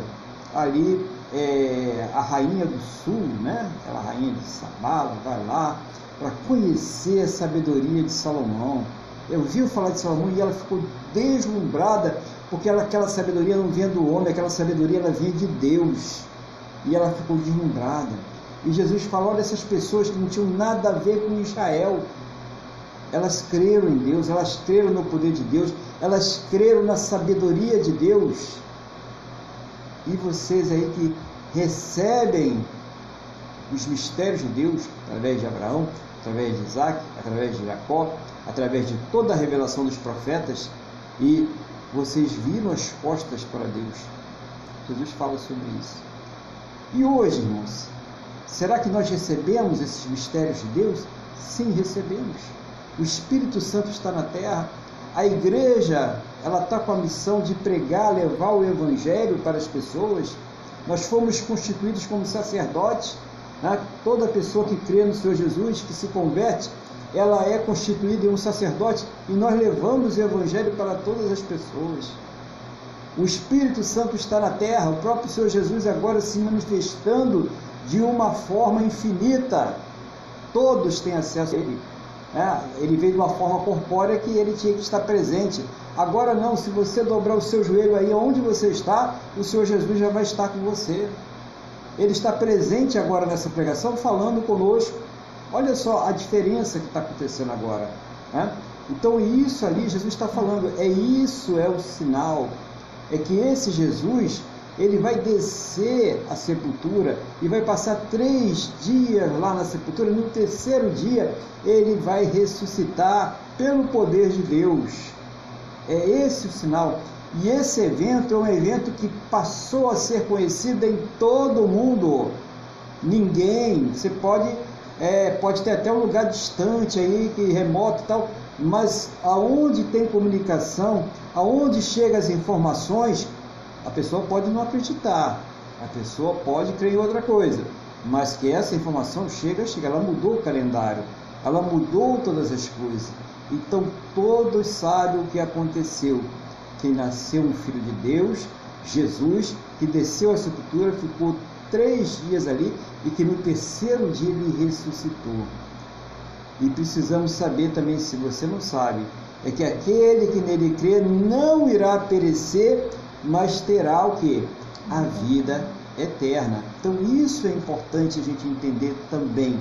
ali 0.55 1.05
é, 1.33 2.07
a 2.13 2.21
rainha 2.21 2.65
do 2.65 2.79
sul, 3.03 3.21
né? 3.41 3.69
aquela 3.81 4.01
rainha 4.01 4.33
de 4.33 4.45
Sabá, 4.45 5.11
vai 5.25 5.45
lá 5.45 5.77
para 6.19 6.31
conhecer 6.47 7.21
a 7.21 7.27
sabedoria 7.27 8.03
de 8.03 8.11
Salomão. 8.11 8.83
Eu 9.29 9.41
vi 9.41 9.67
falar 9.67 9.89
de 9.89 9.99
Salomão 9.99 10.29
e 10.35 10.39
ela 10.39 10.53
ficou 10.53 10.79
deslumbrada, 11.13 12.17
porque 12.49 12.69
ela, 12.69 12.83
aquela 12.83 13.07
sabedoria 13.07 13.57
não 13.57 13.67
vinha 13.67 13.87
do 13.87 14.07
homem, 14.13 14.29
aquela 14.29 14.49
sabedoria 14.49 14.99
ela 14.99 15.11
vinha 15.11 15.31
de 15.31 15.47
Deus. 15.47 16.21
E 16.85 16.95
ela 16.95 17.11
ficou 17.11 17.37
deslumbrada. 17.37 18.11
E 18.65 18.71
Jesus 18.71 19.03
falou: 19.03 19.31
olha, 19.31 19.39
essas 19.39 19.61
pessoas 19.61 20.09
que 20.09 20.17
não 20.17 20.27
tinham 20.27 20.47
nada 20.49 20.89
a 20.89 20.93
ver 20.93 21.25
com 21.27 21.41
Israel, 21.41 21.99
elas 23.11 23.43
creram 23.49 23.89
em 23.89 23.97
Deus, 23.97 24.29
elas 24.29 24.59
creram 24.65 24.91
no 24.91 25.03
poder 25.03 25.31
de 25.31 25.43
Deus, 25.43 25.73
elas 26.01 26.43
creram 26.49 26.83
na 26.83 26.95
sabedoria 26.95 27.79
de 27.79 27.91
Deus 27.91 28.63
e 30.07 30.15
vocês 30.17 30.71
aí 30.71 30.91
que 30.95 31.15
recebem 31.57 32.63
os 33.71 33.85
mistérios 33.87 34.41
de 34.41 34.47
Deus 34.47 34.83
através 35.07 35.39
de 35.39 35.47
Abraão, 35.47 35.87
através 36.21 36.57
de 36.57 36.63
Isaac, 36.63 36.99
através 37.19 37.57
de 37.57 37.65
Jacó, 37.65 38.13
através 38.47 38.87
de 38.87 38.97
toda 39.11 39.33
a 39.33 39.37
revelação 39.37 39.85
dos 39.85 39.97
profetas, 39.97 40.69
e 41.19 41.47
vocês 41.93 42.31
viram 42.31 42.71
as 42.71 42.91
costas 43.01 43.43
para 43.43 43.63
Deus. 43.65 43.97
Jesus 44.89 45.11
fala 45.11 45.37
sobre 45.37 45.63
isso. 45.79 45.97
E 46.93 47.03
hoje, 47.03 47.39
irmãos, 47.39 47.87
será 48.47 48.79
que 48.79 48.89
nós 48.89 49.09
recebemos 49.09 49.81
esses 49.81 50.05
mistérios 50.05 50.59
de 50.59 50.67
Deus? 50.67 51.03
Sim, 51.39 51.71
recebemos. 51.71 52.37
O 52.99 53.03
Espírito 53.03 53.59
Santo 53.61 53.89
está 53.89 54.11
na 54.11 54.23
terra, 54.23 54.69
a 55.15 55.25
igreja, 55.25 56.21
ela 56.43 56.63
está 56.63 56.79
com 56.79 56.91
a 56.91 56.97
missão 56.97 57.41
de 57.41 57.53
pregar, 57.55 58.13
levar 58.13 58.51
o 58.51 58.63
evangelho 58.63 59.37
para 59.39 59.57
as 59.57 59.67
pessoas. 59.67 60.35
Nós 60.85 61.05
fomos 61.05 61.39
constituídos 61.39 62.05
como 62.05 62.25
sacerdotes. 62.25 63.15
Né? 63.61 63.79
Toda 64.03 64.27
pessoa 64.27 64.65
que 64.65 64.75
crê 64.75 65.05
no 65.05 65.13
Senhor 65.13 65.35
Jesus, 65.35 65.81
que 65.81 65.93
se 65.93 66.07
converte, 66.07 66.69
ela 67.15 67.45
é 67.45 67.59
constituída 67.59 68.25
em 68.25 68.29
um 68.29 68.37
sacerdote 68.37 69.05
e 69.29 69.33
nós 69.33 69.57
levamos 69.57 70.17
o 70.17 70.21
evangelho 70.21 70.75
para 70.75 70.95
todas 70.95 71.31
as 71.31 71.39
pessoas. 71.39 72.11
O 73.17 73.23
Espírito 73.23 73.83
Santo 73.83 74.15
está 74.15 74.39
na 74.39 74.49
terra, 74.49 74.89
o 74.89 74.95
próprio 74.95 75.29
Senhor 75.29 75.47
Jesus 75.47 75.85
agora 75.85 76.19
se 76.19 76.39
manifestando 76.39 77.49
de 77.87 78.01
uma 78.01 78.31
forma 78.31 78.81
infinita. 78.81 79.77
Todos 80.51 80.99
têm 80.99 81.13
acesso 81.13 81.55
a 81.55 81.59
Ele. 81.59 81.79
É, 82.35 82.83
ele 82.83 82.97
veio 82.97 83.13
de 83.13 83.19
uma 83.19 83.29
forma 83.29 83.59
corpórea 83.59 84.17
que 84.17 84.31
ele 84.31 84.53
tinha 84.53 84.73
que 84.73 84.81
estar 84.81 85.01
presente. 85.01 85.63
Agora 85.97 86.33
não, 86.33 86.57
se 86.57 86.71
você 86.71 87.03
dobrar 87.03 87.35
o 87.35 87.41
seu 87.41 87.63
joelho 87.63 87.95
aí 87.95 88.11
onde 88.13 88.41
você 88.41 88.67
está, 88.67 89.15
o 89.37 89.43
Senhor 89.43 89.65
Jesus 89.65 89.99
já 89.99 90.09
vai 90.09 90.23
estar 90.23 90.47
com 90.47 90.59
você. 90.59 91.07
Ele 91.99 92.11
está 92.11 92.31
presente 92.31 92.97
agora 92.97 93.27
nessa 93.27 93.49
pregação, 93.49 93.95
falando 93.95 94.45
conosco. 94.45 94.97
Olha 95.51 95.75
só 95.75 96.07
a 96.07 96.11
diferença 96.11 96.79
que 96.79 96.87
está 96.87 96.99
acontecendo 96.99 97.51
agora. 97.51 97.87
Né? 98.33 98.51
Então 98.89 99.19
isso 99.19 99.65
ali, 99.65 99.87
Jesus 99.87 100.13
está 100.13 100.27
falando, 100.27 100.73
é 100.79 100.87
isso, 100.87 101.59
é 101.59 101.69
o 101.69 101.79
sinal. 101.79 102.49
É 103.11 103.17
que 103.19 103.37
esse 103.37 103.69
Jesus 103.69 104.41
ele 104.79 104.97
vai 104.97 105.15
descer 105.15 106.25
à 106.31 106.35
sepultura 106.35 107.19
e 107.41 107.47
vai 107.47 107.61
passar 107.61 107.95
três 108.09 108.71
dias 108.81 109.31
lá 109.39 109.53
na 109.53 109.63
sepultura. 109.63 110.09
No 110.09 110.23
terceiro 110.23 110.89
dia, 110.89 111.31
ele 111.63 111.95
vai 111.95 112.25
ressuscitar 112.25 113.39
pelo 113.55 113.83
poder 113.89 114.29
de 114.29 114.41
Deus. 114.41 115.12
É 115.88 116.25
esse 116.25 116.47
o 116.47 116.51
sinal. 116.51 116.99
E 117.41 117.49
esse 117.49 117.81
evento 117.81 118.36
é 118.36 118.38
um 118.38 118.47
evento 118.47 118.91
que 118.91 119.09
passou 119.29 119.89
a 119.89 119.95
ser 119.95 120.27
conhecido 120.27 120.86
em 120.86 120.97
todo 121.19 121.63
o 121.63 121.67
mundo. 121.67 122.31
Ninguém, 123.01 123.91
você 123.93 124.09
pode, 124.09 124.49
é, 124.99 125.31
pode 125.31 125.61
ter 125.63 125.71
até 125.71 125.91
um 125.91 125.99
lugar 125.99 126.29
distante 126.29 126.99
aí, 126.99 127.31
que 127.36 127.51
remoto 127.51 128.03
e 128.03 128.05
tal, 128.05 128.29
mas 128.59 129.09
aonde 129.23 129.84
tem 129.86 130.05
comunicação, 130.05 131.05
aonde 131.34 131.81
chegam 131.81 132.19
as 132.19 132.29
informações, 132.29 133.27
a 133.86 133.89
pessoa 133.89 134.23
pode 134.23 134.49
não 134.49 134.61
acreditar, 134.61 135.41
a 135.84 135.88
pessoa 135.88 136.36
pode 136.36 136.71
crer 136.73 136.93
em 136.93 136.97
outra 136.97 137.21
coisa, 137.21 137.61
mas 138.05 138.38
que 138.38 138.51
essa 138.51 138.75
informação 138.75 139.27
chega, 139.27 139.65
chega, 139.65 139.88
ela 139.88 139.99
mudou 139.99 140.36
o 140.36 140.41
calendário, 140.41 141.03
ela 141.43 141.61
mudou 141.61 142.19
todas 142.23 142.51
as 142.51 142.69
coisas. 142.69 143.09
Então 143.53 143.85
todos 144.15 144.67
sabem 144.67 145.21
o 145.21 145.27
que 145.27 145.39
aconteceu. 145.39 146.21
Que 146.81 146.87
nasceu 146.89 147.43
um 147.43 147.53
filho 147.53 147.79
de 147.79 147.91
Deus, 148.01 148.47
Jesus, 148.85 149.55
que 149.79 149.85
desceu 149.85 150.31
à 150.31 150.37
sepultura, 150.37 150.91
ficou 150.91 151.35
três 151.71 152.19
dias 152.27 152.47
ali 152.47 152.73
e 153.05 153.09
que 153.11 153.23
no 153.23 153.35
terceiro 153.35 154.09
dia 154.11 154.29
ele 154.29 154.65
ressuscitou. 154.65 155.45
E 156.59 156.69
precisamos 156.69 157.31
saber 157.31 157.71
também, 157.71 157.99
se 157.99 158.15
você 158.15 158.45
não 158.45 158.59
sabe, 158.59 159.01
é 159.45 159.51
que 159.51 159.63
aquele 159.63 160.27
que 160.27 160.39
nele 160.39 160.75
crê 160.79 160.99
não 161.01 161.69
irá 161.69 161.97
perecer, 161.97 162.89
mas 163.23 163.61
terá 163.61 164.05
o 164.05 164.17
que? 164.17 164.47
A 164.89 165.01
vida 165.01 165.65
eterna. 165.97 166.63
Então 166.79 167.01
isso 167.03 167.47
é 167.47 167.51
importante 167.51 168.19
a 168.19 168.23
gente 168.23 168.47
entender 168.47 168.95
também. 169.09 169.59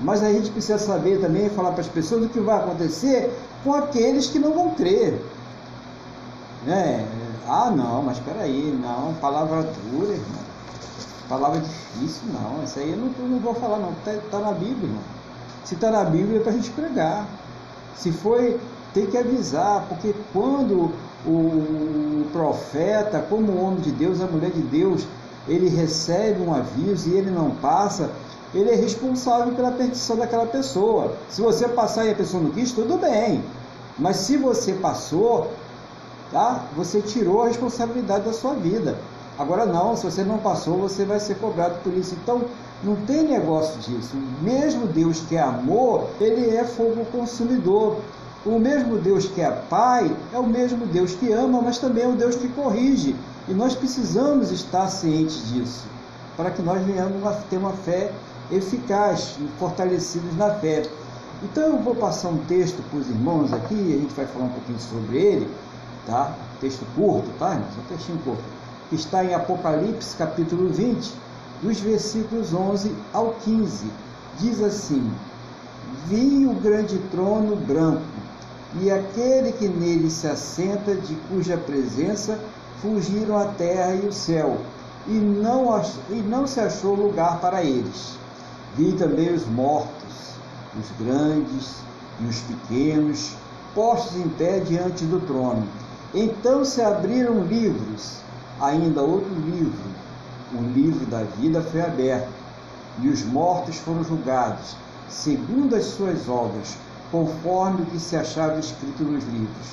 Mas 0.00 0.22
a 0.22 0.32
gente 0.32 0.50
precisa 0.50 0.78
saber 0.78 1.20
também 1.20 1.48
falar 1.50 1.72
para 1.72 1.82
as 1.82 1.88
pessoas 1.88 2.24
o 2.24 2.28
que 2.28 2.40
vai 2.40 2.56
acontecer 2.56 3.30
com 3.62 3.74
aqueles 3.74 4.26
que 4.28 4.38
não 4.38 4.52
vão 4.52 4.70
crer. 4.70 5.20
Né? 6.64 7.06
Ah, 7.46 7.70
não, 7.70 8.02
mas 8.02 8.16
espera 8.18 8.42
aí, 8.42 8.78
não, 8.80 9.14
palavra 9.14 9.62
dura, 9.62 10.12
irmão. 10.12 10.50
Palavra 11.28 11.60
difícil, 11.60 12.22
não. 12.32 12.64
Isso 12.64 12.78
aí 12.78 12.90
eu 12.90 12.96
não, 12.96 13.10
eu 13.18 13.28
não 13.28 13.38
vou 13.38 13.54
falar, 13.54 13.78
não. 13.78 13.90
Está 13.90 14.12
tá 14.30 14.38
na 14.38 14.52
Bíblia, 14.52 14.84
irmão. 14.84 15.02
Se 15.64 15.74
está 15.74 15.90
na 15.90 16.04
Bíblia 16.04 16.38
é 16.38 16.42
para 16.42 16.52
a 16.52 16.54
gente 16.54 16.70
pregar. 16.70 17.26
Se 17.96 18.10
foi, 18.10 18.58
tem 18.94 19.06
que 19.06 19.16
avisar, 19.16 19.86
porque 19.88 20.14
quando 20.32 20.90
o 21.26 22.24
profeta, 22.32 23.24
como 23.28 23.52
o 23.52 23.64
homem 23.64 23.80
de 23.80 23.90
Deus, 23.90 24.20
a 24.20 24.26
mulher 24.26 24.50
de 24.50 24.62
Deus, 24.62 25.06
ele 25.46 25.68
recebe 25.68 26.42
um 26.42 26.54
aviso 26.54 27.10
e 27.10 27.14
ele 27.14 27.30
não 27.30 27.50
passa, 27.50 28.10
ele 28.54 28.70
é 28.70 28.74
responsável 28.74 29.54
pela 29.54 29.70
perdição 29.70 30.16
daquela 30.16 30.46
pessoa. 30.46 31.14
Se 31.28 31.40
você 31.40 31.68
passar 31.68 32.06
e 32.06 32.10
a 32.10 32.14
pessoa 32.14 32.42
não 32.42 32.50
quis, 32.50 32.72
tudo 32.72 32.98
bem. 32.98 33.44
Mas 33.98 34.16
se 34.16 34.36
você 34.36 34.72
passou, 34.72 35.50
tá? 36.32 36.64
Você 36.76 37.00
tirou 37.00 37.42
a 37.42 37.48
responsabilidade 37.48 38.24
da 38.24 38.32
sua 38.32 38.54
vida. 38.54 38.96
Agora 39.38 39.64
não, 39.64 39.96
se 39.96 40.04
você 40.04 40.22
não 40.22 40.38
passou, 40.38 40.76
você 40.78 41.04
vai 41.04 41.20
ser 41.20 41.36
cobrado 41.36 41.76
por 41.82 41.92
isso. 41.94 42.14
Então, 42.22 42.42
não 42.82 42.96
tem 42.96 43.22
negócio 43.22 43.78
disso. 43.80 44.16
Mesmo 44.42 44.86
Deus 44.86 45.20
que 45.20 45.36
é 45.36 45.40
amor, 45.40 46.08
ele 46.20 46.54
é 46.56 46.64
fogo 46.64 47.04
consumidor. 47.12 47.98
O 48.44 48.58
mesmo 48.58 48.96
Deus 48.96 49.26
que 49.26 49.42
é 49.42 49.50
Pai 49.50 50.10
é 50.32 50.38
o 50.38 50.46
mesmo 50.46 50.86
Deus 50.86 51.14
que 51.14 51.30
ama, 51.30 51.60
mas 51.60 51.78
também 51.78 52.04
é 52.04 52.08
o 52.08 52.12
Deus 52.12 52.36
que 52.36 52.48
corrige. 52.48 53.14
E 53.46 53.52
nós 53.52 53.74
precisamos 53.74 54.50
estar 54.50 54.88
cientes 54.88 55.48
disso, 55.52 55.84
para 56.36 56.50
que 56.50 56.62
nós 56.62 56.82
venhamos 56.82 57.22
a 57.26 57.32
ter 57.32 57.58
uma 57.58 57.72
fé 57.72 58.10
eficaz, 58.50 59.36
fortalecidos 59.58 60.36
na 60.36 60.50
fé. 60.54 60.82
Então 61.42 61.64
eu 61.64 61.78
vou 61.78 61.94
passar 61.94 62.28
um 62.28 62.38
texto 62.44 62.82
para 62.90 62.98
os 62.98 63.08
irmãos 63.08 63.52
aqui, 63.52 63.74
a 63.74 63.98
gente 63.98 64.14
vai 64.14 64.26
falar 64.26 64.46
um 64.46 64.50
pouquinho 64.50 64.78
sobre 64.78 65.18
ele, 65.18 65.50
tá? 66.06 66.34
Texto 66.60 66.84
curto, 66.94 67.30
tá, 67.38 67.52
irmãos? 67.52 67.72
Um 67.78 67.88
textinho 67.88 68.18
curto. 68.18 68.42
Que 68.88 68.96
está 68.96 69.24
em 69.24 69.34
Apocalipse, 69.34 70.16
capítulo 70.16 70.68
20, 70.68 71.12
dos 71.62 71.80
versículos 71.80 72.52
11 72.52 72.94
ao 73.12 73.34
15. 73.44 73.86
Diz 74.38 74.62
assim: 74.62 75.10
Vi 76.06 76.46
o 76.46 76.54
grande 76.54 76.98
trono 77.10 77.56
branco 77.56 78.02
e 78.78 78.90
aquele 78.90 79.52
que 79.52 79.66
nele 79.66 80.10
se 80.10 80.26
assenta, 80.26 80.94
de 80.94 81.14
cuja 81.28 81.56
presença 81.56 82.38
fugiram 82.80 83.36
a 83.36 83.46
terra 83.46 83.94
e 83.94 84.06
o 84.06 84.12
céu, 84.12 84.58
e 85.06 85.12
não, 85.12 85.82
e 86.08 86.14
não 86.14 86.46
se 86.46 86.60
achou 86.60 86.94
lugar 86.94 87.40
para 87.40 87.62
eles. 87.62 88.16
Vi 88.76 88.92
também 88.92 89.32
os 89.34 89.46
mortos, 89.46 90.34
os 90.78 91.04
grandes 91.04 91.76
e 92.20 92.24
os 92.24 92.40
pequenos, 92.40 93.32
postos 93.74 94.16
em 94.16 94.28
pé 94.28 94.60
diante 94.60 95.04
do 95.04 95.20
trono. 95.26 95.66
Então 96.14 96.64
se 96.64 96.80
abriram 96.82 97.44
livros, 97.44 98.16
ainda 98.60 99.02
outro 99.02 99.32
livro, 99.34 99.78
o 100.54 100.62
livro 100.62 101.06
da 101.06 101.22
vida 101.22 101.62
foi 101.62 101.80
aberto, 101.80 102.28
e 103.00 103.08
os 103.08 103.24
mortos 103.24 103.76
foram 103.78 104.04
julgados, 104.04 104.76
segundo 105.08 105.76
as 105.76 105.84
suas 105.84 106.28
obras, 106.28 106.76
conforme 107.10 107.82
o 107.82 107.86
que 107.86 107.98
se 107.98 108.16
achava 108.16 108.58
escrito 108.58 109.02
nos 109.04 109.24
livros. 109.24 109.66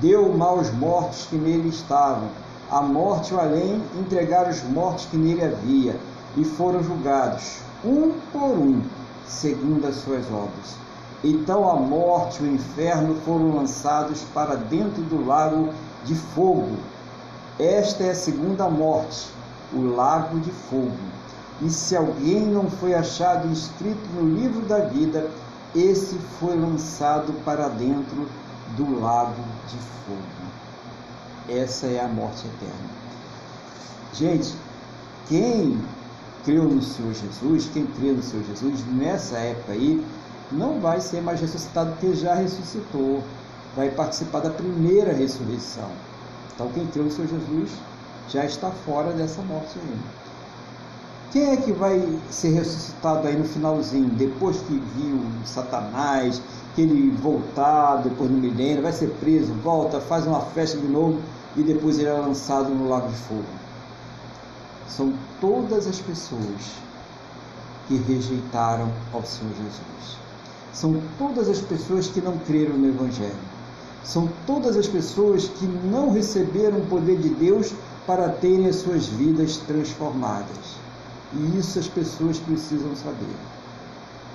Deu 0.00 0.32
mal 0.36 0.58
aos 0.58 0.72
mortos 0.72 1.26
que 1.28 1.36
nele 1.36 1.68
estavam, 1.68 2.28
a 2.70 2.80
morte 2.80 3.34
o 3.34 3.40
além 3.40 3.82
entregaram 3.98 4.50
os 4.50 4.62
mortos 4.64 5.06
que 5.06 5.16
nele 5.16 5.44
havia, 5.44 5.96
e 6.36 6.44
foram 6.44 6.82
julgados, 6.82 7.58
um 7.84 8.12
por 8.32 8.58
um, 8.58 8.82
segundo 9.26 9.86
as 9.86 9.96
suas 9.96 10.24
obras. 10.26 10.76
Então 11.22 11.68
a 11.68 11.76
morte 11.76 12.42
e 12.42 12.46
o 12.46 12.54
inferno 12.54 13.14
foram 13.24 13.56
lançados 13.56 14.22
para 14.34 14.56
dentro 14.56 15.02
do 15.02 15.24
lago 15.24 15.70
de 16.04 16.14
fogo. 16.14 16.76
Esta 17.58 18.04
é 18.04 18.10
a 18.10 18.14
segunda 18.14 18.68
morte, 18.68 19.28
o 19.72 19.82
lago 19.82 20.38
de 20.40 20.50
fogo. 20.50 20.92
E 21.62 21.70
se 21.70 21.96
alguém 21.96 22.46
não 22.46 22.68
foi 22.68 22.94
achado 22.94 23.48
inscrito 23.48 24.06
no 24.14 24.28
livro 24.28 24.62
da 24.62 24.80
vida, 24.80 25.30
esse 25.74 26.16
foi 26.38 26.56
lançado 26.56 27.32
para 27.44 27.68
dentro 27.68 28.28
do 28.76 29.00
lago 29.00 29.42
de 29.68 29.76
fogo. 30.04 30.44
Essa 31.48 31.86
é 31.86 32.00
a 32.00 32.08
morte 32.08 32.46
eterna. 32.46 32.90
Gente, 34.12 34.54
quem 35.28 35.80
creu 36.44 36.64
no 36.64 36.82
Senhor 36.82 37.12
Jesus, 37.14 37.70
quem 37.72 37.86
crê 37.86 38.12
no 38.12 38.22
Senhor 38.22 38.44
Jesus, 38.44 38.84
nessa 38.92 39.36
época 39.38 39.72
aí, 39.72 40.04
não 40.52 40.80
vai 40.80 41.00
ser 41.00 41.20
mais 41.22 41.40
ressuscitado 41.40 41.92
porque 41.92 42.14
já 42.14 42.34
ressuscitou. 42.34 43.22
Vai 43.74 43.90
participar 43.90 44.40
da 44.40 44.50
primeira 44.50 45.12
ressurreição. 45.12 45.88
Então, 46.54 46.68
quem 46.72 46.86
creu 46.86 47.04
no 47.04 47.10
Senhor 47.10 47.28
Jesus 47.28 47.70
já 48.28 48.44
está 48.44 48.70
fora 48.70 49.12
dessa 49.12 49.42
morte 49.42 49.78
ainda. 49.78 50.24
Quem 51.32 51.50
é 51.50 51.56
que 51.56 51.72
vai 51.72 52.00
ser 52.30 52.50
ressuscitado 52.50 53.26
aí 53.26 53.36
no 53.36 53.44
finalzinho, 53.44 54.08
depois 54.10 54.58
que 54.58 54.80
viu 54.96 55.20
Satanás, 55.44 56.40
que 56.76 56.82
ele 56.82 57.10
voltar 57.10 57.96
depois 57.96 58.30
do 58.30 58.36
milênio, 58.36 58.82
vai 58.82 58.92
ser 58.92 59.08
preso, 59.18 59.52
volta, 59.54 60.00
faz 60.00 60.26
uma 60.26 60.40
festa 60.40 60.78
de 60.78 60.86
novo 60.86 61.18
e 61.56 61.62
depois 61.62 61.98
ele 61.98 62.08
é 62.08 62.12
lançado 62.12 62.68
no 62.68 62.88
lago 62.88 63.08
de 63.08 63.16
fogo? 63.16 63.63
São 64.88 65.12
todas 65.40 65.86
as 65.86 65.98
pessoas 65.98 66.72
que 67.88 67.96
rejeitaram 67.96 68.90
ao 69.12 69.24
Senhor 69.24 69.52
Jesus. 69.54 70.18
São 70.72 71.00
todas 71.18 71.48
as 71.48 71.60
pessoas 71.60 72.08
que 72.08 72.20
não 72.20 72.38
creram 72.38 72.76
no 72.76 72.88
Evangelho. 72.88 73.34
São 74.02 74.28
todas 74.46 74.76
as 74.76 74.86
pessoas 74.86 75.48
que 75.48 75.66
não 75.66 76.12
receberam 76.12 76.78
o 76.78 76.86
poder 76.86 77.16
de 77.18 77.30
Deus 77.30 77.72
para 78.06 78.28
terem 78.28 78.66
as 78.68 78.76
suas 78.76 79.06
vidas 79.06 79.56
transformadas. 79.58 80.76
E 81.32 81.58
isso 81.58 81.78
as 81.78 81.88
pessoas 81.88 82.38
precisam 82.38 82.94
saber. 82.94 83.34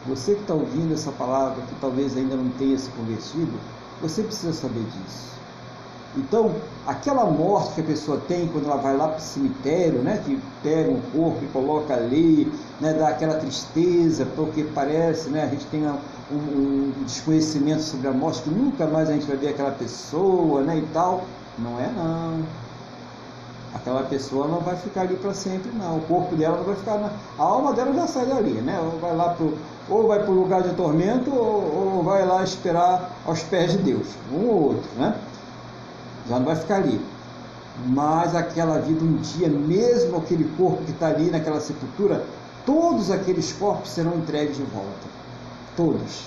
Você 0.08 0.34
que 0.34 0.42
está 0.42 0.54
ouvindo 0.54 0.94
essa 0.94 1.12
palavra, 1.12 1.62
que 1.62 1.76
talvez 1.80 2.18
ainda 2.18 2.36
não 2.36 2.50
tenha 2.52 2.78
se 2.78 2.90
convertido, 2.92 3.60
você 4.02 4.24
precisa 4.24 4.54
saber 4.54 4.84
disso. 4.84 5.39
Então, 6.18 6.56
aquela 6.88 7.26
morte 7.26 7.76
que 7.76 7.82
a 7.82 7.84
pessoa 7.84 8.20
tem 8.28 8.48
quando 8.48 8.66
ela 8.66 8.78
vai 8.78 8.98
lá 8.98 9.10
para 9.10 9.18
o 9.18 9.22
cemitério, 9.22 10.00
né, 10.00 10.22
que 10.26 10.42
pega 10.64 10.90
um 10.90 11.02
corpo 11.14 11.44
e 11.44 11.48
coloca 11.48 11.94
ali, 11.94 12.52
né, 12.82 12.94
dá 12.94 13.10
aquela 13.10 13.36
tristeza, 13.36 14.26
porque 14.36 14.64
parece, 14.74 15.30
né, 15.30 15.44
a 15.44 15.48
gente 15.48 15.66
tem 15.68 15.86
um, 15.86 15.98
um, 16.32 16.94
desconhecimento 17.06 17.84
sobre 17.84 18.08
a 18.08 18.12
morte, 18.12 18.42
que 18.42 18.50
nunca 18.50 18.88
mais 18.88 19.10
a 19.10 19.14
gente 19.14 19.28
vai 19.28 19.38
ver 19.38 19.50
aquela 19.50 19.72
pessoa 19.72 20.62
né, 20.62 20.78
e 20.78 20.88
tal. 20.94 21.26
Não 21.60 21.80
é 21.80 21.92
não 21.96 22.44
aquela 23.74 24.04
pessoa 24.04 24.48
não 24.48 24.60
vai 24.60 24.76
ficar 24.76 25.02
ali 25.02 25.16
para 25.16 25.34
sempre, 25.34 25.72
não. 25.78 25.98
O 25.98 26.02
corpo 26.02 26.36
dela 26.36 26.58
não 26.58 26.64
vai 26.64 26.76
ficar. 26.76 26.98
Na... 26.98 27.12
A 27.38 27.44
alma 27.44 27.74
dela 27.74 27.94
já 27.94 28.08
sai 28.08 28.26
dali, 28.26 28.54
né? 28.62 28.80
Ou 28.80 29.00
vai 29.00 29.16
lá 29.16 29.30
pro, 29.30 29.58
ou 29.90 30.08
vai 30.08 30.20
para 30.20 30.32
o 30.32 30.34
lugar 30.34 30.64
de 30.64 30.74
tormento, 30.76 31.32
ou, 31.32 31.98
ou, 31.98 32.04
vai 32.04 32.26
lá 32.26 32.44
esperar 32.44 33.12
aos 33.26 33.42
pés 33.44 33.72
de 33.72 33.78
Deus, 33.80 34.08
um 34.32 34.48
ou 34.48 34.64
outro, 34.70 34.90
né? 34.98 35.16
Já 36.30 36.38
não 36.38 36.46
vai 36.46 36.56
ficar 36.56 36.76
ali. 36.76 37.02
Mas 37.88 38.36
aquela 38.36 38.80
vida 38.80 39.04
um 39.04 39.16
dia, 39.18 39.50
mesmo 39.50 40.18
aquele 40.18 40.46
corpo 40.58 40.84
que 40.84 40.92
está 40.92 41.08
ali 41.08 41.30
naquela 41.30 41.60
sepultura, 41.60 42.26
todos 42.66 43.10
aqueles 43.10 43.52
corpos 43.54 43.90
serão 43.92 44.16
entregues 44.16 44.58
de 44.58 44.64
volta. 44.64 45.08
Todos. 45.76 46.26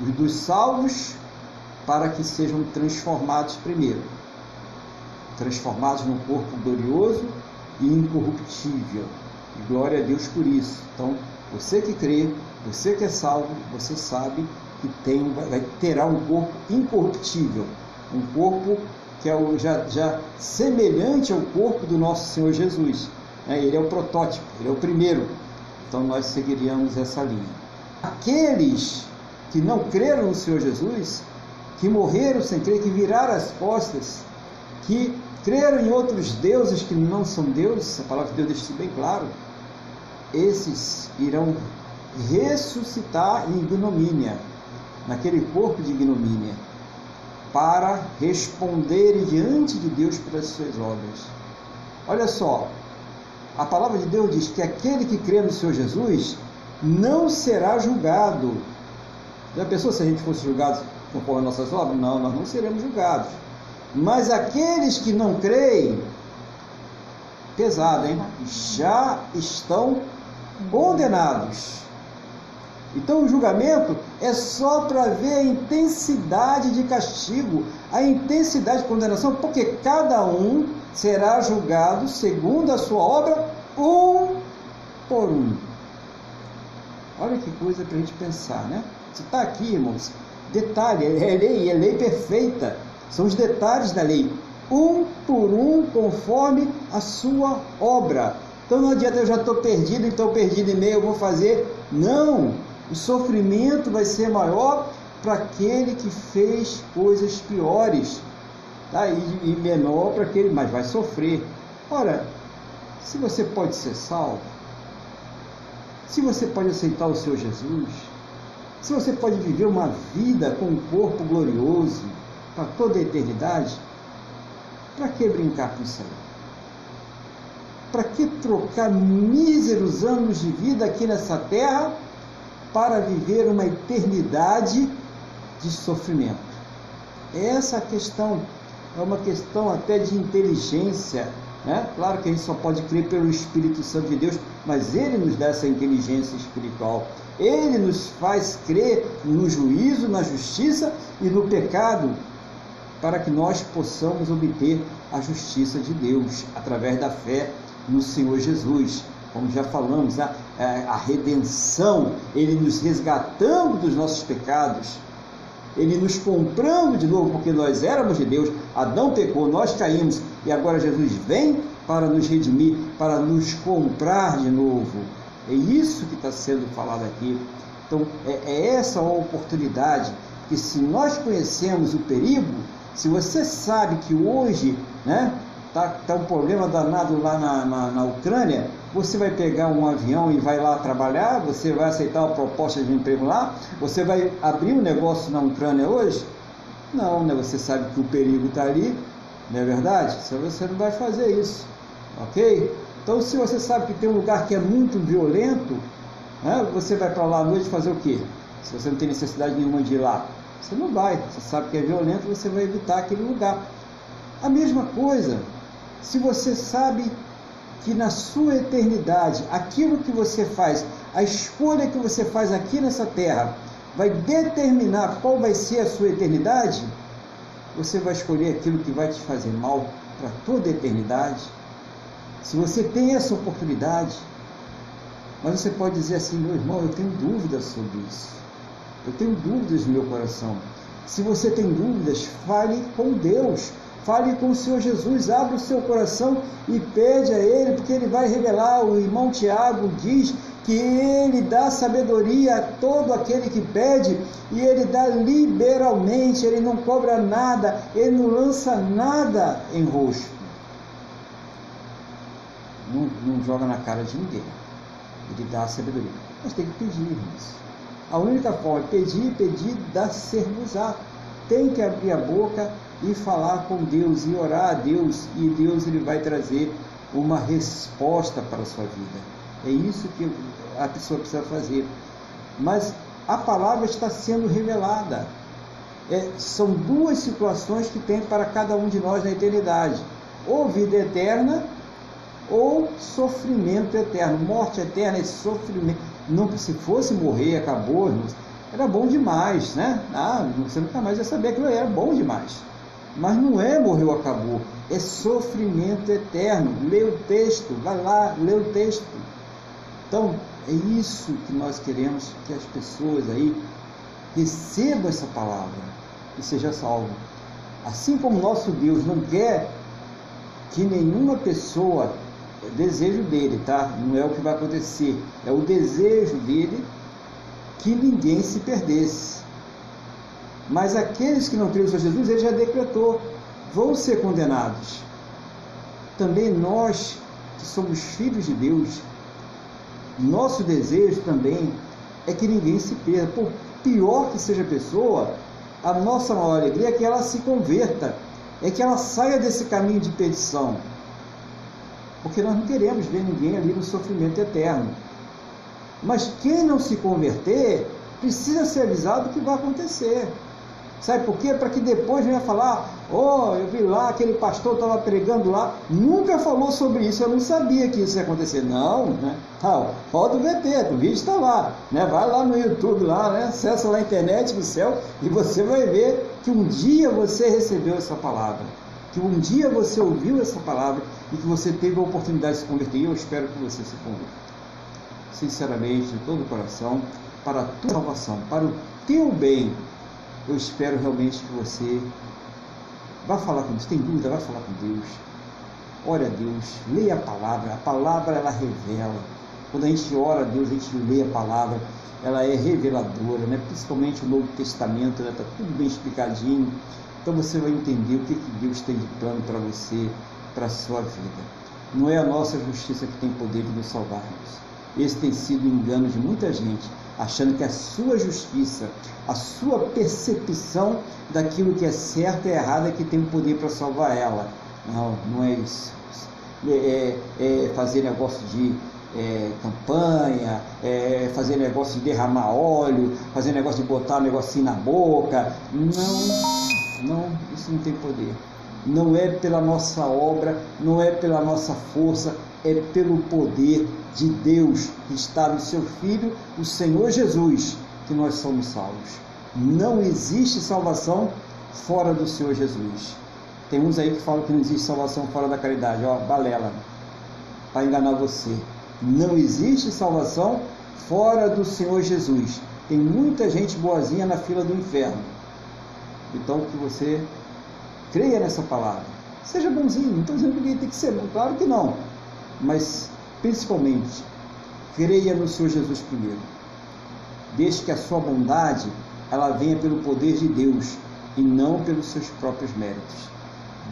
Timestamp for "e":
7.80-7.86, 9.58-9.62, 100.70-100.74, 109.08-109.12, 109.44-109.56, 151.22-151.24, 170.46-170.52, 190.30-190.38, 246.68-246.78, 254.52-254.60, 273.08-273.14, 274.26-274.34, 275.36-275.48, 316.38-316.42, 375.22-375.28, 381.30-381.36, 382.96-383.04, 422.46-422.50, 481.36-481.42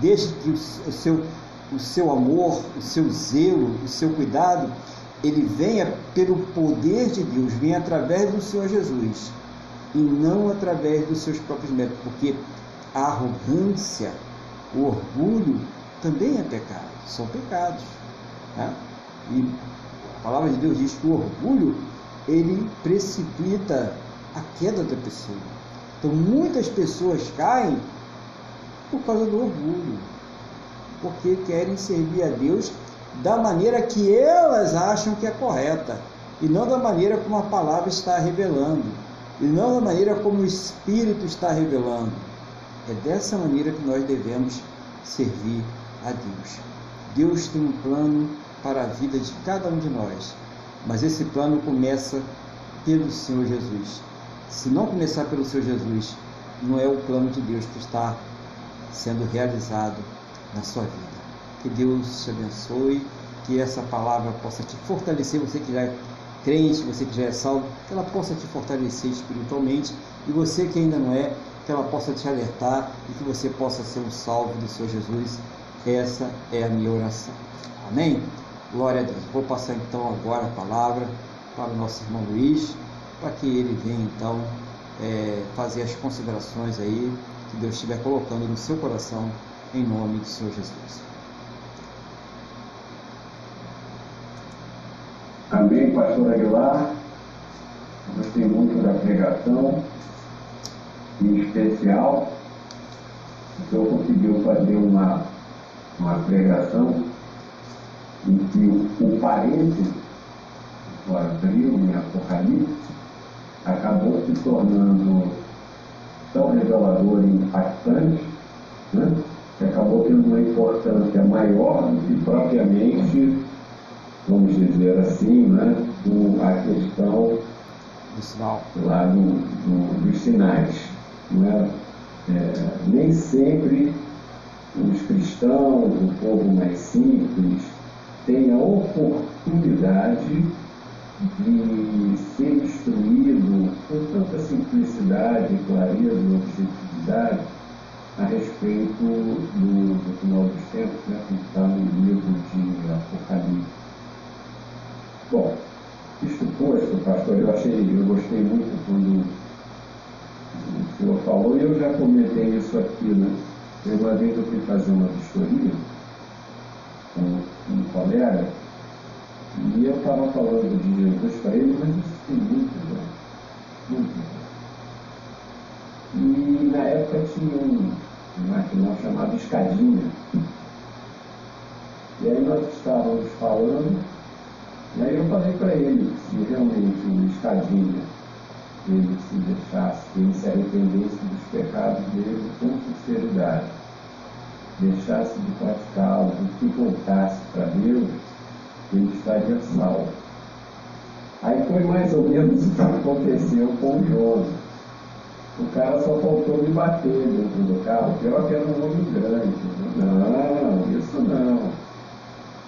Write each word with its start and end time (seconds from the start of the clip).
Deixe 0.00 0.28
que 0.42 0.50
o 0.50 0.56
seu, 0.56 1.24
o 1.72 1.78
seu 1.78 2.10
amor, 2.10 2.62
o 2.76 2.82
seu 2.82 3.08
zelo, 3.10 3.74
o 3.84 3.88
seu 3.88 4.10
cuidado, 4.10 4.72
ele 5.22 5.42
venha 5.42 5.94
pelo 6.14 6.36
poder 6.54 7.10
de 7.10 7.22
Deus, 7.22 7.52
venha 7.54 7.78
através 7.78 8.30
do 8.32 8.40
Senhor 8.40 8.68
Jesus 8.68 9.30
e 9.94 9.98
não 9.98 10.50
através 10.50 11.06
dos 11.06 11.18
seus 11.18 11.38
próprios 11.40 11.70
méritos, 11.70 11.98
porque 12.02 12.34
a 12.94 13.00
arrogância, 13.00 14.12
o 14.74 14.86
orgulho 14.86 15.60
também 16.00 16.38
é 16.38 16.42
pecado, 16.42 16.88
são 17.06 17.26
pecados. 17.26 17.82
Né? 18.56 18.74
E 19.30 19.50
a 20.18 20.22
palavra 20.22 20.50
de 20.50 20.56
Deus 20.56 20.78
diz 20.78 20.92
que 20.94 21.06
o 21.06 21.14
orgulho 21.14 21.76
ele 22.28 22.68
precipita 22.82 23.94
a 24.34 24.40
queda 24.58 24.82
da 24.82 24.96
pessoa. 24.96 25.38
Então 25.98 26.10
muitas 26.10 26.68
pessoas 26.68 27.32
caem 27.36 27.78
por 28.90 29.00
causa 29.02 29.24
do 29.24 29.36
orgulho, 29.36 29.98
porque 31.00 31.36
querem 31.46 31.76
servir 31.76 32.24
a 32.24 32.28
Deus 32.28 32.72
da 33.22 33.36
maneira 33.36 33.82
que 33.82 34.14
elas 34.14 34.74
acham 34.74 35.14
que 35.14 35.26
é 35.26 35.30
correta, 35.30 35.98
e 36.40 36.46
não 36.46 36.66
da 36.66 36.78
maneira 36.78 37.16
como 37.18 37.38
a 37.38 37.42
palavra 37.42 37.88
está 37.88 38.18
revelando, 38.18 38.84
e 39.40 39.44
não 39.44 39.74
da 39.74 39.80
maneira 39.80 40.14
como 40.16 40.40
o 40.40 40.46
Espírito 40.46 41.24
está 41.24 41.52
revelando. 41.52 42.12
É 42.88 42.94
dessa 43.08 43.36
maneira 43.36 43.70
que 43.70 43.84
nós 43.86 44.04
devemos 44.04 44.60
servir 45.04 45.62
a 46.04 46.10
Deus. 46.10 46.71
Deus 47.14 47.48
tem 47.48 47.60
um 47.60 47.72
plano 47.82 48.28
para 48.62 48.84
a 48.84 48.86
vida 48.86 49.18
de 49.18 49.32
cada 49.44 49.68
um 49.68 49.78
de 49.78 49.88
nós, 49.88 50.34
mas 50.86 51.02
esse 51.02 51.24
plano 51.26 51.60
começa 51.60 52.22
pelo 52.84 53.10
Senhor 53.10 53.46
Jesus. 53.46 54.00
Se 54.48 54.68
não 54.68 54.86
começar 54.86 55.24
pelo 55.24 55.44
Senhor 55.44 55.64
Jesus, 55.64 56.16
não 56.62 56.78
é 56.78 56.86
o 56.86 56.96
plano 57.02 57.30
de 57.30 57.40
Deus 57.42 57.64
que 57.66 57.78
está 57.80 58.16
sendo 58.92 59.30
realizado 59.30 59.96
na 60.54 60.62
sua 60.62 60.82
vida. 60.82 61.22
Que 61.62 61.68
Deus 61.68 62.24
te 62.24 62.30
abençoe, 62.30 63.06
que 63.46 63.60
essa 63.60 63.82
palavra 63.82 64.32
possa 64.42 64.62
te 64.62 64.76
fortalecer, 64.86 65.40
você 65.40 65.58
que 65.58 65.72
já 65.72 65.82
é 65.82 65.96
crente, 66.44 66.82
você 66.82 67.04
que 67.04 67.14
já 67.14 67.24
é 67.24 67.32
salvo, 67.32 67.66
que 67.86 67.94
ela 67.94 68.04
possa 68.04 68.34
te 68.34 68.46
fortalecer 68.46 69.10
espiritualmente 69.10 69.94
e 70.26 70.32
você 70.32 70.66
que 70.66 70.78
ainda 70.78 70.98
não 70.98 71.12
é, 71.12 71.32
que 71.66 71.72
ela 71.72 71.84
possa 71.84 72.12
te 72.12 72.28
alertar 72.28 72.90
e 73.08 73.12
que 73.12 73.24
você 73.24 73.48
possa 73.50 73.82
ser 73.82 74.00
um 74.00 74.10
salvo 74.10 74.52
do 74.60 74.68
Senhor 74.68 74.88
Jesus. 74.88 75.38
Essa 75.86 76.30
é 76.52 76.62
a 76.64 76.68
minha 76.68 76.90
oração. 76.90 77.34
Amém? 77.88 78.22
Glória 78.72 79.00
a 79.00 79.04
Deus. 79.04 79.18
Vou 79.32 79.42
passar 79.42 79.74
então 79.74 80.08
agora 80.08 80.46
a 80.46 80.50
palavra 80.50 81.06
para 81.56 81.66
o 81.66 81.76
nosso 81.76 82.04
irmão 82.04 82.22
Luiz, 82.30 82.74
para 83.20 83.30
que 83.32 83.46
ele 83.46 83.78
venha 83.84 84.08
então 84.16 84.40
é, 85.02 85.42
fazer 85.56 85.82
as 85.82 85.94
considerações 85.96 86.78
aí 86.78 87.12
que 87.50 87.56
Deus 87.56 87.74
estiver 87.74 88.02
colocando 88.02 88.48
no 88.48 88.56
seu 88.56 88.76
coração, 88.76 89.28
em 89.74 89.82
nome 89.82 90.18
do 90.18 90.24
Senhor 90.24 90.52
Jesus. 90.52 91.02
Amém, 95.50 95.90
pastor 95.90 96.32
Aguilar. 96.32 96.94
Gostei 98.16 98.44
muito 98.44 98.82
da 98.82 98.94
pregação, 98.94 99.82
em 101.20 101.40
especial, 101.40 102.32
o 103.58 103.70
senhor 103.70 103.86
conseguiu 103.86 104.42
fazer 104.42 104.76
uma, 104.76 105.24
uma 106.02 106.18
pregação 106.20 107.04
em 108.26 108.36
que 108.36 109.04
o 109.04 109.18
parênteses 109.20 109.86
do 111.06 111.16
abril 111.16 111.78
em 111.78 111.94
Apocalipse 111.94 112.74
acabou 113.64 114.22
se 114.26 114.32
tornando 114.42 115.30
tão 116.32 116.52
revelador 116.52 117.22
e 117.22 117.26
impactante, 117.26 118.24
né, 118.92 119.12
que 119.58 119.64
acabou 119.64 120.04
tendo 120.04 120.26
uma 120.26 120.40
importância 120.40 121.22
maior 121.24 121.82
do 121.82 122.06
que 122.06 122.24
propriamente 122.24 123.42
vamos 124.28 124.56
dizer 124.56 124.98
assim, 125.00 125.46
né, 125.46 125.76
a 126.42 126.52
questão 126.62 127.38
do 128.16 128.86
lá 128.86 129.04
do, 129.06 129.20
do, 129.20 130.10
dos 130.10 130.20
sinais. 130.20 130.74
Né? 131.30 131.70
É, 132.28 132.68
nem 132.86 133.12
sempre 133.12 133.92
os 134.76 135.02
cristãos, 135.02 135.92
o 135.92 136.14
povo 136.20 136.52
mais 136.54 136.78
simples, 136.78 137.62
têm 138.26 138.52
a 138.52 138.56
oportunidade 138.56 140.44
de 141.38 142.18
ser 142.36 142.64
instruído 142.64 143.70
com 143.88 144.04
tanta 144.12 144.38
simplicidade, 144.38 145.58
clareza 145.66 146.20
e 146.20 146.34
objetividade 146.34 147.40
a 148.18 148.24
respeito 148.24 149.02
do, 149.02 149.94
do 149.94 150.18
final 150.20 150.44
dos 150.44 150.62
tempos, 150.72 151.00
né, 151.08 151.20
que 151.28 151.34
está 151.34 151.60
no 151.60 152.04
livro 152.04 152.34
de 152.54 152.92
Apocalipse. 152.92 153.66
Bom, 155.30 155.56
isto 156.22 156.44
posto, 156.58 157.04
pastor, 157.04 157.38
eu 157.38 157.50
achei, 157.50 157.72
eu 157.72 158.04
gostei 158.04 158.40
muito 158.40 158.86
quando 158.86 159.24
o 160.76 160.96
senhor 160.98 161.18
falou, 161.24 161.56
e 161.56 161.62
eu 161.62 161.78
já 161.78 161.92
comentei 161.94 162.56
isso 162.56 162.78
aqui, 162.78 163.06
né? 163.06 163.51
Uma 163.84 164.14
vez 164.14 164.36
eu 164.36 164.44
fui 164.44 164.60
fazer 164.60 164.92
uma 164.92 165.08
vistoria 165.08 165.72
com 167.14 167.20
um 167.20 167.82
colega, 167.92 168.46
e 169.74 169.84
eu 169.84 169.96
estava 169.96 170.30
falando 170.32 170.80
de 170.82 171.02
Jesus 171.02 171.40
para 171.42 171.56
ele, 171.56 171.76
mas 171.80 171.88
isso 171.88 172.14
tem 172.28 172.36
muito 172.36 172.72
anos, 172.90 173.08
muito 173.90 174.22
E 176.14 176.70
na 176.72 176.84
época 176.84 177.26
tinha 177.34 177.56
um, 177.56 177.92
um 178.38 178.48
maquinão 178.48 178.96
chamado 179.02 179.36
Escadinha. 179.36 180.10
E 182.20 182.28
aí 182.28 182.40
nós 182.40 182.64
estávamos 182.72 183.28
falando 183.40 184.00
e 184.94 185.02
aí 185.02 185.16
eu 185.16 185.24
falei 185.28 185.52
para 185.54 185.74
ele 185.74 186.14
se 186.30 186.36
realmente 186.50 187.06
o 187.06 187.30
Escadinha 187.32 188.02
ele 188.88 189.16
se 189.28 189.36
deixasse, 189.36 190.02
ele 190.16 190.34
se 190.34 190.46
arrependesse 190.46 191.16
dos 191.16 191.42
pecados 191.52 192.04
dele 192.12 192.50
com 192.58 192.78
sinceridade, 193.06 193.66
deixasse 194.80 195.38
de 195.38 195.50
praticá-los 195.52 196.34
e 196.34 196.58
se 196.58 196.66
voltasse 196.66 197.40
para 197.52 197.66
Deus, 197.66 198.08
ele 198.92 199.12
estaria 199.14 199.60
salvo. 199.76 200.08
Aí 201.42 201.64
foi 201.66 201.84
mais 201.84 202.12
ou 202.14 202.28
menos 202.28 202.64
o 202.64 202.70
que 202.70 202.82
aconteceu 202.82 203.68
com 203.80 203.98
o 203.98 204.06
Jonas. 204.06 204.62
O 205.58 205.66
cara 205.74 206.00
só 206.00 206.18
faltou 206.18 206.62
me 206.62 206.72
bater 206.72 207.10
dentro 207.10 207.62
do 207.64 207.84
carro, 207.84 208.18
pior 208.20 208.48
que 208.48 208.54
era 208.54 208.64
um 208.64 208.84
homem 208.84 209.12
grande. 209.12 209.54
Não, 209.96 210.98
isso 210.98 211.20
não. 211.20 211.81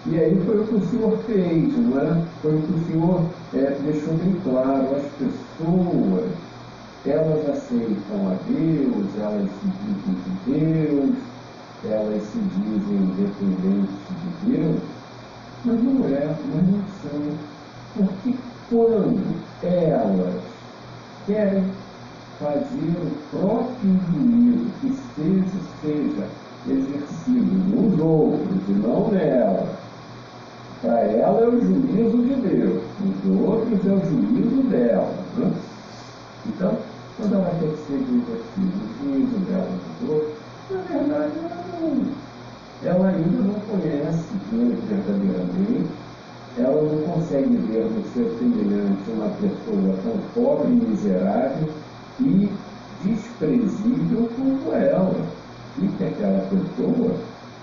E 0.07 0.19
aí 0.19 0.39
foi 0.45 0.61
o 0.61 0.67
que 0.67 0.75
o 0.75 0.87
Senhor 0.87 1.17
fez, 1.27 1.79
não 1.79 1.99
é? 1.99 2.23
Foi 2.43 2.55
o 2.55 2.61
que 2.61 2.73
o 2.73 2.87
Senhor 2.87 3.23
é, 3.55 3.79
deixou 3.85 4.13
bem 4.15 4.37
claro. 4.45 4.97
As 4.97 5.05
pessoas, 5.13 6.31
elas 7.07 7.49
aceitam 7.49 8.29
a 8.29 8.37
Deus, 8.47 9.07
elas 9.19 9.49
se 9.49 9.67
dizem 9.81 10.15
de 10.21 10.61
Deus, 10.61 11.17
elas 11.87 12.23
se 12.23 12.39
dizem 12.39 12.99
dependentes 13.17 13.95
de 14.45 14.53
Deus, 14.53 14.83
mas 15.65 15.83
não 15.83 16.05
é, 16.07 16.37
mas 16.53 16.69
não 16.69 16.85
são. 17.01 17.39
Porque 17.97 18.35
quando 18.69 19.37
elas 19.63 20.43
querem 21.27 21.65
fazer 22.39 22.95
o 23.01 23.11
próprio 23.31 24.01
juízo 24.13 24.67
que 24.83 24.95
seja, 25.17 25.61
seja 25.81 26.29
exercido 26.69 27.55
nos 27.71 28.01
outros 28.01 28.69
e 28.69 28.73
não 28.73 29.09
nela, 29.09 29.84
para 30.85 31.01
ela 31.01 31.41
é 31.41 31.49
o 31.49 31.61
juízo 31.61 32.19
de 32.19 32.35
Deus, 32.47 32.83
os 33.01 33.41
outros 33.41 33.87
é 33.87 33.93
o 33.93 34.01
juízo 34.05 34.63
dela. 34.69 35.11
Né? 35.39 35.51
Então, 36.47 36.77
quando 37.17 37.35
ela 37.35 37.51
quer 37.59 37.71
que 37.71 37.87
seja 37.87 38.05
exercido 38.05 38.85
o 38.85 39.13
juízo 39.13 39.39
dela 39.47 39.69
dos 40.01 40.11
outros, 40.11 40.35
na 40.71 40.81
verdade 40.83 41.33
ela, 41.39 41.65
não, 41.81 42.07
ela 42.85 43.09
ainda 43.09 43.43
não 43.43 43.61
conhece 43.61 44.25
Deus 44.53 44.79
verdadeiramente, 44.85 45.91
ela 46.59 46.83
não 46.83 47.15
consegue 47.15 47.57
ver 47.57 47.85
no 47.87 48.05
seu 48.13 48.39
semelhante 48.39 49.11
uma 49.11 49.31
pessoa 49.41 49.97
tão 50.05 50.19
pobre 50.35 50.69
e 50.69 50.91
miserável 50.91 51.69
e 52.21 52.49
desprezível 53.03 54.29
como 54.37 54.73
ela. 54.75 55.15
E 55.77 55.89
que 55.89 56.05
aquela 56.05 56.47
pessoa 56.49 57.17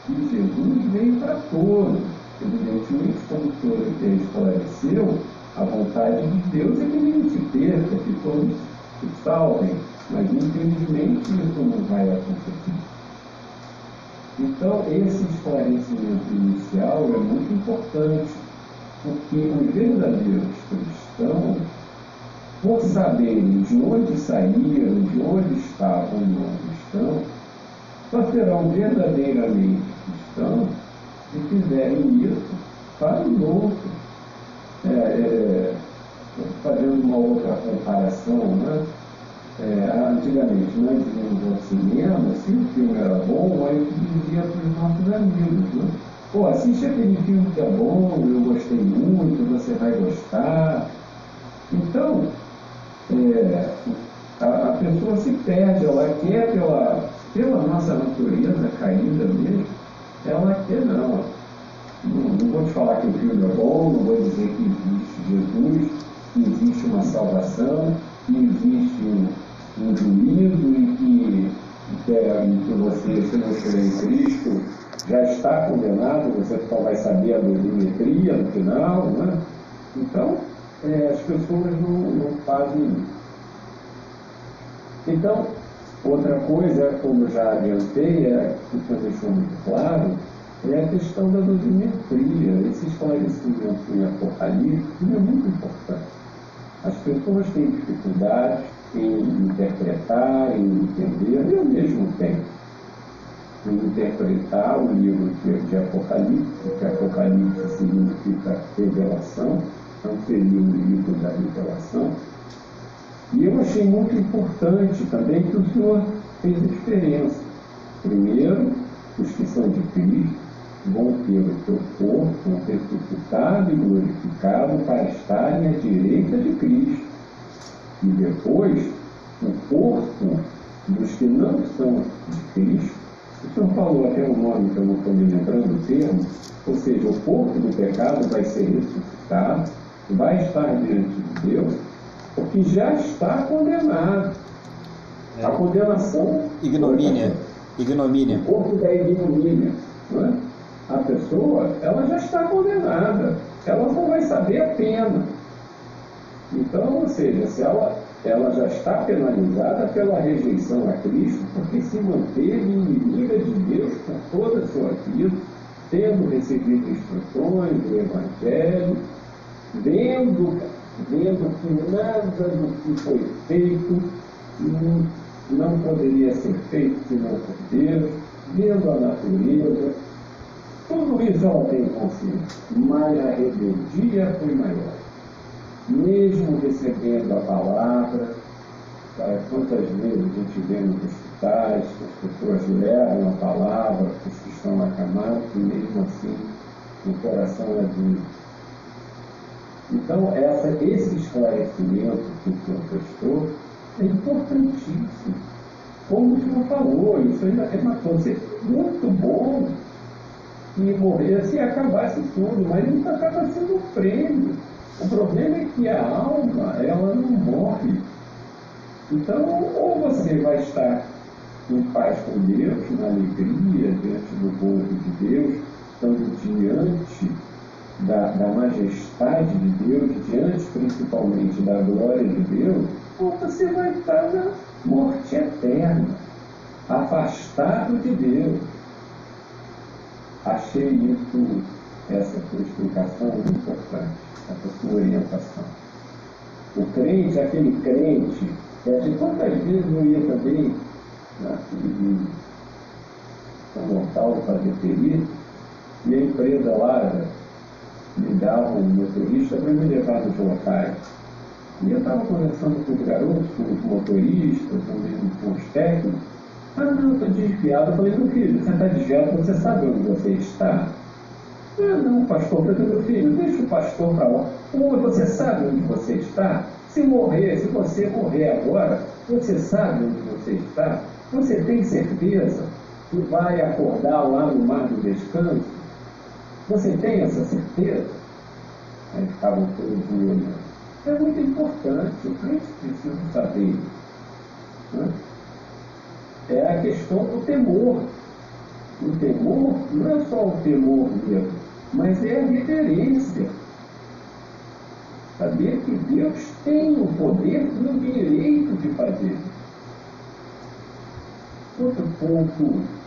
que 0.05 0.29
Jesus 0.29 0.91
veio 0.91 1.15
para 1.21 1.35
todos 1.49 2.01
Evidentemente, 2.43 3.19
como 3.29 3.49
o 3.49 3.53
senhor 3.61 4.19
esclareceu, 4.19 5.19
a 5.55 5.63
vontade 5.63 6.25
de 6.25 6.49
Deus 6.49 6.79
é 6.79 6.85
que 6.85 6.97
ninguém 6.97 7.29
se 7.29 7.39
perca, 7.55 8.03
que 8.03 8.13
todos 8.23 8.55
se 8.99 9.23
salvem, 9.23 9.75
mas 10.09 10.25
infelizmente 10.33 11.29
isso 11.29 11.59
não 11.59 11.83
vai 11.85 12.09
acontecer. 12.09 12.73
Então, 14.39 14.83
esse 14.89 15.23
esclarecimento 15.23 16.33
inicial 16.33 17.03
é 17.13 17.17
muito 17.17 17.53
importante, 17.53 18.31
porque 19.03 19.35
os 19.35 19.75
verdadeiros 19.75 20.47
cristãos, 20.69 21.57
por 22.63 22.81
saberem 22.81 23.61
de 23.61 23.75
onde 23.75 24.17
saíram, 24.17 25.01
de 25.03 25.21
onde 25.21 25.59
estavam 25.59 26.21
e 26.21 26.37
onde 26.37 26.73
estão, 26.85 27.21
só 28.09 28.31
serão 28.31 28.69
verdadeiramente 28.69 29.81
cristãos 30.05 30.80
se 31.31 31.39
fizerem 31.49 32.23
isso 32.23 32.71
o 33.01 33.45
outro. 33.45 33.89
É, 34.85 34.89
é, 34.89 35.75
fazendo 36.63 37.03
uma 37.03 37.17
outra 37.17 37.53
comparação, 37.53 38.37
né? 38.37 38.85
É, 39.59 40.09
antigamente 40.09 40.77
nós 40.77 40.97
íamos 40.97 41.51
ao 41.51 41.57
cinema, 41.67 42.35
se 42.43 42.51
o 42.51 42.65
filme 42.73 42.97
era 42.97 43.15
bom, 43.15 43.67
aí 43.69 43.77
eu 43.77 43.87
dizia 44.25 44.41
para 44.41 44.67
os 44.67 44.77
nossos 44.77 45.13
amigos, 45.13 45.73
né? 45.75 45.89
Pô, 46.31 46.47
assiste 46.47 46.85
aquele 46.85 47.17
filme 47.25 47.51
que 47.53 47.59
é 47.59 47.69
bom, 47.69 48.23
eu 48.27 48.53
gostei 48.53 48.77
muito, 48.77 49.51
você 49.51 49.73
vai 49.73 49.91
gostar. 49.91 50.87
Então, 51.71 52.23
é, 53.11 53.69
a, 54.39 54.45
a, 54.45 54.77
pessoa 54.77 55.17
se 55.17 55.31
perde, 55.45 55.85
ela 55.85 56.15
quer 56.21 56.53
pela, 56.53 57.09
pela 57.33 57.61
nossa 57.67 57.93
natureza 57.95 58.69
caída 58.79 59.25
mesmo, 59.25 59.65
ela 60.25 60.63
quer 60.67 60.85
não. 60.85 61.23
Não, 62.03 62.51
vou 62.51 62.65
te 62.65 62.71
falar 62.71 62.95
que 62.97 63.07
o 63.07 63.13
filme 63.13 63.43
é 63.43 63.55
bom, 63.55 63.93
não 63.93 64.05
vou 64.05 64.15
dizer 64.17 64.47
que 64.47 64.63
existe 64.63 65.21
Jesus, 65.29 65.91
que 66.33 66.39
existe 66.41 66.85
uma 66.87 67.03
salvação, 67.03 67.95
que 68.25 68.37
existe 68.37 69.03
um, 69.03 69.27
um 69.83 69.95
juízo 69.95 70.67
e 70.67 70.95
que, 70.97 71.51
que, 72.05 72.13
é, 72.13 72.47
que 72.65 72.73
você, 72.73 73.21
se 73.27 73.37
não 73.37 73.51
estiver 73.51 73.85
em 73.85 73.97
Cristo, 73.99 74.61
já 75.07 75.23
está 75.23 75.67
condenado, 75.67 76.31
você 76.37 76.59
só 76.69 76.77
vai 76.77 76.95
saber 76.95 77.35
a 77.35 77.39
dosimetria 77.39 78.33
no 78.33 78.51
final, 78.51 79.05
né? 79.05 79.37
Então, 79.95 80.37
é, 80.83 81.11
as 81.13 81.19
pessoas 81.21 81.81
não, 81.81 81.89
não 81.89 82.37
fazem 82.45 82.83
isso. 82.83 83.21
Então, 85.07 85.47
outra 86.03 86.39
coisa, 86.39 86.99
como 87.01 87.27
já 87.29 87.53
adiantei, 87.53 88.25
é, 88.25 88.55
que 88.69 88.77
você 88.77 88.93
deixou 88.95 89.29
muito 89.29 89.63
claro, 89.65 90.17
é 90.69 90.83
a 90.83 90.87
questão 90.89 91.31
da 91.31 91.39
dosimetria. 91.39 92.69
Esse 92.69 92.87
esclarecimento 92.87 93.79
em 93.93 94.05
Apocalipse 94.05 94.87
é 95.01 95.19
muito 95.19 95.47
importante. 95.47 96.21
As 96.83 96.95
pessoas 96.97 97.47
têm 97.53 97.71
dificuldade 97.71 98.63
em 98.95 99.19
interpretar, 99.19 100.51
em 100.57 100.83
entender, 100.83 101.55
eu 101.55 101.65
mesmo 101.65 102.11
tenho, 102.17 102.43
em 103.67 103.73
interpretar 103.73 104.79
o 104.79 104.91
livro 104.93 105.31
de, 105.43 105.77
Apocalipse, 105.77 106.69
que 106.79 106.85
Apocalipse 106.85 107.77
significa 107.77 108.61
revelação, 108.77 109.61
então 109.99 110.17
seria 110.25 110.59
o 110.59 110.71
livro 110.71 111.13
da 111.21 111.29
revelação. 111.29 112.11
E 113.33 113.45
eu 113.45 113.59
achei 113.61 113.85
muito 113.85 114.15
importante 114.15 115.05
também 115.05 115.43
que 115.43 115.57
o 115.57 115.65
Senhor 115.73 116.03
fez 116.41 116.57
a 116.57 116.67
diferença. 116.67 117.39
Primeiro, 118.03 118.71
os 119.17 119.31
que 119.31 119.45
são 119.45 119.69
de 119.69 119.79
Cristo, 119.93 120.41
vão 120.85 121.13
ter 121.27 121.39
o 121.39 121.55
seu 121.65 121.79
corpo 121.99 122.61
ressuscitado 122.67 123.71
e 123.71 123.75
glorificado 123.75 124.83
para 124.85 125.03
estarem 125.03 125.67
à 125.67 125.71
direita 125.71 126.37
de 126.37 126.53
Cristo. 126.55 127.05
E 128.03 128.07
depois, 128.07 128.89
o 129.43 129.51
corpo 129.69 130.39
dos 130.87 131.11
que 131.11 131.25
não 131.25 131.63
são 131.77 132.03
de 132.29 132.39
Cristo, 132.53 132.95
o 133.43 133.53
senhor 133.53 133.69
falou 133.73 134.11
até 134.11 134.23
o 134.23 134.35
nome 134.35 134.69
que 134.69 134.77
eu 134.77 134.85
não 134.85 134.95
estou 134.95 135.13
me 135.13 135.31
lembrando 135.31 135.75
o 135.75 135.87
termo, 135.87 136.25
ou 136.67 136.75
seja, 136.75 137.07
o 137.07 137.19
corpo 137.21 137.59
do 137.59 137.75
pecado 137.75 138.27
vai 138.29 138.43
ser 138.43 138.69
ressuscitado, 138.69 139.71
vai 140.11 140.43
estar 140.45 140.75
diante 140.81 141.09
de 141.09 141.49
Deus, 141.49 141.73
porque 142.35 142.63
já 142.63 142.93
está 142.93 143.43
condenado. 143.43 144.35
A 145.41 145.49
condenação. 145.51 146.45
Ignomínia. 146.61 147.33
Ignomínia. 147.79 148.37
O 148.39 148.43
corpo 148.45 148.75
da 148.75 148.93
ignomínia. 148.93 149.71
Não 150.11 150.25
é? 150.25 150.33
a 150.93 150.97
pessoa, 150.99 151.69
ela 151.81 152.05
já 152.07 152.17
está 152.17 152.43
condenada, 152.43 153.37
ela 153.65 153.91
não 153.91 154.07
vai 154.07 154.21
saber 154.23 154.61
a 154.61 154.67
pena. 154.75 155.23
Então, 156.53 157.01
ou 157.01 157.07
seja, 157.07 157.47
se 157.47 157.61
ela, 157.61 157.97
ela 158.25 158.51
já 158.51 158.67
está 158.67 158.93
penalizada 159.03 159.87
pela 159.87 160.19
rejeição 160.19 160.89
a 160.89 160.93
Cristo, 160.93 161.45
porque 161.53 161.81
se 161.81 161.97
manteve 162.01 162.55
inimiga 162.57 163.37
de 163.37 163.51
Deus 163.51 163.93
por 164.05 164.39
toda 164.39 164.65
a 164.65 164.67
sua 164.67 164.89
vida, 165.07 165.35
tendo 165.89 166.29
recebido 166.29 166.89
instruções 166.89 167.73
do 167.83 167.99
Evangelho, 167.99 168.97
vendo, 169.75 170.61
vendo 171.09 171.49
que 171.61 171.91
nada 171.91 172.49
do 172.49 172.67
que 172.83 173.01
foi 173.01 173.19
feito 173.47 174.01
não, 175.49 175.79
poderia 175.79 176.35
ser 176.35 176.53
feito 176.69 176.99
senão 177.07 177.31
por 177.31 177.55
Deus, 177.71 178.11
vendo 178.53 178.91
a 178.91 178.95
natureza, 178.95 179.93
tudo 180.87 181.21
isso 181.21 181.45
ela 181.45 181.65
tem 181.65 181.85
consciência, 181.85 182.59
mas 182.75 183.19
a 183.19 183.31
rebeldia 183.31 184.37
foi 184.39 184.55
maior. 184.55 184.93
Mesmo 185.89 186.59
recebendo 186.61 187.31
a 187.33 187.41
palavra, 187.41 188.35
quantas 189.49 189.89
vezes 189.89 190.19
a 190.19 190.39
gente 190.39 190.59
vê 190.67 190.79
nos 190.79 191.03
hospitais, 191.03 191.83
as 191.83 192.29
pessoas 192.29 192.61
levam 192.79 193.29
a 193.29 193.31
palavra 193.37 194.11
os 194.25 194.33
que 194.39 194.49
estão 194.49 194.83
acamados, 194.83 195.43
e 195.55 195.59
mesmo 195.59 196.03
assim 196.03 196.35
o 197.05 197.13
coração 197.21 197.65
é 197.65 197.83
duro. 197.95 198.21
Então, 199.91 200.33
essa, 200.35 200.69
esse 200.83 201.15
esclarecimento 201.15 202.23
que 202.43 202.49
o 202.49 202.57
senhor 202.65 202.81
prestou 202.89 203.49
é 203.99 204.05
importantíssimo. 204.05 205.35
Como 206.07 206.35
o 206.35 206.39
senhor 206.39 206.65
falou, 206.65 207.21
isso 207.21 207.45
é 207.45 207.77
uma 207.81 207.95
coisa 207.95 208.35
muito 208.63 209.21
bom 209.21 209.67
que 210.75 210.97
morresse 210.97 211.55
e 211.55 211.59
acabasse 211.59 212.21
tudo, 212.33 212.65
mas 212.69 212.87
isso 212.87 213.09
acaba 213.09 213.47
sendo 213.49 213.75
um 213.75 213.81
prêmio. 213.93 214.55
O 215.01 215.07
problema 215.09 215.57
é 215.57 215.67
que 215.75 215.89
a 215.89 216.01
alma, 216.01 216.75
ela 216.81 217.15
não 217.15 217.31
morre. 217.31 217.93
Então, 219.11 219.43
ou 219.75 219.99
você 219.99 220.37
vai 220.37 220.61
estar 220.61 221.05
em 221.69 221.81
paz 221.91 222.17
com 222.19 222.39
Deus, 222.41 222.99
na 222.99 223.07
alegria, 223.07 223.91
diante 223.91 224.35
do 224.35 224.59
povo 224.59 224.83
de 224.83 225.27
Deus, 225.27 225.63
estando 225.93 226.41
diante 226.41 227.31
da, 228.01 228.31
da 228.31 228.47
majestade 228.47 229.53
de 229.53 229.69
Deus, 229.83 230.25
diante 230.27 230.65
principalmente 230.73 231.61
da 231.61 231.81
glória 231.81 232.23
de 232.23 232.41
Deus, 232.41 232.87
ou 233.19 233.31
você 233.37 233.67
vai 233.67 233.91
estar 233.91 234.31
na 234.33 234.51
morte 234.85 235.35
eterna, 235.35 236.07
afastado 236.89 238.01
de 238.01 238.15
Deus. 238.15 238.59
Achei 240.45 240.89
isso, 240.89 241.63
essa 242.09 242.39
sua 242.49 242.61
explicação 242.61 243.27
muito 243.27 243.51
importante, 243.51 244.17
essa 244.49 244.69
sua 244.81 244.93
orientação. 244.95 245.63
O 246.75 246.85
crente, 246.93 247.39
aquele 247.39 247.79
crente, 247.81 248.51
é 248.87 248.99
de 248.99 249.15
quantas 249.17 249.53
vezes 249.63 249.85
eu 249.85 250.05
ia 250.05 250.21
também 250.21 250.73
na 251.41 251.57
em 251.73 252.27
São 253.73 253.83
Gonçalo 253.83 254.41
fazer 254.47 254.73
perícia, 254.81 255.27
e 256.07 256.15
a 256.15 256.17
empresa 256.17 256.75
lá 256.77 257.21
me 258.21 258.35
dava 258.35 258.69
um 258.71 258.83
motorista 258.83 259.57
para 259.57 259.71
me 259.71 259.85
levar 259.85 260.21
nos 260.21 260.37
locais. 260.37 260.95
E 261.83 261.91
eu 261.91 261.97
estava 261.97 262.25
conversando 262.25 262.85
com 262.85 262.93
os 262.93 263.07
garotos, 263.07 263.47
com 263.57 263.63
os 263.63 263.83
motoristas, 263.83 264.81
com 265.41 265.51
os 265.51 265.63
técnicos, 265.73 266.19
ah, 266.77 266.85
não, 266.85 267.13
estou 267.13 267.29
desviado. 267.29 267.91
Eu 267.91 267.97
falei, 267.97 268.15
meu 268.15 268.27
filho, 268.29 268.63
você 268.63 268.71
está 268.71 268.87
desviado, 268.87 269.37
você 269.37 269.53
sabe 269.55 269.87
onde 269.87 270.07
você 270.07 270.29
está? 270.31 270.87
Ah, 271.79 271.97
não, 271.97 272.25
pastor. 272.25 272.65
Falei, 272.65 272.87
meu 272.87 273.03
filho, 273.03 273.31
deixa 273.31 273.63
o 273.63 273.67
pastor 273.67 274.15
para 274.15 274.27
lá. 274.27 274.45
Ou 274.73 274.97
você 274.97 275.25
sabe 275.25 275.67
onde 275.67 275.81
você 275.81 276.13
está? 276.13 276.63
Se 276.89 277.01
morrer, 277.03 277.57
se 277.57 277.67
você 277.67 278.07
morrer 278.07 278.59
agora, 278.59 279.01
você 279.27 279.57
sabe 279.59 280.05
onde 280.05 280.21
você 280.21 280.51
está? 280.51 281.01
Você 281.33 281.61
tem 281.63 281.83
certeza 281.83 282.63
que 283.09 283.17
vai 283.17 283.61
acordar 283.61 284.21
lá 284.21 284.45
no 284.47 284.65
mar 284.65 284.87
do 284.87 285.01
descanso? 285.01 285.80
Você 286.71 286.95
tem 286.97 287.21
essa 287.21 287.43
certeza? 287.43 288.07
Aí 289.13 289.25
estavam 289.25 289.67
todos 289.75 290.09
olhando. 290.09 290.55
É 291.05 291.19
muito 291.19 291.39
importante, 291.39 292.27
o 292.27 292.35
crente 292.35 292.65
precisa 292.79 293.17
saber. 293.33 293.75
Né? 294.93 295.13
é 296.49 296.77
a 296.77 296.81
questão 296.81 297.25
do 297.25 297.45
temor. 297.45 298.03
O 299.01 299.11
temor 299.17 299.75
não 299.91 300.11
é 300.11 300.25
só 300.25 300.47
o 300.47 300.61
temor 300.63 301.09
mesmo, 301.27 301.51
mas 301.93 302.23
é 302.23 302.39
a 302.39 302.45
reverência. 302.45 303.49
Saber 305.37 305.81
que 305.85 305.91
Deus 305.91 306.51
tem 306.63 306.91
o 306.91 307.07
poder 307.17 307.67
e 307.67 307.85
o 307.85 307.99
direito 307.99 308.81
de 308.81 308.89
fazer. 308.89 309.37
Outro 311.79 312.07
ponto 312.19 313.00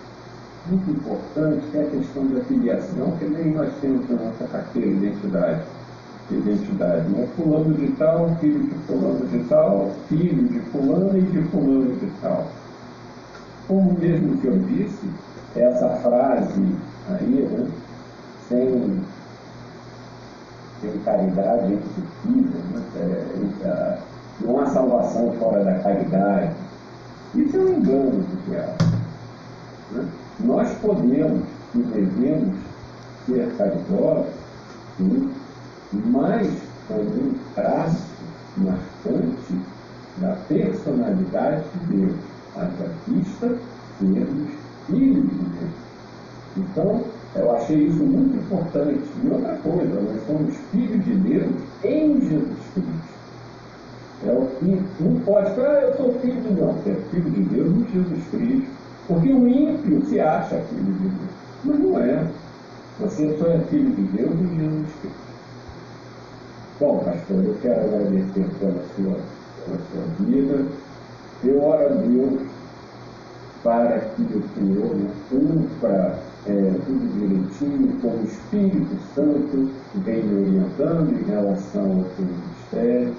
muito 0.66 0.90
importante 0.90 1.76
é 1.76 1.82
a 1.82 1.90
questão 1.90 2.26
da 2.26 2.40
filiação, 2.44 3.12
que 3.18 3.26
nem 3.26 3.52
nós 3.52 3.70
temos 3.80 4.08
na 4.08 4.16
nossa 4.16 4.44
carteira 4.44 4.88
de 4.88 4.96
identidade. 4.96 5.62
De 6.30 6.36
identidade 6.36 7.08
né? 7.10 7.28
Fulano 7.36 7.74
de 7.74 7.88
tal, 7.92 8.34
filho 8.36 8.62
de 8.62 8.74
fulano 8.86 9.26
de 9.26 9.44
tal, 9.44 9.90
filho 10.08 10.48
de 10.48 10.60
fulano 10.70 11.18
e 11.18 11.22
de 11.22 11.42
fulano 11.50 11.94
de 11.96 12.10
tal. 12.22 12.46
Como 13.68 13.98
mesmo 13.98 14.38
que 14.38 14.46
eu 14.46 14.58
disse, 14.60 15.06
essa 15.54 15.88
frase 15.96 16.66
aí, 17.10 17.48
né? 17.50 17.70
sem, 18.48 19.02
sem 20.80 20.98
caridade 21.00 21.72
é 21.72 21.76
impossível, 21.76 22.60
né? 22.72 22.82
É, 22.96 23.66
é, 23.66 23.98
não 24.40 24.60
há 24.60 24.66
salvação 24.66 25.32
fora 25.32 25.62
da 25.62 25.78
caridade. 25.80 26.52
Isso 27.34 27.56
é 27.56 27.60
um 27.60 27.68
engano 27.68 28.10
do 28.10 28.50
diabo. 28.50 28.84
Né? 29.92 30.08
Nós 30.40 30.70
podemos 30.78 31.42
e 31.74 31.78
devemos 31.78 32.56
ser 33.26 33.52
caridosos, 33.56 34.32
sim, 34.96 35.32
mas 35.92 36.48
com 36.88 36.94
um 36.94 37.34
traço 37.54 38.06
marcante 38.56 39.60
da 40.18 40.36
personalidade 40.48 41.64
de 41.70 41.96
Deus, 41.96 42.16
haja 42.56 42.90
vista 43.08 43.56
sermos 43.98 44.50
filhos 44.86 45.30
de 45.30 45.36
Deus. 45.36 45.84
Então, 46.56 47.04
eu 47.34 47.56
achei 47.56 47.86
isso 47.86 48.02
muito 48.02 48.36
importante. 48.36 49.02
E 49.22 49.28
outra 49.28 49.56
coisa, 49.56 50.00
nós 50.00 50.26
somos 50.26 50.56
filhos 50.70 51.04
de 51.04 51.14
Deus 51.16 51.52
em 51.82 52.20
Jesus 52.20 52.58
Cristo. 52.74 53.14
É 54.26 54.32
o 54.32 54.46
que 54.58 54.82
não 55.00 55.20
pode 55.20 55.54
falar, 55.54 55.68
ah, 55.68 55.80
eu 55.82 55.96
sou 55.96 56.12
filho 56.20 56.40
de 56.40 56.54
Deus. 56.54 56.74
Você 56.76 56.90
é 56.90 56.94
filho 57.10 57.30
de 57.30 57.42
Deus 57.42 57.76
em 57.76 57.92
Jesus 57.92 58.24
Cristo. 58.30 58.73
Porque 59.06 59.32
o 59.32 59.46
ímpio 59.46 60.04
se 60.06 60.20
acha 60.20 60.56
filho 60.56 60.92
de 60.92 61.08
Deus. 61.08 61.30
Mas 61.64 61.78
não 61.78 61.98
é. 61.98 62.26
Você 63.00 63.36
só 63.38 63.46
é 63.48 63.58
filho 63.70 63.90
de 63.90 64.02
Deus 64.02 64.32
em 64.32 64.60
Jesus 64.60 64.92
Cristo. 65.00 65.24
Bom, 66.80 66.98
pastor, 66.98 67.44
eu 67.44 67.56
quero 67.62 67.80
agradecer 67.80 68.46
pela 68.58 68.82
sua, 68.94 69.18
pela 69.64 69.78
sua 69.90 70.26
vida. 70.26 70.66
Eu 71.44 71.62
oro 71.62 71.84
a 71.84 71.96
Deus 71.96 72.42
para 73.62 73.98
que 73.98 74.22
o 74.22 74.42
Senhor 74.54 74.96
cumpra 75.30 76.18
é, 76.46 76.74
tudo 76.84 77.18
direitinho, 77.18 77.98
com 78.00 78.08
o 78.08 78.24
Espírito 78.24 78.96
Santo 79.14 79.70
me 79.94 80.36
orientando 80.40 81.12
em 81.12 81.24
relação 81.24 81.82
ao 81.82 82.04
seu 82.16 82.26
ministério. 82.26 83.14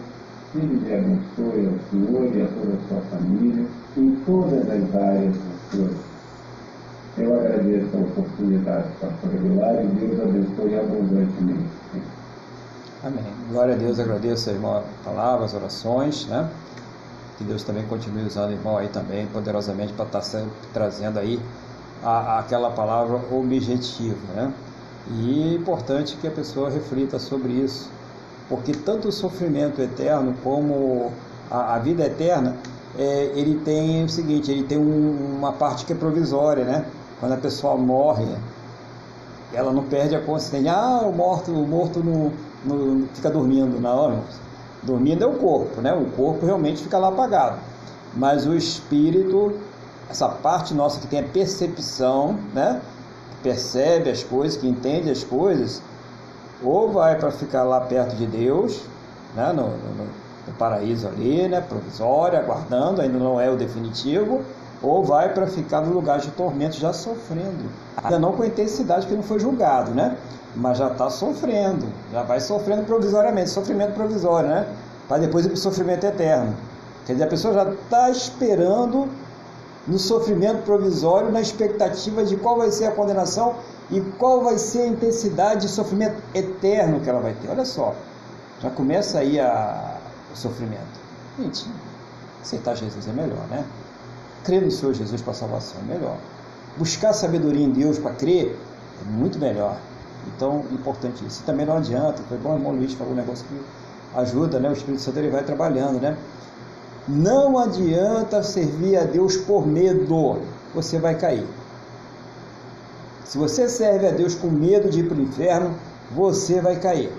Ele 0.56 0.76
lhe 0.76 0.94
abençoe 0.94 1.68
ao 1.68 1.90
Senhor 1.90 2.36
e 2.36 2.42
a 2.42 2.48
toda 2.48 2.74
a 2.74 2.88
sua 2.88 3.02
família 3.12 3.66
em 3.98 4.16
todas 4.26 4.62
as 4.62 4.96
áreas 4.96 5.36
da 5.36 5.70
sua 5.72 5.88
vida. 5.88 6.16
Eu 7.18 7.34
agradeço 7.34 7.96
a 7.96 8.00
oportunidade, 8.00 8.88
pastor 9.00 9.30
Aguilar, 9.30 9.84
e 9.84 9.88
Deus 9.88 10.20
abençoe 10.20 10.80
abundantemente. 10.80 11.70
Amém. 13.04 13.24
Glória 13.52 13.76
a 13.76 13.78
Deus, 13.78 14.00
agradeço, 14.00 14.50
irmão, 14.50 14.84
palavras, 15.04 15.54
orações, 15.54 16.26
né? 16.28 16.50
Que 17.38 17.44
Deus 17.44 17.64
também 17.64 17.86
continue 17.86 18.26
usando 18.26 18.50
o 18.50 18.54
irmão 18.54 18.78
aí 18.78 18.88
também, 18.88 19.28
poderosamente, 19.28 19.94
para 19.94 20.06
estar 20.06 20.22
sempre 20.22 20.52
trazendo 20.74 21.20
aí 21.20 21.40
a, 22.04 22.40
aquela 22.40 22.72
palavra 22.72 23.20
objetivo, 23.32 24.18
né? 24.36 24.54
E 25.12 25.54
é 25.54 25.56
importante 25.56 26.18
que 26.18 26.28
a 26.28 26.32
pessoa 26.32 26.70
reflita 26.70 27.20
sobre 27.20 27.54
isso, 27.54 27.90
porque 28.50 28.74
tanto 28.74 29.08
o 29.08 29.12
sofrimento 29.12 29.82
eterno 29.82 30.36
como 30.44 31.12
a, 31.50 31.76
a 31.76 31.80
vida 31.80 32.06
eterna, 32.06 32.56
é, 32.98 33.32
ele 33.36 33.60
tem 33.64 34.04
o 34.04 34.10
seguinte, 34.10 34.52
ele 34.52 34.64
tem 34.64 34.78
um, 34.78 35.38
uma 35.38 35.54
parte 35.54 35.86
que 35.86 35.94
é 35.94 35.96
provisória, 35.96 36.64
né? 36.64 36.86
Quando 37.20 37.34
a 37.34 37.38
pessoa 37.38 37.76
morre, 37.76 38.26
ela 39.54 39.72
não 39.72 39.84
perde 39.84 40.16
a 40.16 40.22
consciência. 40.22 40.72
Ah, 40.72 41.02
o 41.02 41.14
morto, 41.14 41.52
o 41.52 41.68
morto 41.68 42.04
não 42.04 43.08
fica 43.14 43.30
dormindo, 43.30 43.80
não. 43.80 44.22
Dormindo 44.84 45.24
é 45.24 45.28
o 45.28 45.34
corpo, 45.34 45.82
né? 45.82 45.94
O 45.94 46.06
corpo 46.12 46.46
realmente 46.46 46.84
fica 46.84 46.98
lá 46.98 47.10
apagado. 47.10 47.58
Mas 48.16 48.46
o 48.46 48.54
espírito 48.54 49.54
essa 50.10 50.30
parte 50.30 50.74
nossa 50.74 51.00
que 51.00 51.08
tem 51.08 51.20
a 51.20 51.24
percepção, 51.24 52.38
né? 52.54 52.82
Percebe 53.42 54.10
as 54.10 54.24
coisas, 54.24 54.58
que 54.58 54.68
entende 54.68 55.10
as 55.10 55.24
coisas, 55.24 55.82
ou 56.64 56.92
vai 56.92 57.18
para 57.18 57.32
ficar 57.32 57.64
lá 57.64 57.82
perto 57.82 58.16
de 58.16 58.26
Deus, 58.26 58.82
né? 59.36 59.48
No, 59.54 59.64
no, 59.68 60.06
no, 60.48 60.54
paraíso 60.58 61.08
ali, 61.08 61.48
né? 61.48 61.62
Provisório, 61.62 62.40
aguardando, 62.40 63.02
ainda 63.02 63.18
não 63.18 63.40
é 63.40 63.50
o 63.50 63.56
definitivo, 63.56 64.42
ou 64.82 65.04
vai 65.04 65.34
para 65.34 65.48
ficar 65.48 65.82
no 65.82 65.94
lugar 65.94 66.20
de 66.20 66.30
tormento 66.32 66.78
já 66.78 66.94
sofrendo. 66.94 67.70
Ainda 67.98 68.20
não 68.20 68.34
com 68.34 68.44
a 68.44 68.48
intensidade 68.48 69.08
que 69.08 69.14
não 69.14 69.24
foi 69.24 69.40
julgado, 69.40 69.92
né? 69.92 70.18
Mas 70.56 70.78
já 70.78 70.88
está 70.88 71.10
sofrendo, 71.10 71.88
já 72.12 72.24
vai 72.24 72.40
sofrendo 72.40 72.84
provisoriamente, 72.84 73.50
sofrimento 73.50 73.94
provisório, 73.94 74.50
né? 74.50 74.68
Para 75.08 75.18
depois 75.18 75.46
ir 75.46 75.50
para 75.50 75.56
o 75.56 75.60
sofrimento 75.60 76.06
eterno. 76.06 76.56
Quer 77.06 77.14
dizer, 77.14 77.26
a 77.26 77.28
pessoa 77.30 77.54
já 77.54 77.72
está 77.72 78.10
esperando 78.10 79.08
no 79.88 80.00
sofrimento 80.00 80.64
provisório, 80.64 81.32
na 81.32 81.42
expectativa 81.42 82.24
de 82.24 82.36
qual 82.38 82.58
vai 82.58 82.72
ser 82.72 82.86
a 82.86 82.92
condenação 82.92 83.56
e 83.92 84.02
qual 84.18 84.44
vai 84.44 84.58
ser 84.58 84.82
a 84.82 84.88
intensidade 84.88 85.62
de 85.62 85.68
sofrimento 85.68 86.22
eterno 86.34 87.00
que 87.00 87.10
ela 87.10 87.20
vai 87.20 87.34
ter. 87.34 87.50
Olha 87.50 87.66
só, 87.66 87.96
já 88.62 88.70
começa 88.70 89.20
aí 89.20 89.40
a, 89.40 89.98
o 90.34 90.38
sofrimento. 90.38 91.00
Gente, 91.40 91.68
aceitar 92.42 92.76
Jesus 92.76 93.08
é 93.08 93.12
melhor, 93.12 93.46
né? 93.50 93.64
Crer 94.44 94.62
no 94.62 94.72
Senhor 94.72 94.94
Jesus 94.94 95.22
para 95.22 95.34
salvação 95.34 95.82
é 95.82 95.94
melhor. 95.94 96.18
Buscar 96.78 97.14
sabedoria 97.14 97.66
em 97.66 97.72
Deus 97.72 98.00
para 98.00 98.12
crer 98.12 98.58
é 99.02 99.12
muito 99.12 99.40
melhor. 99.40 99.78
Então, 100.28 100.64
importante 100.72 101.26
isso. 101.26 101.42
E 101.42 101.46
também 101.46 101.66
não 101.66 101.78
adianta, 101.78 102.24
foi 102.28 102.38
bom 102.38 102.54
o 102.54 102.56
irmão 102.56 102.72
Luiz 102.74 102.94
falou 102.94 103.14
um 103.14 103.16
negócio 103.16 103.46
que 103.46 103.62
ajuda, 104.18 104.60
né? 104.60 104.70
O 104.70 104.74
Espírito 104.74 105.02
Santo 105.02 105.20
ele 105.20 105.30
vai 105.30 105.44
trabalhando, 105.44 106.00
né? 106.00 106.18
Não 107.08 107.60
adianta 107.60 108.42
servir 108.42 108.98
a 108.98 109.04
Deus 109.04 109.38
por 109.38 109.68
medo, 109.68 110.42
você 110.74 110.98
vai 110.98 111.16
cair. 111.16 111.46
Se 113.26 113.40
você 113.40 113.68
serve 113.68 114.08
a 114.08 114.12
Deus 114.12 114.36
com 114.36 114.48
medo 114.48 114.88
de 114.88 115.00
ir 115.00 115.08
para 115.08 115.18
o 115.18 115.22
inferno, 115.22 115.74
você 116.12 116.62
vai 116.62 116.80
cair. 116.80 117.12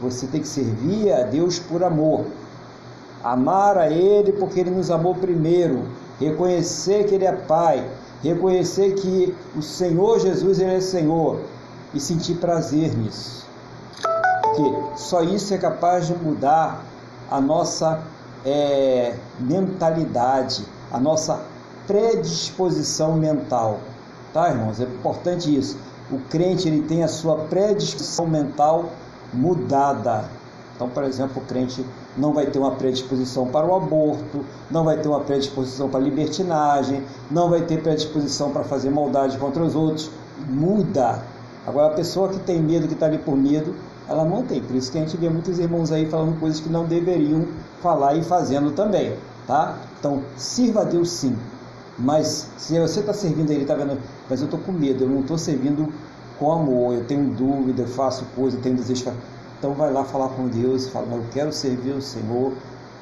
Você 0.00 0.26
tem 0.26 0.40
que 0.40 0.48
servir 0.48 1.12
a 1.12 1.22
Deus 1.22 1.60
por 1.60 1.84
amor. 1.84 2.24
Amar 3.22 3.78
a 3.78 3.88
Ele 3.88 4.32
porque 4.32 4.58
Ele 4.58 4.70
nos 4.70 4.90
amou 4.90 5.14
primeiro. 5.14 5.86
Reconhecer 6.18 7.04
que 7.04 7.14
Ele 7.14 7.24
é 7.24 7.32
Pai. 7.32 7.88
Reconhecer 8.20 8.94
que 8.94 9.32
o 9.56 9.62
Senhor 9.62 10.18
Jesus 10.18 10.58
Ele 10.58 10.74
é 10.74 10.80
Senhor. 10.80 11.40
E 11.94 12.00
sentir 12.00 12.34
prazer 12.36 12.96
nisso. 12.96 13.46
Porque 14.42 14.96
só 14.96 15.22
isso 15.22 15.54
é 15.54 15.58
capaz 15.58 16.08
de 16.08 16.14
mudar 16.14 16.84
a 17.30 17.40
nossa 17.40 18.02
é, 18.44 19.14
mentalidade, 19.38 20.64
a 20.90 20.98
nossa 20.98 21.40
predisposição 21.86 23.14
mental. 23.14 23.78
Tá, 24.32 24.48
irmãos? 24.48 24.80
É 24.80 24.84
importante 24.84 25.54
isso. 25.54 25.76
O 26.10 26.18
crente 26.18 26.68
ele 26.68 26.82
tem 26.82 27.02
a 27.02 27.08
sua 27.08 27.36
predisposição 27.36 28.26
mental 28.26 28.90
mudada. 29.32 30.24
Então, 30.74 30.88
por 30.88 31.04
exemplo, 31.04 31.42
o 31.42 31.46
crente 31.46 31.84
não 32.16 32.32
vai 32.32 32.46
ter 32.46 32.58
uma 32.58 32.70
predisposição 32.72 33.46
para 33.46 33.66
o 33.66 33.74
aborto, 33.74 34.44
não 34.70 34.84
vai 34.84 34.96
ter 34.96 35.08
uma 35.08 35.20
predisposição 35.20 35.88
para 35.88 36.00
a 36.00 36.02
libertinagem, 36.02 37.04
não 37.30 37.50
vai 37.50 37.62
ter 37.62 37.82
predisposição 37.82 38.50
para 38.50 38.64
fazer 38.64 38.90
maldade 38.90 39.36
contra 39.36 39.62
os 39.62 39.74
outros. 39.74 40.10
Muda. 40.48 41.22
Agora, 41.66 41.92
a 41.92 41.94
pessoa 41.94 42.28
que 42.28 42.38
tem 42.38 42.62
medo, 42.62 42.88
que 42.88 42.94
está 42.94 43.06
ali 43.06 43.18
por 43.18 43.36
medo, 43.36 43.74
ela 44.08 44.24
não 44.24 44.42
tem. 44.42 44.60
Por 44.62 44.74
isso 44.74 44.90
que 44.90 44.98
a 44.98 45.02
gente 45.02 45.16
vê 45.16 45.28
muitos 45.28 45.58
irmãos 45.58 45.92
aí 45.92 46.06
falando 46.06 46.38
coisas 46.40 46.60
que 46.60 46.68
não 46.68 46.84
deveriam 46.86 47.46
falar 47.82 48.14
e 48.14 48.22
fazendo 48.22 48.72
também, 48.72 49.14
tá? 49.46 49.76
Então, 49.98 50.22
sirva 50.36 50.80
a 50.80 50.84
Deus 50.84 51.10
sim. 51.10 51.36
Mas 51.98 52.48
se 52.56 52.80
você 52.80 53.00
está 53.00 53.12
servindo 53.12 53.50
a 53.50 53.52
Ele, 53.52 53.62
está 53.62 53.74
vendo, 53.74 53.98
mas 54.30 54.40
eu 54.40 54.44
estou 54.44 54.60
com 54.60 54.70
medo, 54.70 55.04
eu 55.04 55.08
não 55.08 55.20
estou 55.20 55.36
servindo 55.36 55.92
com 56.38 56.52
amor, 56.52 56.94
eu 56.94 57.04
tenho 57.04 57.24
dúvida, 57.30 57.82
eu 57.82 57.88
faço 57.88 58.24
coisa, 58.36 58.56
eu 58.56 58.62
tenho 58.62 58.76
desejo. 58.76 59.12
Então 59.58 59.74
vai 59.74 59.92
lá 59.92 60.04
falar 60.04 60.28
com 60.28 60.46
Deus 60.46 60.86
e 60.86 60.90
fala, 60.90 61.06
eu 61.12 61.24
quero 61.32 61.52
servir 61.52 61.90
o 61.90 62.00
Senhor 62.00 62.52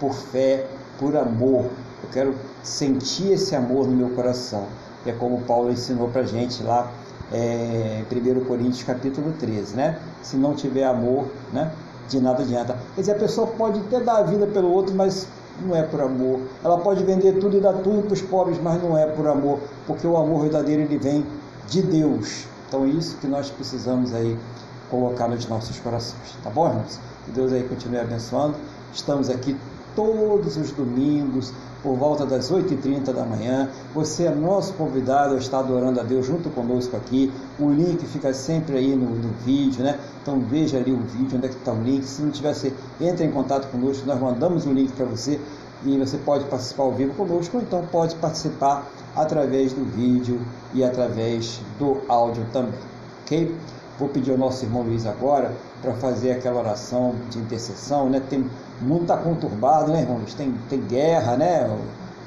por 0.00 0.12
fé, 0.14 0.66
por 0.98 1.14
amor. 1.16 1.66
Eu 2.02 2.08
quero 2.10 2.34
sentir 2.62 3.32
esse 3.32 3.54
amor 3.54 3.86
no 3.86 3.94
meu 3.94 4.10
coração. 4.10 4.64
É 5.06 5.12
como 5.12 5.40
Paulo 5.42 5.70
ensinou 5.70 6.08
para 6.08 6.24
gente 6.24 6.62
lá 6.62 6.90
é, 7.32 8.02
1 8.10 8.44
Coríntios 8.44 8.82
capítulo 8.82 9.32
13, 9.38 9.76
né? 9.76 10.00
Se 10.22 10.36
não 10.36 10.54
tiver 10.54 10.84
amor, 10.84 11.26
né? 11.52 11.70
De 12.08 12.20
nada 12.20 12.42
adianta. 12.42 12.76
Quer 12.94 13.00
dizer, 13.02 13.12
a 13.12 13.18
pessoa 13.18 13.46
pode 13.46 13.78
até 13.80 14.00
dar 14.00 14.16
a 14.16 14.22
vida 14.22 14.46
pelo 14.46 14.72
outro, 14.72 14.94
mas 14.94 15.28
não 15.64 15.76
é 15.76 15.82
por 15.82 16.00
amor. 16.00 16.40
Ela 16.64 16.78
pode 16.78 17.04
vender 17.04 17.38
tudo 17.38 17.56
e 17.56 17.60
dar 17.60 17.74
tudo 17.74 18.02
para 18.02 18.14
os 18.14 18.22
pobres, 18.22 18.58
mas 18.62 18.82
não 18.82 18.96
é 18.96 19.06
por 19.06 19.26
amor, 19.26 19.58
porque 19.86 20.06
o 20.06 20.16
amor 20.16 20.42
verdadeiro 20.42 20.82
ele 20.82 20.98
vem 20.98 21.24
de 21.68 21.82
Deus. 21.82 22.46
Então 22.68 22.84
é 22.84 22.88
isso 22.88 23.16
que 23.16 23.26
nós 23.26 23.50
precisamos 23.50 24.14
aí 24.14 24.36
colocar 24.90 25.28
nos 25.28 25.46
nossos 25.46 25.78
corações, 25.80 26.36
tá 26.42 26.50
bom, 26.50 26.68
irmãos? 26.68 26.98
Que 27.24 27.30
Deus 27.32 27.52
aí 27.52 27.62
continue 27.62 27.98
abençoando. 27.98 28.54
Estamos 28.92 29.28
aqui 29.28 29.56
todos 29.94 30.56
os 30.56 30.70
domingos, 30.72 31.52
por 31.82 31.96
volta 31.96 32.26
das 32.26 32.50
8h30 32.50 33.12
da 33.12 33.24
manhã. 33.24 33.68
Você 33.94 34.24
é 34.24 34.34
nosso 34.34 34.72
convidado 34.74 35.34
a 35.34 35.38
estar 35.38 35.60
adorando 35.60 36.00
a 36.00 36.02
Deus 36.02 36.26
junto 36.26 36.50
conosco 36.50 36.96
aqui. 36.96 37.32
O 37.58 37.70
link 37.70 38.04
fica 38.06 38.32
sempre 38.32 38.76
aí 38.76 38.94
no, 38.94 39.10
no 39.10 39.30
vídeo, 39.44 39.82
né? 39.82 39.98
Então 40.22 40.40
veja 40.40 40.78
ali 40.78 40.92
o 40.92 41.00
vídeo, 41.00 41.36
onde 41.36 41.46
é 41.46 41.48
que 41.48 41.56
está 41.56 41.72
o 41.72 41.82
link. 41.82 42.04
Se 42.04 42.22
não 42.22 42.30
tivesse, 42.30 42.72
entre 43.00 43.24
em 43.24 43.30
contato 43.30 43.70
conosco, 43.70 44.06
nós 44.06 44.20
mandamos 44.20 44.66
o 44.66 44.72
link 44.72 44.92
para 44.92 45.06
você 45.06 45.40
e 45.84 45.96
você 45.96 46.18
pode 46.18 46.44
participar 46.44 46.82
ao 46.84 46.92
vivo 46.92 47.14
conosco, 47.14 47.56
ou 47.56 47.62
então 47.62 47.86
pode 47.86 48.14
participar 48.16 48.86
através 49.14 49.72
do 49.72 49.84
vídeo 49.84 50.40
e 50.74 50.82
através 50.82 51.60
do 51.78 51.98
áudio 52.08 52.44
também, 52.52 52.74
ok? 53.22 53.54
Vou 53.98 54.08
pedir 54.08 54.30
ao 54.30 54.38
nosso 54.38 54.64
irmão 54.64 54.82
Luiz 54.82 55.06
agora 55.06 55.52
para 55.82 55.92
fazer 55.94 56.30
aquela 56.30 56.60
oração 56.60 57.14
de 57.30 57.38
intercessão, 57.38 58.08
né? 58.08 58.20
Tem, 58.28 58.48
o 58.80 58.84
mundo 58.84 59.02
está 59.02 59.16
conturbado, 59.16 59.92
né, 59.92 60.00
irmão 60.00 60.18
Luiz? 60.18 60.34
Tem, 60.34 60.52
tem 60.68 60.80
guerra, 60.82 61.36
né? 61.36 61.68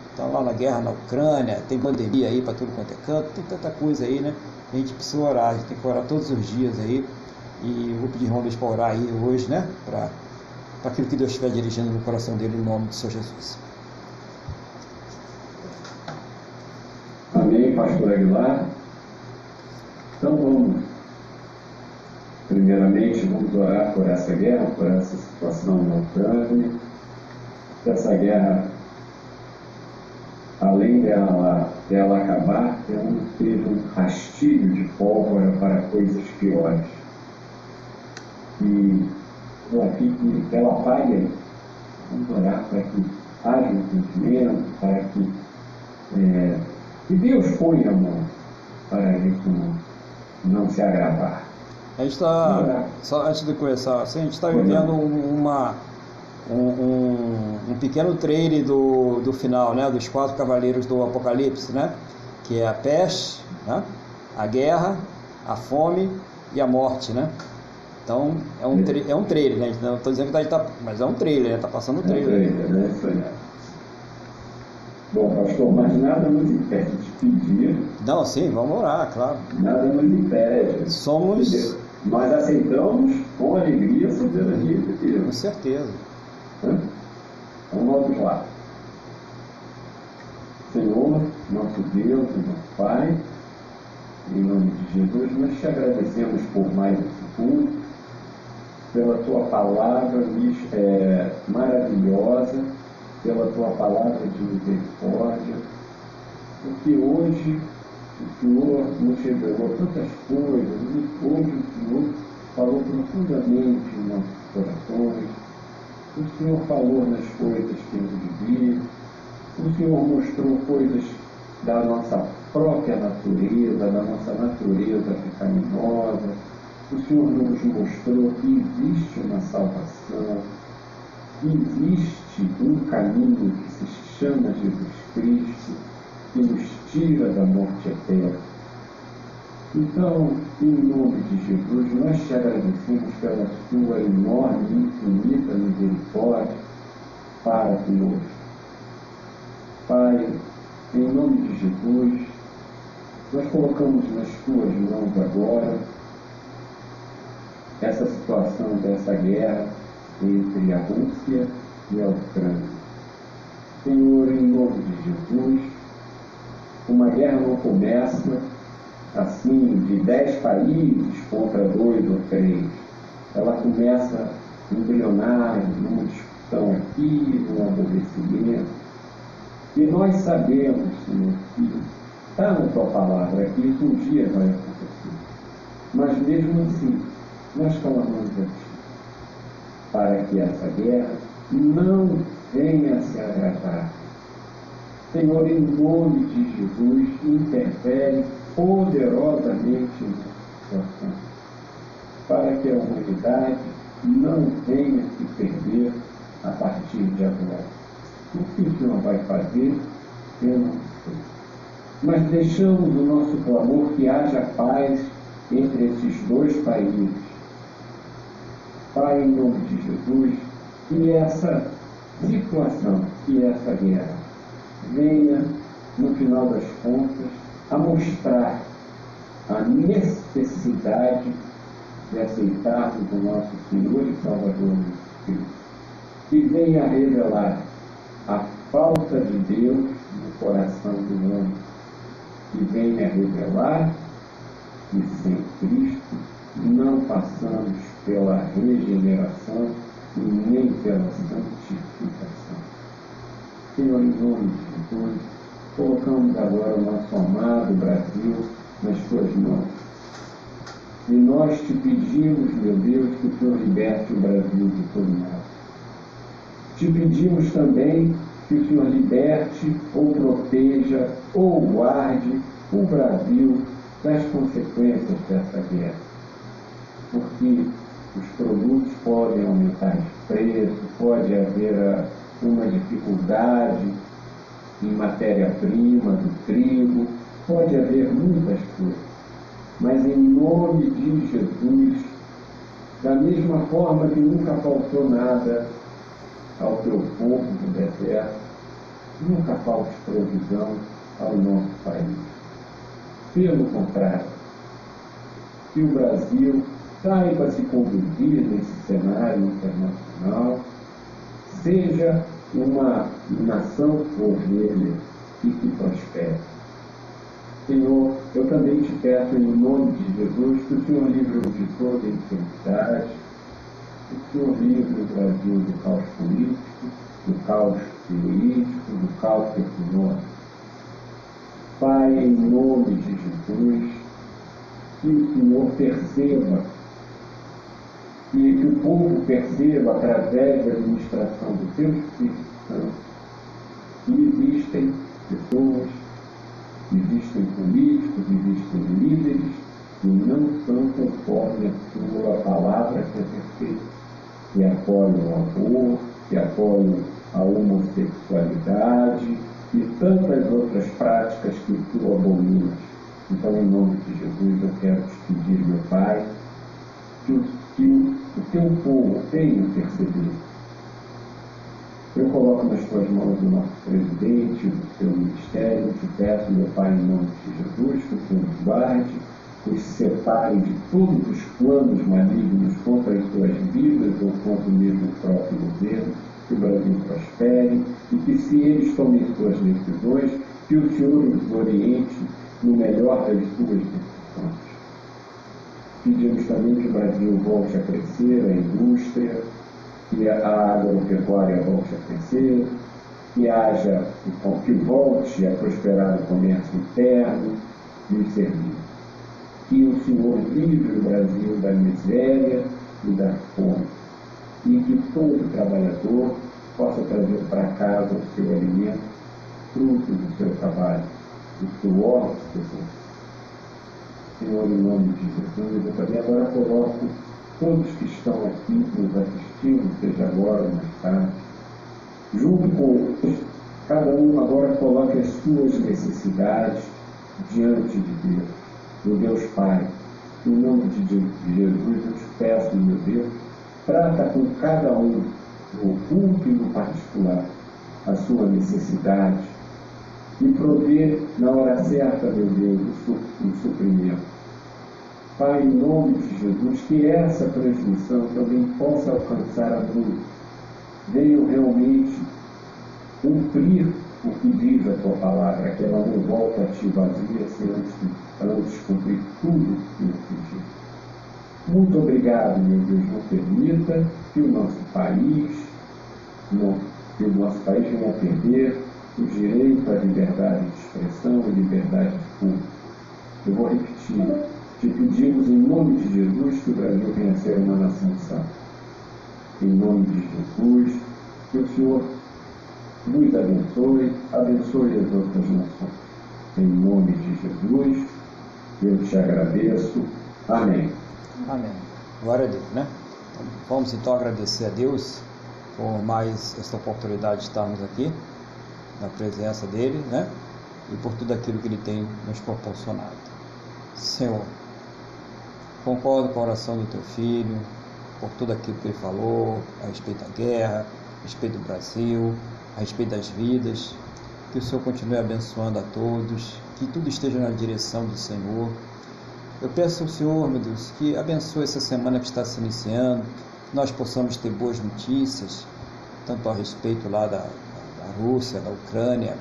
Estão 0.09 0.31
lá 0.31 0.41
na 0.41 0.51
guerra 0.51 0.81
na 0.81 0.91
Ucrânia, 0.91 1.61
tem 1.69 1.79
pandemia 1.79 2.27
aí 2.27 2.41
para 2.41 2.53
tudo 2.53 2.75
quanto 2.75 2.91
é 2.93 2.97
canto, 3.05 3.29
tem 3.33 3.43
tanta 3.45 3.69
coisa 3.69 4.05
aí, 4.05 4.19
né? 4.19 4.33
A 4.73 4.77
gente 4.77 4.93
precisa 4.93 5.23
orar, 5.23 5.51
a 5.51 5.53
gente 5.53 5.65
tem 5.65 5.77
que 5.77 5.87
orar 5.87 6.03
todos 6.03 6.29
os 6.29 6.47
dias 6.47 6.77
aí. 6.79 7.05
E 7.63 7.95
vou 7.99 8.09
pedir 8.09 8.25
ao 8.25 8.29
irmão 8.29 8.41
Luiz 8.41 8.55
para 8.55 8.67
orar 8.67 8.91
aí 8.91 9.13
hoje, 9.23 9.47
né? 9.47 9.67
Para 9.85 10.09
aquilo 10.85 11.07
que 11.07 11.15
Deus 11.15 11.31
estiver 11.31 11.51
dirigindo 11.51 11.91
no 11.91 11.99
coração 12.01 12.35
dele, 12.35 12.57
em 12.57 12.61
nome 12.61 12.87
do 12.87 12.95
Senhor 12.95 13.11
Jesus. 13.11 13.57
Amém, 17.33 17.75
pastor 17.75 18.13
Aguilar. 18.13 18.65
Então 20.17 20.35
vamos 20.35 20.83
Primeiramente, 22.51 23.25
vamos 23.27 23.55
orar 23.55 23.93
por 23.93 24.09
essa 24.09 24.35
guerra, 24.35 24.65
por 24.75 24.85
essa 24.85 25.15
situação 25.15 25.83
na 25.83 25.95
Ucrânia, 25.95 26.69
que 27.81 27.89
essa 27.89 28.13
guerra, 28.17 28.65
além 30.59 30.99
dela, 30.99 31.69
dela 31.89 32.17
acabar, 32.17 32.77
ela 32.89 33.03
não 33.05 33.25
seja 33.37 33.69
um 33.69 33.81
rastilho 33.95 34.73
de 34.73 34.83
pólvora 34.97 35.49
para 35.61 35.81
coisas 35.83 36.21
piores. 36.41 36.85
E 38.59 39.09
ela, 39.71 39.87
fique, 39.93 40.43
ela 40.51 40.73
apague, 40.73 41.29
vamos 42.11 42.37
orar 42.37 42.65
para 42.69 42.81
que 42.81 43.05
haja 43.45 43.69
um 43.69 43.79
entendimento, 43.79 44.79
para 44.81 44.99
que, 45.05 45.33
é, 46.17 46.59
que 47.07 47.15
Deus 47.15 47.49
ponha 47.51 47.91
a 47.91 47.93
mão 47.93 48.25
para 48.89 49.17
isso 49.19 49.41
não, 49.47 49.73
não 50.43 50.69
se 50.69 50.81
agravar. 50.81 51.50
A 51.97 52.03
gente 52.03 52.13
está, 52.13 52.87
só 53.03 53.27
antes 53.27 53.45
de 53.45 53.53
começar, 53.53 54.01
assim, 54.01 54.19
a 54.19 54.23
gente 54.23 54.33
está 54.33 54.49
vivendo 54.49 54.91
uma, 54.91 55.75
um, 56.49 56.55
um, 56.55 57.59
um, 57.69 57.77
pequeno 57.79 58.15
trailer 58.15 58.63
do, 58.63 59.19
do 59.23 59.33
final, 59.33 59.75
né, 59.75 59.89
dos 59.91 60.07
quatro 60.07 60.35
cavaleiros 60.35 60.85
do 60.85 61.03
Apocalipse, 61.03 61.71
né, 61.71 61.93
que 62.45 62.59
é 62.59 62.67
a 62.67 62.73
peste, 62.73 63.43
né, 63.67 63.83
a 64.37 64.47
guerra, 64.47 64.97
a 65.47 65.55
fome 65.55 66.09
e 66.53 66.61
a 66.61 66.67
morte, 66.67 67.11
né. 67.11 67.29
Então 68.03 68.35
é 68.61 68.67
um, 68.67 68.83
é 69.09 69.15
um 69.15 69.23
trailer, 69.23 69.57
né? 69.59 69.75
Não 69.81 69.95
estou 69.95 70.11
dizendo 70.11 70.31
que 70.31 70.37
está, 70.37 70.59
tá, 70.59 70.65
mas 70.83 70.99
é 70.99 71.05
um 71.05 71.13
trailer, 71.13 71.55
está 71.55 71.67
passando 71.67 71.99
o 71.99 72.03
trailer. 72.03 72.33
É 72.33 72.51
um 72.51 72.55
trailer, 72.55 72.69
né? 72.71 72.93
Isso 72.97 73.07
aí. 73.07 73.23
Bom, 75.13 75.35
pastor, 75.35 75.73
mas 75.73 75.93
nada 76.01 76.29
nos 76.29 76.49
impede 76.49 76.91
de 76.91 77.11
pedir. 77.19 77.77
Não, 78.05 78.25
sim, 78.25 78.49
vamos 78.49 78.79
orar, 78.79 79.11
claro. 79.13 79.37
Nada 79.59 79.83
nos 79.83 80.03
impede. 80.03 80.91
Somos. 80.91 81.75
Nós 82.05 82.33
aceitamos 82.33 83.15
com 83.37 83.55
alegria 83.57 84.07
a 84.07 84.11
soberania 84.11 84.77
de 84.77 84.93
Deus. 84.93 85.25
Com 85.25 85.31
certeza. 85.31 85.91
Então 86.63 86.79
vamos 87.73 88.17
lá. 88.19 88.45
Senhor, 90.73 91.21
nosso 91.49 91.81
Deus 91.93 92.27
e 92.29 92.37
nosso 92.37 92.61
Pai, 92.77 93.17
em 94.33 94.41
nome 94.41 94.71
de 94.71 94.93
Jesus, 94.93 95.37
nós 95.37 95.59
te 95.59 95.67
agradecemos 95.67 96.41
por 96.53 96.73
mais 96.73 96.97
esse 96.97 97.35
culto, 97.35 97.73
pela 98.93 99.17
tua 99.19 99.45
palavra 99.45 100.23
é, 100.73 101.31
maravilhosa 101.47 102.63
pela 103.23 103.47
tua 103.51 103.69
palavra 103.71 104.27
de 104.27 104.43
misericórdia, 104.43 105.55
porque 106.63 106.95
hoje 106.95 107.61
o 108.21 108.41
Senhor 108.41 108.85
nos 109.01 109.19
revelou 109.19 109.69
tantas 109.77 110.09
coisas, 110.27 110.81
e 110.95 111.25
hoje 111.25 111.51
o 111.51 111.89
Senhor. 111.89 112.31
Falou 112.53 112.83
profundamente 112.83 113.95
em 113.95 114.07
nossos 114.09 114.25
corações, 114.53 115.29
o 116.17 116.37
Senhor 116.37 116.59
falou 116.67 117.05
nas 117.05 117.25
coisas 117.39 117.77
que 117.89 117.97
eu 117.97 118.03
vivi, 118.45 118.81
o 119.57 119.73
Senhor 119.77 120.05
mostrou 120.05 120.57
coisas 120.67 121.05
da 121.63 121.81
nossa 121.85 122.27
própria 122.51 122.97
natureza, 122.97 123.89
da 123.89 124.03
nossa 124.03 124.33
natureza 124.33 125.15
pecaminosa, 125.23 126.29
o 126.91 126.99
Senhor 127.03 127.31
nos 127.31 127.63
mostrou 127.63 128.31
que 128.41 128.65
existe 128.81 129.19
uma 129.21 129.39
salvação, 129.39 130.41
existe 131.45 132.49
um 132.59 132.79
caminho 132.89 133.49
que 133.49 133.71
se 133.71 133.85
chama 134.19 134.53
Jesus 134.61 134.93
Cristo, 135.13 135.71
que 136.33 136.39
nos 136.39 136.69
tira 136.91 137.29
da 137.29 137.45
morte 137.45 137.89
eterna. 137.89 138.37
Então, 139.73 140.31
em 140.61 140.65
nome 140.65 141.21
de 141.23 141.47
Jesus, 141.47 141.93
nós 141.93 142.27
te 142.27 142.33
agradecemos 142.33 143.13
pela 143.21 143.47
sua 143.69 143.99
enorme 144.01 144.67
e 144.69 144.73
infinita 144.73 145.53
misericórdia 145.53 146.57
para 147.43 147.75
conosco. 147.77 148.41
Pai, 149.87 150.27
em 150.93 151.11
nome 151.13 151.37
de 151.47 151.59
Jesus, 151.59 152.27
nós 153.33 153.49
colocamos 153.49 154.03
nas 154.13 154.27
tuas 154.45 154.73
mãos 154.75 155.11
agora 155.17 155.77
essa 157.81 158.05
situação 158.05 158.75
dessa 158.83 159.13
guerra 159.13 159.67
entre 160.21 160.73
a 160.73 160.77
Rússia 160.79 161.47
e 161.91 162.01
a 162.01 162.07
Ucrânia. 162.07 162.69
Senhor, 163.83 164.27
em 164.27 164.47
nome 164.47 164.83
de 164.83 165.03
Jesus, 165.03 165.70
uma 166.91 167.09
guerra 167.09 167.39
não 167.39 167.55
começa 167.57 168.41
assim 169.15 169.83
de 169.87 169.97
dez 170.03 170.35
países 170.41 171.23
contra 171.29 171.67
dois 171.69 172.09
ou 172.09 172.19
três. 172.29 172.65
Ela 173.35 173.53
começa 173.53 174.29
embrionária, 174.71 175.63
numa 175.81 176.05
discussão 176.05 176.73
aqui, 176.73 177.45
num 177.49 177.67
aborrecimento. 177.67 178.69
E 179.75 179.81
nós 179.85 180.15
sabemos, 180.17 180.89
Senhor, 181.05 181.33
que 181.55 181.69
está 182.29 182.51
na 182.51 182.67
tua 182.67 182.85
palavra 182.87 183.45
que 183.55 183.61
isso 183.61 183.85
um 183.85 183.95
dia 184.09 184.29
vai 184.33 184.49
acontecer. 184.49 185.15
Mas 185.93 186.17
mesmo 186.19 186.61
assim, 186.63 187.01
nós 187.55 187.77
clamamos 187.81 188.29
a 188.37 188.43
ti 188.43 188.71
para 189.91 190.23
que 190.23 190.39
essa 190.39 190.67
guerra 190.77 191.09
não 191.51 192.17
venha 192.53 192.97
a 192.97 193.01
se 193.01 193.19
agravar. 193.19 193.89
Senhor, 195.11 195.47
em 195.47 195.59
nome 195.59 196.25
de 196.25 196.57
Jesus, 196.57 197.09
interfere 197.23 198.23
poderosamente 198.55 200.03
na 200.03 200.79
situação, 200.79 201.09
para 202.27 202.55
que 202.57 202.69
a 202.69 202.73
humanidade 202.73 203.59
não 204.03 204.47
venha 204.65 205.03
se 205.17 205.25
perder 205.37 205.91
a 206.43 206.51
partir 206.51 207.03
de 207.03 207.23
agora. 207.25 207.65
O 208.35 208.43
que 208.55 208.61
o 208.61 208.77
Senhor 208.77 208.97
vai 209.01 209.17
fazer, 209.25 209.79
eu 210.41 210.59
não 210.59 210.71
sei. 210.71 211.13
Mas 212.03 212.21
deixamos 212.31 212.89
o 212.89 213.05
nosso 213.05 213.37
clamor 213.43 213.89
que 213.95 214.07
haja 214.07 214.41
paz 214.55 215.01
entre 215.51 215.85
esses 215.85 216.19
dois 216.27 216.55
países 216.63 217.09
Pai, 218.93 219.21
em 219.21 219.27
nome 219.27 219.57
de 219.69 219.81
Jesus, 219.83 220.37
que 220.89 221.11
essa 221.11 221.65
situação, 222.27 223.05
que 223.25 223.41
essa 223.45 223.73
guerra 223.75 224.17
venha, 224.93 225.45
no 225.97 226.15
final 226.15 226.47
das 226.47 226.63
contas, 226.83 227.27
a 227.69 227.77
mostrar 227.77 228.61
a 229.49 229.61
necessidade 229.61 231.31
de 232.11 232.19
aceitarmos 232.19 233.11
o 233.11 233.15
nosso 233.15 233.51
Senhor 233.69 234.07
e 234.07 234.15
Salvador 234.23 234.77
Cristo. 235.25 235.45
Que 236.29 236.41
venha 236.47 236.87
revelar 236.87 237.61
a 238.27 238.39
falta 238.71 239.19
de 239.19 239.37
Deus 239.53 239.77
no 239.77 240.31
coração 240.39 240.93
do 240.93 241.33
homem. 241.33 241.53
Que 242.51 242.63
venha 242.65 243.07
revelar 243.07 243.93
que 244.91 245.03
sem 245.23 245.37
Cristo 245.59 246.17
não 246.57 247.01
passamos 247.01 247.77
pela 248.05 248.43
regeneração 248.55 249.69
e 250.17 250.19
nem 250.19 250.67
pela 250.83 251.09
santificação. 251.11 252.60
De 253.77 253.83
Jesus, 253.83 255.21
colocamos 255.77 256.37
agora 256.37 256.75
o 256.75 256.81
nosso 256.81 257.15
amado 257.15 257.73
Brasil 257.75 258.35
nas 258.83 258.97
tuas 259.07 259.33
mãos. 259.37 259.67
E 261.07 261.13
nós 261.13 261.57
te 261.61 261.73
pedimos, 261.73 262.53
meu 262.55 262.75
Deus, 262.75 263.09
que 263.21 263.27
o 263.27 263.39
Senhor 263.39 263.57
liberte 263.57 264.13
o 264.13 264.19
Brasil 264.19 264.67
de 264.67 264.83
todo 264.93 265.19
mal. 265.19 265.39
Te 266.75 266.87
pedimos 266.91 267.51
também 267.53 268.13
que 268.47 268.55
o 268.55 268.67
Senhor 268.67 268.89
liberte 268.89 269.75
ou 269.95 270.11
proteja 270.11 271.07
ou 271.33 271.61
guarde 271.61 272.41
o 272.73 272.83
Brasil 272.83 273.61
das 274.03 274.23
consequências 274.31 275.17
dessa 275.29 275.63
guerra. 275.71 275.95
Porque 277.11 277.65
os 278.17 278.25
produtos 278.35 278.91
podem 279.05 279.45
aumentar 279.45 279.95
de 279.95 280.07
preço, 280.27 280.75
pode 280.99 281.33
haver 281.33 281.73
ah, 281.75 282.05
uma 282.41 282.65
dificuldade 282.67 283.93
em 284.83 284.91
matéria-prima 284.91 286.13
do 286.13 286.45
trigo, 286.45 287.07
pode 287.47 287.75
haver 287.75 288.11
muitas 288.11 288.59
coisas. 288.77 289.11
Mas 289.79 290.05
em 290.05 290.17
nome 290.17 290.89
de 290.91 291.31
Jesus, 291.31 292.03
da 293.03 293.15
mesma 293.15 293.59
forma 293.67 294.07
que 294.07 294.19
nunca 294.19 294.53
faltou 294.55 295.09
nada 295.09 295.67
ao 296.59 296.77
teu 296.77 297.01
povo 297.17 297.43
do 297.43 297.73
deserto, 297.73 298.39
nunca 299.27 299.55
falte 299.55 299.91
provisão 300.05 300.75
ao 301.19 301.35
nosso 301.35 301.69
país. 301.83 302.17
Pelo 303.33 303.65
contrário, 303.65 304.25
que 305.73 305.81
o 305.81 305.87
Brasil 305.87 306.63
saiba 307.01 307.49
se 307.51 307.61
conduzir 307.63 308.41
nesse 308.41 308.73
cenário 308.87 309.45
internacional, 309.45 310.59
seja 311.63 312.25
uma 312.53 313.07
nação 313.29 314.05
fornilha 314.17 314.93
e 315.43 315.49
que 315.49 315.67
prospere. 315.77 316.35
Senhor, 317.67 318.17
eu 318.35 318.47
também 318.47 318.81
te 318.81 318.91
peço 319.01 319.35
em 319.35 319.55
nome 319.55 319.91
de 319.93 320.17
Jesus 320.17 320.61
que 320.67 320.73
o 320.73 320.85
Senhor 320.85 321.07
livre 321.09 321.39
de 321.51 321.67
toda 321.77 322.07
infelicidade, 322.07 323.07
que 324.09 324.15
o 324.15 324.31
Senhor 324.31 324.57
livre 324.59 325.01
o 325.01 325.05
Brasil 325.05 325.59
do 325.59 325.83
caos 325.83 326.03
político, 326.17 326.57
do 327.27 327.45
caos 327.45 327.81
político, 328.07 328.91
do 328.91 329.21
caos 329.21 329.49
econômico. 329.57 330.21
Pai, 331.79 332.13
em 332.13 332.31
nome 332.31 332.95
de 332.95 333.11
Jesus, 333.11 333.91
que 335.01 335.07
o 335.07 335.33
Senhor 335.33 335.71
perceba, 335.77 336.63
que, 338.31 338.57
que 338.57 338.65
o 338.65 338.75
povo 338.79 339.21
perceba 339.25 339.91
através 339.91 340.65
da 340.65 340.71
administração 340.71 341.51
do 341.51 341.75
teu 341.75 341.89
Espírito 341.89 342.45
Santo, 342.67 342.93
que 344.05 344.13
existem 344.13 344.93
pessoas, 345.29 345.89
existem 346.93 347.45
políticos, 347.45 348.23
existem 348.29 348.81
líderes 348.99 349.51
que 350.01 350.07
não 350.07 350.65
são 350.65 350.89
conforme 350.93 351.67
a 351.67 351.71
sua 351.93 352.37
palavra 352.37 353.03
que 353.13 353.19
é 353.19 353.23
perfeita, 353.23 353.83
que 354.53 354.63
apoiam 354.63 355.15
o 355.15 355.35
amor, 355.35 355.99
que 356.29 356.37
apoiam 356.37 356.99
a 357.33 357.41
homossexualidade 357.41 359.37
e 359.73 359.79
tantas 359.99 360.51
outras 360.51 360.85
práticas 360.97 361.55
que 361.65 361.73
tu 361.91 362.13
abominas. 362.13 362.77
Então, 363.29 363.55
em 363.55 363.65
nome 363.65 363.97
de 364.07 364.19
Jesus, 364.19 364.63
eu 364.63 364.69
quero 364.81 365.01
te 365.03 365.15
pedir, 365.27 365.65
meu 365.65 365.79
Pai, 365.89 366.25
que 367.25 367.33
o, 367.33 367.45
que 367.75 368.20
o 368.37 368.41
teu 368.51 368.71
povo 368.83 369.21
tenha 369.29 369.63
percebido. 369.73 370.31
Eu 372.15 372.29
coloco 372.29 372.67
nas 372.67 372.83
tuas 372.85 373.09
mãos 373.09 373.39
o 373.41 373.45
nosso 373.45 373.71
presidente, 373.85 374.67
o 374.67 374.97
seu 374.97 375.09
ministério, 375.09 375.93
te 375.99 376.07
peço, 376.17 376.51
meu 376.51 376.67
Pai, 376.75 376.91
em 376.91 377.03
nome 377.07 377.27
de 377.45 377.57
Jesus, 377.57 378.03
que 378.05 378.15
o 378.15 378.19
Senhor 378.27 378.43
nos 378.43 378.63
guarde, 378.63 379.15
os 379.67 379.81
separe 379.81 380.57
de 380.57 380.73
todos 380.91 381.27
os 381.27 381.41
planos 381.57 382.07
malignos 382.07 382.75
contra 382.83 383.13
as 383.13 383.23
suas 383.31 383.55
vidas 383.73 384.13
ou 384.21 384.31
contra 384.43 384.69
o 384.69 384.71
mesmo 384.71 385.07
próprio 385.21 385.59
governo 385.59 386.13
que 386.47 386.53
o 386.53 386.57
Brasil 386.57 387.01
prospere 387.07 387.81
e 388.11 388.15
que, 388.17 388.37
se 388.37 388.59
eles 388.59 388.95
tomem 388.95 389.25
suas 389.35 389.57
decisões, 389.59 390.31
que 390.67 390.77
o 390.77 390.89
Senhor 390.97 391.23
os 391.23 391.51
oriente 391.53 392.17
no 392.63 392.75
melhor 392.75 393.19
das 393.27 393.37
suas 393.55 393.69
decisões. 393.69 394.70
Pedimos 396.03 396.47
também 396.47 396.75
que 396.75 396.87
o 396.87 396.93
Brasil 396.93 397.37
volte 397.43 397.77
a 397.77 397.81
crescer, 397.81 398.43
a 398.45 398.53
indústria, 398.53 399.43
que 400.09 400.27
a 400.27 400.73
agropecuária 400.73 401.61
volte 401.61 401.93
a 401.93 402.07
crescer, 402.07 402.67
que 403.35 403.47
haja, 403.47 404.03
que 404.65 404.73
volte 404.73 405.45
a 405.45 405.51
prosperar 405.51 406.19
o 406.19 406.25
comércio 406.25 406.79
interno 406.79 407.55
e 408.09 408.15
os 408.15 408.33
serviços. 408.33 408.91
Que 409.69 409.83
o 409.83 410.03
Senhor 410.03 410.39
livre 410.53 410.97
o 410.97 411.03
Brasil 411.03 411.57
da 411.61 411.71
miséria 411.71 412.63
e 413.05 413.11
da 413.11 413.33
fome 413.55 413.85
e 414.65 414.77
que 414.79 415.01
todo 415.13 415.51
trabalhador 415.53 416.35
possa 416.77 417.01
trazer 417.03 417.39
para 417.49 417.63
casa 417.73 418.13
o 418.13 418.35
seu 418.35 418.49
alimento, 418.51 418.99
fruto 419.73 420.11
do 420.11 420.37
seu 420.37 420.55
trabalho, 420.57 421.03
do 421.59 421.67
suor 421.81 422.35
do 422.53 422.69
seu. 422.69 423.00
Senhor, 424.41 424.65
em 424.65 424.81
nome 424.81 425.13
de 425.13 425.21
Jesus, 425.21 425.85
eu 425.85 425.93
também 425.93 426.19
agora 426.19 426.45
coloco 426.45 426.97
todos 427.59 427.85
que 427.97 428.05
estão 428.05 428.43
aqui 428.47 428.73
nos 428.73 429.15
assistindo, 429.15 429.99
seja 430.01 430.23
agora 430.23 430.63
ou 430.63 430.71
mais 430.71 430.87
tarde, 431.03 431.31
junto 432.33 432.67
com 432.69 433.35
cada 433.87 434.09
um 434.09 434.43
agora 434.43 434.75
coloque 434.77 435.19
as 435.19 435.27
suas 435.43 435.79
necessidades 435.81 436.83
diante 437.51 437.99
de 437.99 438.11
Deus, 438.27 438.49
do 439.03 439.15
Deus 439.19 439.43
Pai. 439.55 439.87
Em 440.47 440.55
nome 440.55 440.89
de 440.89 441.07
Jesus, 441.55 442.05
eu 442.07 442.13
te 442.13 442.25
peço, 442.39 442.75
meu 442.75 442.97
Deus, 443.05 443.31
trata 443.85 444.23
com 444.29 444.47
cada 444.59 444.91
um, 444.93 445.23
no 445.75 445.97
culto 446.09 446.49
e 446.49 446.53
no 446.53 446.73
particular, 446.73 447.45
a 448.07 448.15
sua 448.15 448.47
necessidade 448.47 449.37
e 450.41 450.51
provê 450.53 451.21
na 451.37 451.51
hora 451.51 451.83
certa, 451.83 452.25
meu 452.31 452.47
Deus, 452.47 452.81
o 453.07 453.61
suprimento. 453.61 454.30
Pai, 455.41 455.63
em 455.63 455.71
nome 455.71 456.19
de 456.19 456.37
Jesus, 456.37 456.81
que 456.81 457.07
essa 457.07 457.45
transmissão 457.45 458.27
também 458.35 458.63
possa 458.77 459.09
alcançar 459.09 459.73
a 459.73 459.79
muitos. 459.79 460.23
Venham 461.07 461.47
realmente 461.47 462.15
cumprir 463.23 463.87
o 464.23 464.29
que 464.29 464.49
diz 464.49 464.87
a 464.87 465.01
tua 465.01 465.17
palavra, 465.17 465.71
que 465.71 465.83
ela 465.83 466.05
não 466.05 466.21
volta 466.27 466.61
a 466.61 466.65
ti 466.67 466.85
vazia, 466.89 467.47
se 467.57 467.63
antes, 468.43 468.81
cumprir 468.85 469.19
tudo 469.41 469.55
o 469.57 469.97
que 469.97 470.03
nos 470.03 470.15
pediu. 470.29 470.61
Muito 471.69 471.97
obrigado, 471.97 472.59
meu 472.59 472.79
Deus, 472.81 473.11
não 473.11 473.21
permita 473.21 474.07
que 474.35 474.41
o 474.41 474.47
nosso 474.47 474.77
país, 474.93 475.57
não, 476.51 476.77
que 477.17 477.23
o 477.23 477.33
nosso 477.33 477.57
país 477.61 477.83
venha 477.83 478.13
perder 478.13 478.77
o 479.17 479.23
direito 479.23 479.89
à 479.89 479.95
liberdade 479.95 480.67
de 480.67 480.77
expressão 480.77 481.43
e 481.47 481.51
liberdade 481.59 482.11
de 482.11 482.39
culto. 482.39 482.63
Eu 483.47 483.53
vou 483.55 483.69
repetir. 483.69 484.60
Te 484.81 484.87
pedimos 484.87 485.47
em 485.47 485.57
nome 485.57 486.01
de 486.01 486.11
Jesus 486.11 486.63
que 486.63 486.71
o 486.71 486.73
Brasil 486.73 487.13
venha 487.15 487.33
a 487.33 487.37
ser 487.37 487.55
uma 487.59 487.75
nação 487.75 488.11
santa. 488.27 488.49
Em 489.61 489.67
nome 489.67 490.07
de 490.07 490.21
Jesus, 490.21 490.99
que 491.51 491.57
o 491.59 491.67
Senhor 491.75 492.03
nos 493.05 493.35
abençoe, 493.35 494.11
abençoe 494.33 494.97
as 494.97 495.13
outras 495.13 495.49
nações. 495.51 495.93
Em 496.57 496.65
nome 496.65 497.11
de 497.11 497.35
Jesus, 497.43 498.09
eu 498.81 498.97
te 499.05 499.17
agradeço. 499.19 500.03
Amém. 500.49 500.91
Amém. 501.47 501.71
Glória 502.23 502.47
a 502.47 502.49
Deus, 502.49 502.63
né? 502.73 502.87
Vamos 503.69 503.93
então 503.93 504.15
agradecer 504.15 504.65
a 504.65 504.69
Deus 504.69 505.21
por 505.77 506.03
mais 506.03 506.55
esta 506.59 506.77
oportunidade 506.77 507.41
de 507.41 507.47
estarmos 507.49 507.83
aqui, 507.83 508.11
na 508.99 509.09
presença 509.09 509.67
dele, 509.67 510.03
né? 510.09 510.27
E 510.91 510.95
por 510.97 511.13
tudo 511.13 511.35
aquilo 511.35 511.59
que 511.59 511.67
ele 511.67 511.79
tem 511.85 512.07
nos 512.27 512.39
proporcionado. 512.39 513.11
Senhor, 513.95 514.41
concordo 515.83 516.29
com 516.29 516.39
a 516.39 516.43
oração 516.43 516.77
do 516.77 516.85
teu 516.85 517.01
filho, 517.01 517.59
por 518.19 518.29
tudo 518.37 518.53
aquilo 518.53 518.77
que 518.77 518.87
ele 518.87 518.97
falou 518.97 519.61
a 519.83 519.87
respeito 519.87 520.19
da 520.19 520.29
guerra, 520.35 520.85
a 521.19 521.23
respeito 521.23 521.57
do 521.57 521.65
Brasil, 521.65 522.33
a 522.77 522.79
respeito 522.79 523.09
das 523.09 523.29
vidas. 523.29 523.95
Que 524.51 524.59
o 524.59 524.61
Senhor 524.61 524.83
continue 524.83 525.17
abençoando 525.17 525.79
a 525.79 525.83
todos, 525.93 526.55
que 526.77 526.85
tudo 526.87 527.07
esteja 527.07 527.39
na 527.39 527.51
direção 527.51 528.05
do 528.05 528.17
Senhor 528.17 528.69
eu 529.61 529.69
peço 529.69 530.01
ao 530.01 530.09
Senhor, 530.09 530.49
meu 530.49 530.59
Deus, 530.59 530.91
que 530.97 531.15
abençoe 531.15 531.61
essa 531.61 531.79
semana 531.79 532.19
que 532.19 532.25
está 532.25 532.43
se 532.43 532.59
iniciando, 532.59 533.21
que 533.69 533.75
nós 533.75 533.91
possamos 533.91 534.35
ter 534.35 534.49
boas 534.49 534.79
notícias, 534.79 535.67
tanto 536.25 536.49
a 536.49 536.53
respeito 536.55 537.07
lá 537.07 537.27
da, 537.27 537.37
da 537.37 538.11
Rússia, 538.19 538.59
da 538.59 538.71
Ucrânia, 538.71 539.37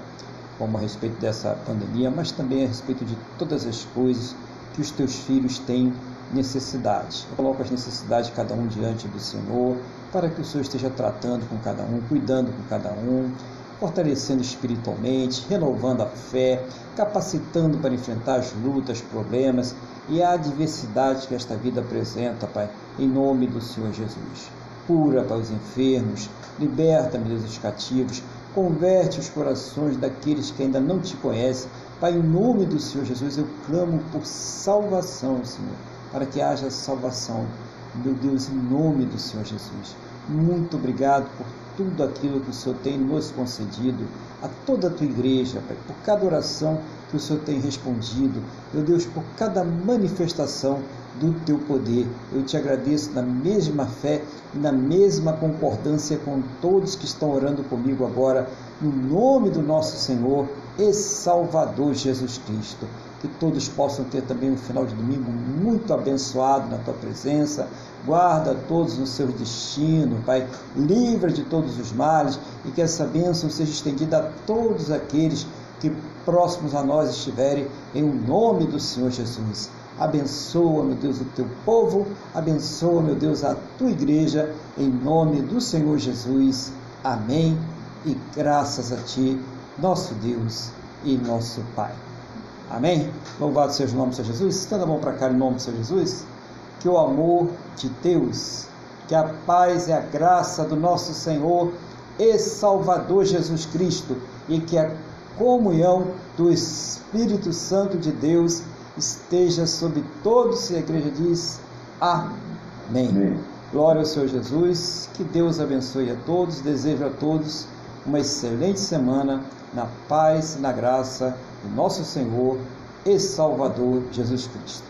como 0.59 0.77
a 0.77 0.81
respeito 0.83 1.19
dessa 1.19 1.57
pandemia, 1.67 2.11
mas 2.11 2.33
também 2.33 2.65
a 2.65 2.69
respeito 2.69 3.03
de 3.03 3.17
todas 3.39 3.67
as 3.67 3.87
coisas 3.95 4.37
que 4.75 4.83
os 4.83 4.91
teus 4.91 5.15
filhos 5.21 5.59
têm 5.61 5.91
necessidade. 6.33 7.27
Eu 7.31 7.37
coloco 7.37 7.63
as 7.63 7.71
necessidades 7.71 8.29
de 8.29 8.37
cada 8.37 8.55
um 8.55 8.67
diante 8.67 9.09
do 9.09 9.19
Senhor, 9.19 9.77
para 10.13 10.29
que 10.29 10.41
o 10.41 10.45
Senhor 10.45 10.63
esteja 10.63 10.91
tratando 10.91 11.49
com 11.49 11.59
cada 11.59 11.83
um, 11.83 12.01
cuidando 12.09 12.53
com 12.53 12.63
cada 12.69 12.91
um, 12.91 13.33
fortalecendo 13.81 14.43
espiritualmente, 14.43 15.45
renovando 15.49 16.03
a 16.03 16.07
fé, 16.07 16.63
capacitando 16.95 17.79
para 17.79 17.95
enfrentar 17.95 18.37
as 18.37 18.53
lutas, 18.53 19.01
problemas 19.01 19.75
e 20.09 20.23
a 20.23 20.33
adversidade 20.33 21.27
que 21.27 21.35
esta 21.35 21.57
vida 21.57 21.81
apresenta, 21.81 22.47
Pai, 22.47 22.69
em 22.99 23.09
nome 23.09 23.47
do 23.47 23.61
Senhor 23.61 23.93
Jesus. 23.93 24.51
Cura, 24.87 25.23
Pai, 25.25 25.41
os 25.41 25.51
enfermos, 25.51 26.29
liberta, 26.59 27.19
meu 27.19 27.29
Deus, 27.29 27.45
os 27.45 27.59
cativos, 27.59 28.23
converte 28.55 29.21
os 29.21 29.29
corações 29.29 29.97
daqueles 29.97 30.51
que 30.51 30.63
ainda 30.63 30.81
não 30.81 31.01
te 31.01 31.17
conhecem. 31.17 31.71
Pai, 32.01 32.13
em 32.13 32.23
nome 32.23 32.67
do 32.67 32.79
Senhor 32.79 33.05
Jesus, 33.05 33.39
eu 33.39 33.47
clamo 33.67 34.01
por 34.13 34.27
salvação, 34.27 35.45
Senhor, 35.45 35.73
para 36.13 36.27
que 36.27 36.41
haja 36.41 36.71
salvação. 36.71 37.47
Meu 38.05 38.15
Deus, 38.15 38.49
em 38.49 38.55
nome 38.55 39.05
do 39.05 39.19
Senhor 39.19 39.45
Jesus. 39.45 39.97
Muito 40.29 40.77
obrigado 40.77 41.29
por 41.37 41.47
tudo 41.77 42.05
aquilo 42.05 42.41
que 42.41 42.51
o 42.51 42.55
Senhor 42.55 42.77
tem 42.83 42.99
nos 42.99 43.31
concedido, 43.31 44.05
a 44.43 44.49
toda 44.67 44.89
a 44.89 44.91
tua 44.91 45.07
igreja, 45.07 45.63
Pai, 45.67 45.77
por 45.87 45.97
cada 46.05 46.25
oração 46.25 46.81
que 47.11 47.17
o 47.17 47.21
Senhor 47.21 47.41
tem 47.43 47.59
respondido, 47.59 48.43
meu 48.73 48.83
Deus, 48.83 49.07
por 49.07 49.25
cada 49.37 49.65
manifestação 49.65 50.81
do 51.19 51.33
teu 51.45 51.59
poder. 51.59 52.07
Eu 52.33 52.43
te 52.45 52.57
agradeço 52.57 53.13
na 53.13 53.23
mesma 53.23 53.87
fé 53.87 54.23
e 54.55 54.59
na 54.59 54.71
mesma 54.71 55.33
concordância 55.33 56.19
com 56.19 56.43
todos 56.61 56.95
que 56.95 57.07
estão 57.07 57.31
orando 57.31 57.65
comigo 57.65 58.07
agora, 58.07 58.49
no 58.81 58.93
nome 58.93 59.51
do 59.51 59.63
nosso 59.63 59.97
Senhor 59.97 60.49
e 60.79 60.93
Salvador 60.93 61.95
Jesus 61.95 62.39
Cristo 62.47 62.87
que 63.21 63.29
todos 63.29 63.69
possam 63.69 64.05
ter 64.07 64.23
também 64.23 64.51
um 64.51 64.57
final 64.57 64.87
de 64.87 64.95
domingo 64.95 65.31
muito 65.31 65.93
abençoado 65.93 66.69
na 66.71 66.79
tua 66.79 66.95
presença. 66.95 67.69
Guarda 68.07 68.57
todos 68.67 68.97
no 68.97 69.07
seu 69.07 69.27
destino, 69.27 70.23
Pai. 70.25 70.49
Livra 70.75 71.31
de 71.31 71.45
todos 71.45 71.79
os 71.79 71.93
males 71.93 72.41
e 72.65 72.71
que 72.71 72.81
essa 72.81 73.05
bênção 73.05 73.51
seja 73.51 73.71
estendida 73.71 74.19
a 74.19 74.23
todos 74.47 74.91
aqueles 74.91 75.47
que 75.81 75.93
próximos 76.25 76.75
a 76.75 76.83
nós 76.83 77.11
estiverem, 77.11 77.67
em 77.95 78.03
o 78.03 78.15
nome 78.15 78.67
do 78.67 78.79
Senhor 78.79 79.11
Jesus. 79.11 79.71
Abençoa, 79.99 80.85
meu 80.85 80.95
Deus, 80.95 81.21
o 81.21 81.25
teu 81.37 81.47
povo, 81.65 82.07
abençoa, 82.35 83.03
meu 83.03 83.15
Deus, 83.15 83.45
a 83.45 83.57
tua 83.77 83.91
igreja, 83.91 84.55
em 84.79 84.89
nome 84.89 85.43
do 85.43 85.61
Senhor 85.61 85.99
Jesus. 85.99 86.73
Amém. 87.05 87.59
E 88.07 88.17
graças 88.35 88.93
a 88.93 88.97
ti, 88.97 89.39
nosso 89.79 90.15
Deus 90.15 90.71
e 91.05 91.17
nosso 91.19 91.63
Pai. 91.75 91.93
Amém? 92.71 93.11
Louvado 93.41 93.73
seja 93.73 93.93
o 93.95 93.99
nome 93.99 94.11
do 94.11 94.17
Senhor 94.17 94.29
Jesus. 94.29 94.57
Estenda 94.57 94.85
a 94.85 94.87
mão 94.87 95.01
para 95.01 95.13
cá 95.15 95.29
em 95.29 95.35
nome 95.35 95.57
do 95.57 95.63
Senhor 95.63 95.77
Jesus. 95.79 96.25
Que 96.79 96.89
o 96.89 96.97
amor 96.97 97.49
de 97.77 97.89
Deus, 98.03 98.67
que 99.09 99.15
a 99.15 99.25
paz 99.45 99.89
e 99.89 99.93
a 99.93 100.01
graça 100.01 100.65
do 100.65 100.77
nosso 100.77 101.13
Senhor 101.13 101.73
e 102.19 102.39
Salvador 102.39 103.25
Jesus 103.25 103.67
Cristo 103.67 104.17
e 104.49 104.61
que 104.61 104.79
a 104.79 104.91
comunhão 105.37 106.13
do 106.37 106.51
Espírito 106.53 107.53
Santo 107.53 107.99
de 107.99 108.13
Deus 108.13 108.63
esteja 108.97 109.67
sobre 109.67 110.05
todos. 110.23 110.71
E 110.71 110.77
a 110.77 110.79
igreja 110.79 111.11
diz: 111.11 111.59
Amém. 112.01 113.09
Amém. 113.09 113.41
Glória 113.73 114.01
ao 114.01 114.07
Senhor 114.07 114.29
Jesus. 114.29 115.11
Que 115.15 115.25
Deus 115.25 115.59
abençoe 115.59 116.11
a 116.11 116.17
todos. 116.25 116.61
Desejo 116.61 117.05
a 117.05 117.11
todos 117.11 117.67
uma 118.07 118.21
excelente 118.21 118.79
semana 118.79 119.43
na 119.75 119.87
paz 120.09 120.55
e 120.55 120.61
na 120.61 120.73
graça 120.73 121.37
do 121.63 121.75
nosso 121.75 122.05
Senhor 122.05 122.59
e 123.05 123.19
Salvador 123.19 124.03
Jesus 124.13 124.47
Cristo. 124.47 124.90